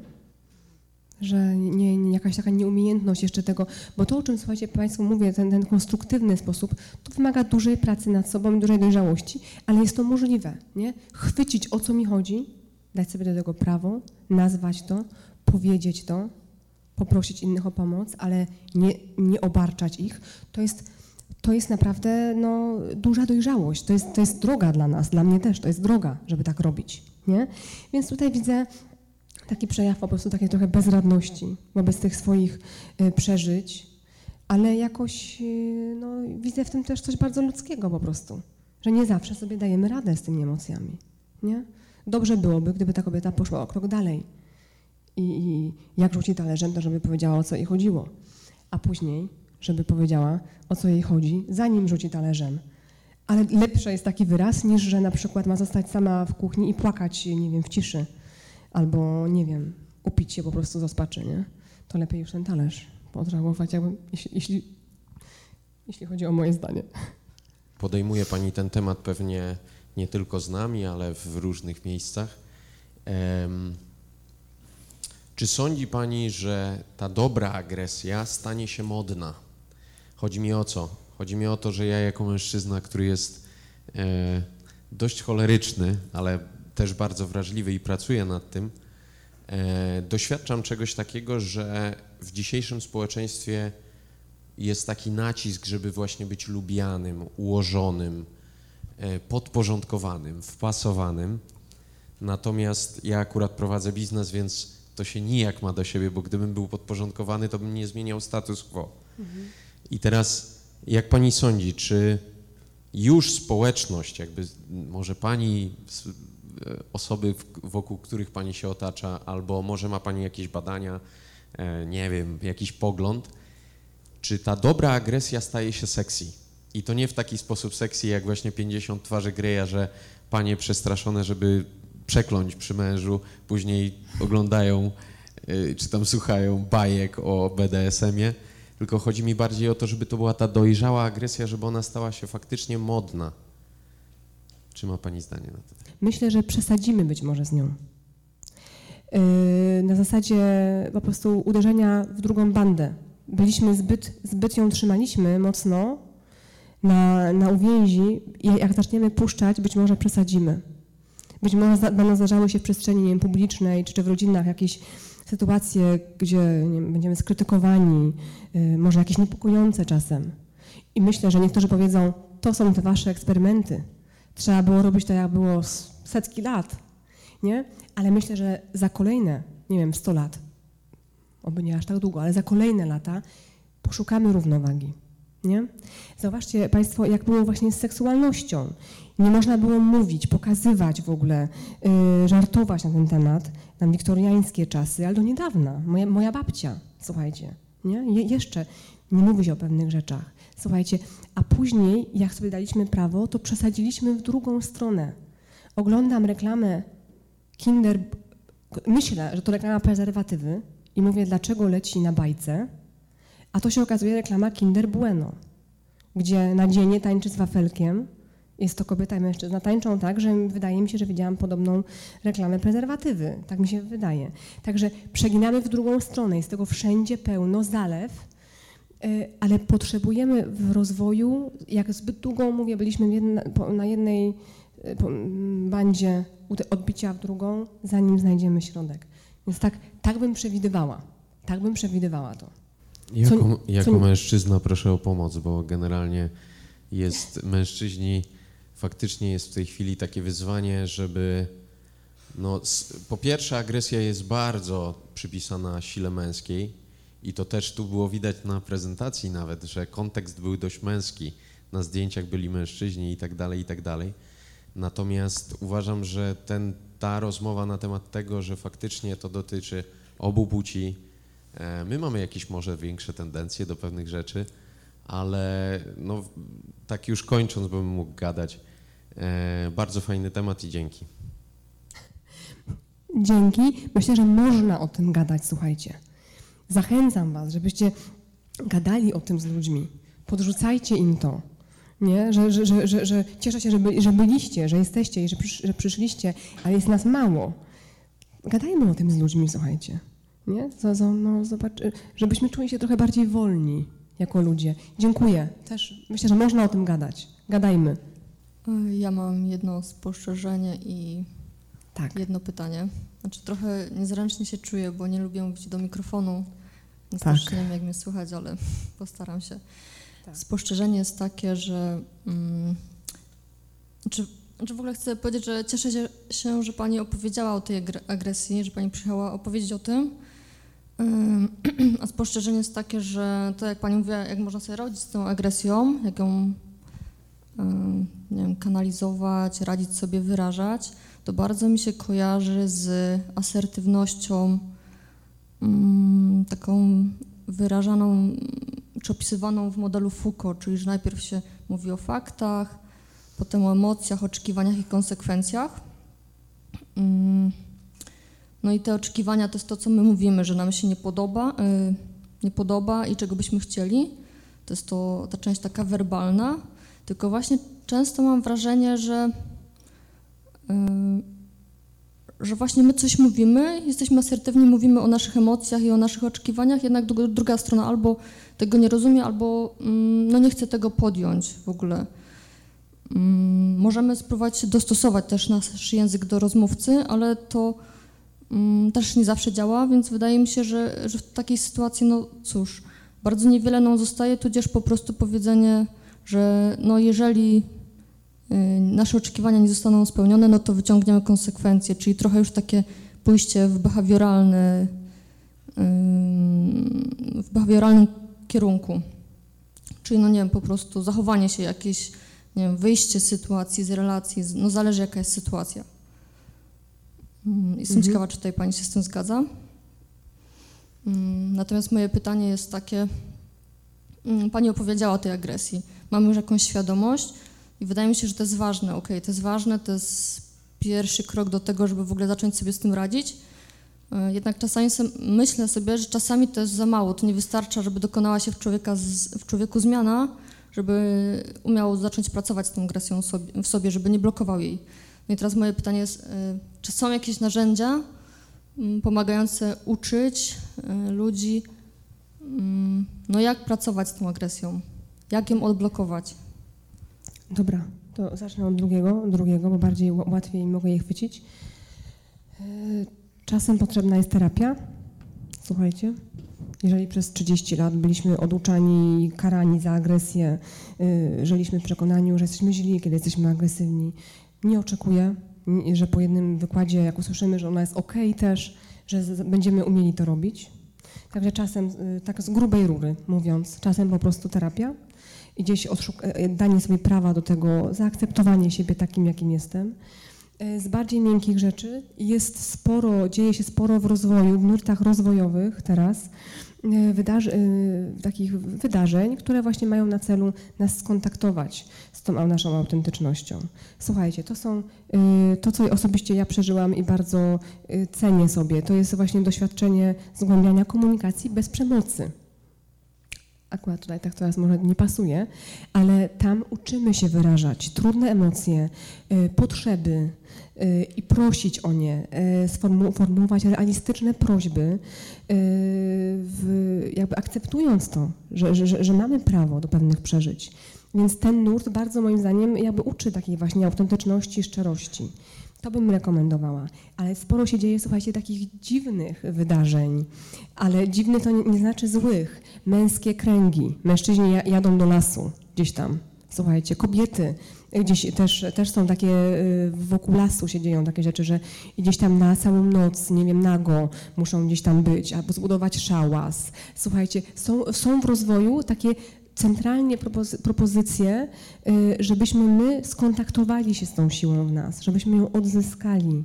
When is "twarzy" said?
129.02-129.32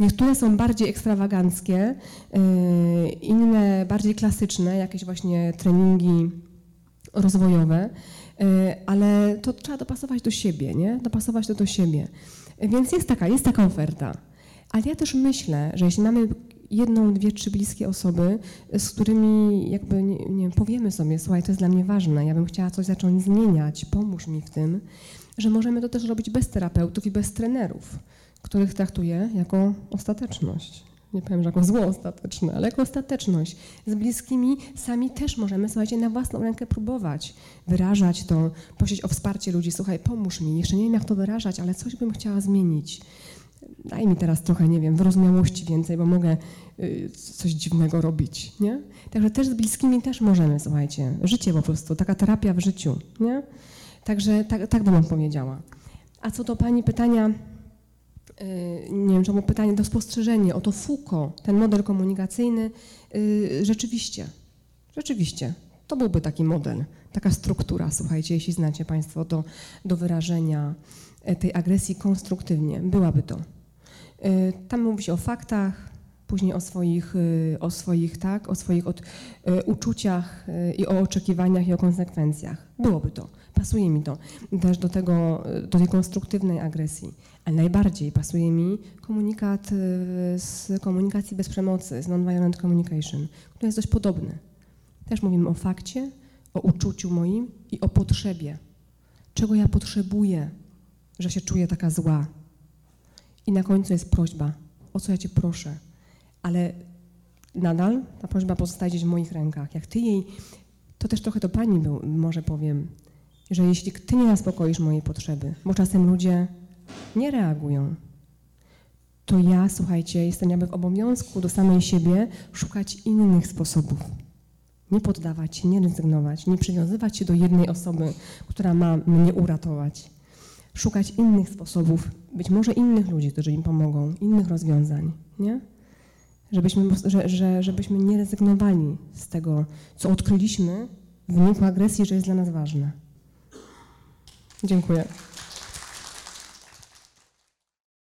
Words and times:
Niektóre 0.00 0.34
są 0.34 0.56
bardziej 0.56 0.88
ekstrawaganckie, 0.88 1.94
y, 1.94 3.08
inne 3.08 3.86
bardziej 3.86 4.14
klasyczne, 4.14 4.76
jakieś 4.76 5.04
właśnie 5.04 5.52
treningi 5.58 6.30
rozwojowe. 7.12 7.90
E, 8.40 8.76
ale 8.86 9.38
to 9.42 9.52
trzeba 9.52 9.78
dopasować 9.78 10.22
do 10.22 10.30
siebie, 10.30 10.74
nie? 10.74 10.98
Dopasować 11.02 11.46
to 11.46 11.54
do 11.54 11.66
siebie. 11.66 12.08
Więc 12.62 12.92
jest 12.92 13.08
taka, 13.08 13.28
jest 13.28 13.44
taka 13.44 13.66
oferta. 13.66 14.12
Ale 14.70 14.82
ja 14.86 14.94
też 14.94 15.14
myślę, 15.14 15.72
że 15.74 15.84
jeśli 15.84 16.02
mamy 16.02 16.28
jedną, 16.70 17.14
dwie, 17.14 17.32
trzy 17.32 17.50
bliskie 17.50 17.88
osoby, 17.88 18.38
z 18.78 18.90
którymi 18.90 19.70
jakby, 19.70 20.02
nie, 20.02 20.16
nie 20.16 20.50
powiemy 20.50 20.90
sobie, 20.90 21.18
słuchaj, 21.18 21.42
to 21.42 21.48
jest 21.48 21.58
dla 21.58 21.68
mnie 21.68 21.84
ważne, 21.84 22.26
ja 22.26 22.34
bym 22.34 22.44
chciała 22.44 22.70
coś 22.70 22.86
zacząć 22.86 23.22
zmieniać, 23.22 23.84
pomóż 23.84 24.26
mi 24.26 24.40
w 24.40 24.50
tym, 24.50 24.80
że 25.38 25.50
możemy 25.50 25.80
to 25.80 25.88
też 25.88 26.04
robić 26.04 26.30
bez 26.30 26.48
terapeutów 26.48 27.06
i 27.06 27.10
bez 27.10 27.32
trenerów, 27.32 27.98
których 28.42 28.74
traktuję 28.74 29.30
jako 29.34 29.74
ostateczność 29.90 30.84
nie 31.14 31.22
powiem, 31.22 31.42
że 31.42 31.48
jako 31.48 31.64
zło 31.64 31.86
ostateczne, 31.86 32.54
ale 32.54 32.68
jako 32.68 32.82
ostateczność. 32.82 33.56
Z 33.86 33.94
bliskimi 33.94 34.56
sami 34.76 35.10
też 35.10 35.36
możemy, 35.36 35.68
słuchajcie, 35.68 35.96
na 35.96 36.10
własną 36.10 36.40
rękę 36.42 36.66
próbować 36.66 37.34
wyrażać 37.66 38.24
to, 38.24 38.50
prosić 38.78 39.04
o 39.04 39.08
wsparcie 39.08 39.52
ludzi. 39.52 39.72
Słuchaj, 39.72 39.98
pomóż 39.98 40.40
mi, 40.40 40.58
jeszcze 40.58 40.76
nie 40.76 40.84
wiem, 40.84 40.92
jak 40.92 41.04
to 41.04 41.14
wyrażać, 41.14 41.60
ale 41.60 41.74
coś 41.74 41.96
bym 41.96 42.12
chciała 42.12 42.40
zmienić. 42.40 43.00
Daj 43.84 44.06
mi 44.06 44.16
teraz 44.16 44.42
trochę, 44.42 44.68
nie 44.68 44.80
wiem, 44.80 44.96
wyrozumiałości 44.96 45.64
więcej, 45.64 45.96
bo 45.96 46.06
mogę 46.06 46.36
y, 46.80 47.10
coś 47.10 47.50
dziwnego 47.50 48.00
robić, 48.00 48.52
nie? 48.60 48.82
Także 49.10 49.30
też 49.30 49.48
z 49.48 49.54
bliskimi 49.54 50.02
też 50.02 50.20
możemy, 50.20 50.60
słuchajcie. 50.60 51.12
Życie 51.22 51.52
po 51.52 51.62
prostu, 51.62 51.96
taka 51.96 52.14
terapia 52.14 52.54
w 52.54 52.60
życiu, 52.60 52.98
nie? 53.20 53.42
Także 54.04 54.44
tak, 54.44 54.68
tak 54.68 54.82
bym 54.82 54.94
odpowiedziała. 54.94 55.62
A 56.20 56.30
co 56.30 56.44
do 56.44 56.56
Pani 56.56 56.82
pytania, 56.82 57.30
Y, 58.42 58.92
nie 58.92 59.14
wiem, 59.14 59.24
czemu 59.24 59.42
pytanie, 59.42 59.76
to 59.76 59.84
spostrzeżenie, 59.84 60.54
oto 60.54 60.72
Foucault, 60.72 61.42
ten 61.42 61.58
model 61.58 61.82
komunikacyjny, 61.82 62.70
y, 63.14 63.64
rzeczywiście, 63.64 64.26
rzeczywiście, 64.96 65.54
to 65.86 65.96
byłby 65.96 66.20
taki 66.20 66.44
model, 66.44 66.84
taka 67.12 67.30
struktura, 67.30 67.90
słuchajcie, 67.90 68.34
jeśli 68.34 68.52
znacie 68.52 68.84
Państwo 68.84 69.24
do, 69.24 69.44
do 69.84 69.96
wyrażenia 69.96 70.74
tej 71.38 71.54
agresji 71.54 71.94
konstruktywnie, 71.94 72.80
byłaby 72.80 73.22
to. 73.22 73.36
Y, 74.26 74.52
tam 74.68 74.82
mówi 74.82 75.02
się 75.02 75.12
o 75.12 75.16
faktach, 75.16 75.90
później 76.26 76.52
o 76.52 76.60
swoich, 76.60 77.14
o 77.60 77.70
swoich, 77.70 78.18
tak, 78.18 78.48
o 78.48 78.54
swoich 78.54 78.86
od, 78.86 79.02
uczuciach 79.66 80.46
i 80.78 80.86
o 80.86 81.00
oczekiwaniach 81.00 81.68
i 81.68 81.72
o 81.72 81.76
konsekwencjach. 81.76 82.66
Byłoby 82.78 83.10
to. 83.10 83.28
Pasuje 83.54 83.90
mi 83.90 84.02
to 84.02 84.18
też 84.60 84.78
do 84.78 84.88
tego, 84.88 85.44
do 85.68 85.78
tej 85.78 85.88
konstruktywnej 85.88 86.60
agresji. 86.60 87.14
Ale 87.44 87.56
najbardziej 87.56 88.12
pasuje 88.12 88.50
mi 88.50 88.78
komunikat 89.00 89.72
y, 89.72 89.74
z 90.38 90.72
komunikacji 90.80 91.36
bez 91.36 91.48
przemocy, 91.48 92.02
z 92.02 92.08
non-violent 92.08 92.56
communication, 92.56 93.28
który 93.54 93.68
jest 93.68 93.78
dość 93.78 93.88
podobny. 93.88 94.38
Też 95.08 95.22
mówimy 95.22 95.48
o 95.48 95.54
fakcie, 95.54 96.10
o 96.54 96.60
uczuciu 96.60 97.10
moim 97.10 97.50
i 97.70 97.80
o 97.80 97.88
potrzebie. 97.88 98.58
Czego 99.34 99.54
ja 99.54 99.68
potrzebuję, 99.68 100.50
że 101.18 101.30
się 101.30 101.40
czuję 101.40 101.66
taka 101.66 101.90
zła. 101.90 102.26
I 103.46 103.52
na 103.52 103.62
końcu 103.62 103.92
jest 103.92 104.10
prośba, 104.10 104.52
o 104.92 105.00
co 105.00 105.12
ja 105.12 105.18
Cię 105.18 105.28
proszę. 105.28 105.78
Ale 106.42 106.72
nadal 107.54 108.02
ta 108.20 108.28
prośba 108.28 108.56
pozostaje 108.56 108.90
gdzieś 108.90 109.04
w 109.04 109.06
moich 109.06 109.32
rękach. 109.32 109.74
Jak 109.74 109.86
Ty 109.86 109.98
jej, 109.98 110.26
to 110.98 111.08
też 111.08 111.22
trochę 111.22 111.40
do 111.40 111.48
Pani 111.48 111.78
był, 111.78 112.00
może 112.06 112.42
powiem, 112.42 112.88
że 113.50 113.62
jeśli 113.62 113.92
Ty 113.92 114.16
nie 114.16 114.26
zaspokoisz 114.26 114.78
mojej 114.78 115.02
potrzeby, 115.02 115.54
bo 115.64 115.74
czasem 115.74 116.06
ludzie 116.06 116.46
nie 117.16 117.30
reagują, 117.30 117.94
to 119.26 119.38
ja, 119.38 119.68
słuchajcie, 119.68 120.26
jestem 120.26 120.50
jakby 120.50 120.66
w 120.66 120.74
obowiązku 120.74 121.40
do 121.40 121.48
samej 121.48 121.82
siebie 121.82 122.28
szukać 122.52 122.94
innych 122.94 123.46
sposobów. 123.46 123.98
Nie 124.90 125.00
poddawać 125.00 125.56
się, 125.56 125.68
nie 125.68 125.80
rezygnować, 125.80 126.46
nie 126.46 126.58
przywiązywać 126.58 127.16
się 127.16 127.24
do 127.24 127.34
jednej 127.34 127.68
osoby, 127.68 128.12
która 128.48 128.74
ma 128.74 128.96
mnie 128.96 129.34
uratować. 129.34 130.10
Szukać 130.74 131.10
innych 131.10 131.48
sposobów, 131.48 132.10
być 132.34 132.50
może 132.50 132.72
innych 132.72 133.08
ludzi, 133.08 133.32
którzy 133.32 133.52
im 133.52 133.62
pomogą, 133.62 134.14
innych 134.20 134.48
rozwiązań, 134.48 135.12
nie? 135.38 135.60
Żebyśmy, 136.52 136.84
że, 137.04 137.28
że, 137.28 137.62
żebyśmy 137.62 137.98
nie 137.98 138.16
rezygnowali 138.16 138.96
z 139.12 139.28
tego, 139.28 139.64
co 139.96 140.10
odkryliśmy 140.10 140.88
w 141.28 141.34
wyniku 141.34 141.64
agresji, 141.64 142.06
że 142.06 142.14
jest 142.14 142.26
dla 142.26 142.34
nas 142.34 142.50
ważne. 142.50 142.92
Dziękuję. 144.64 145.04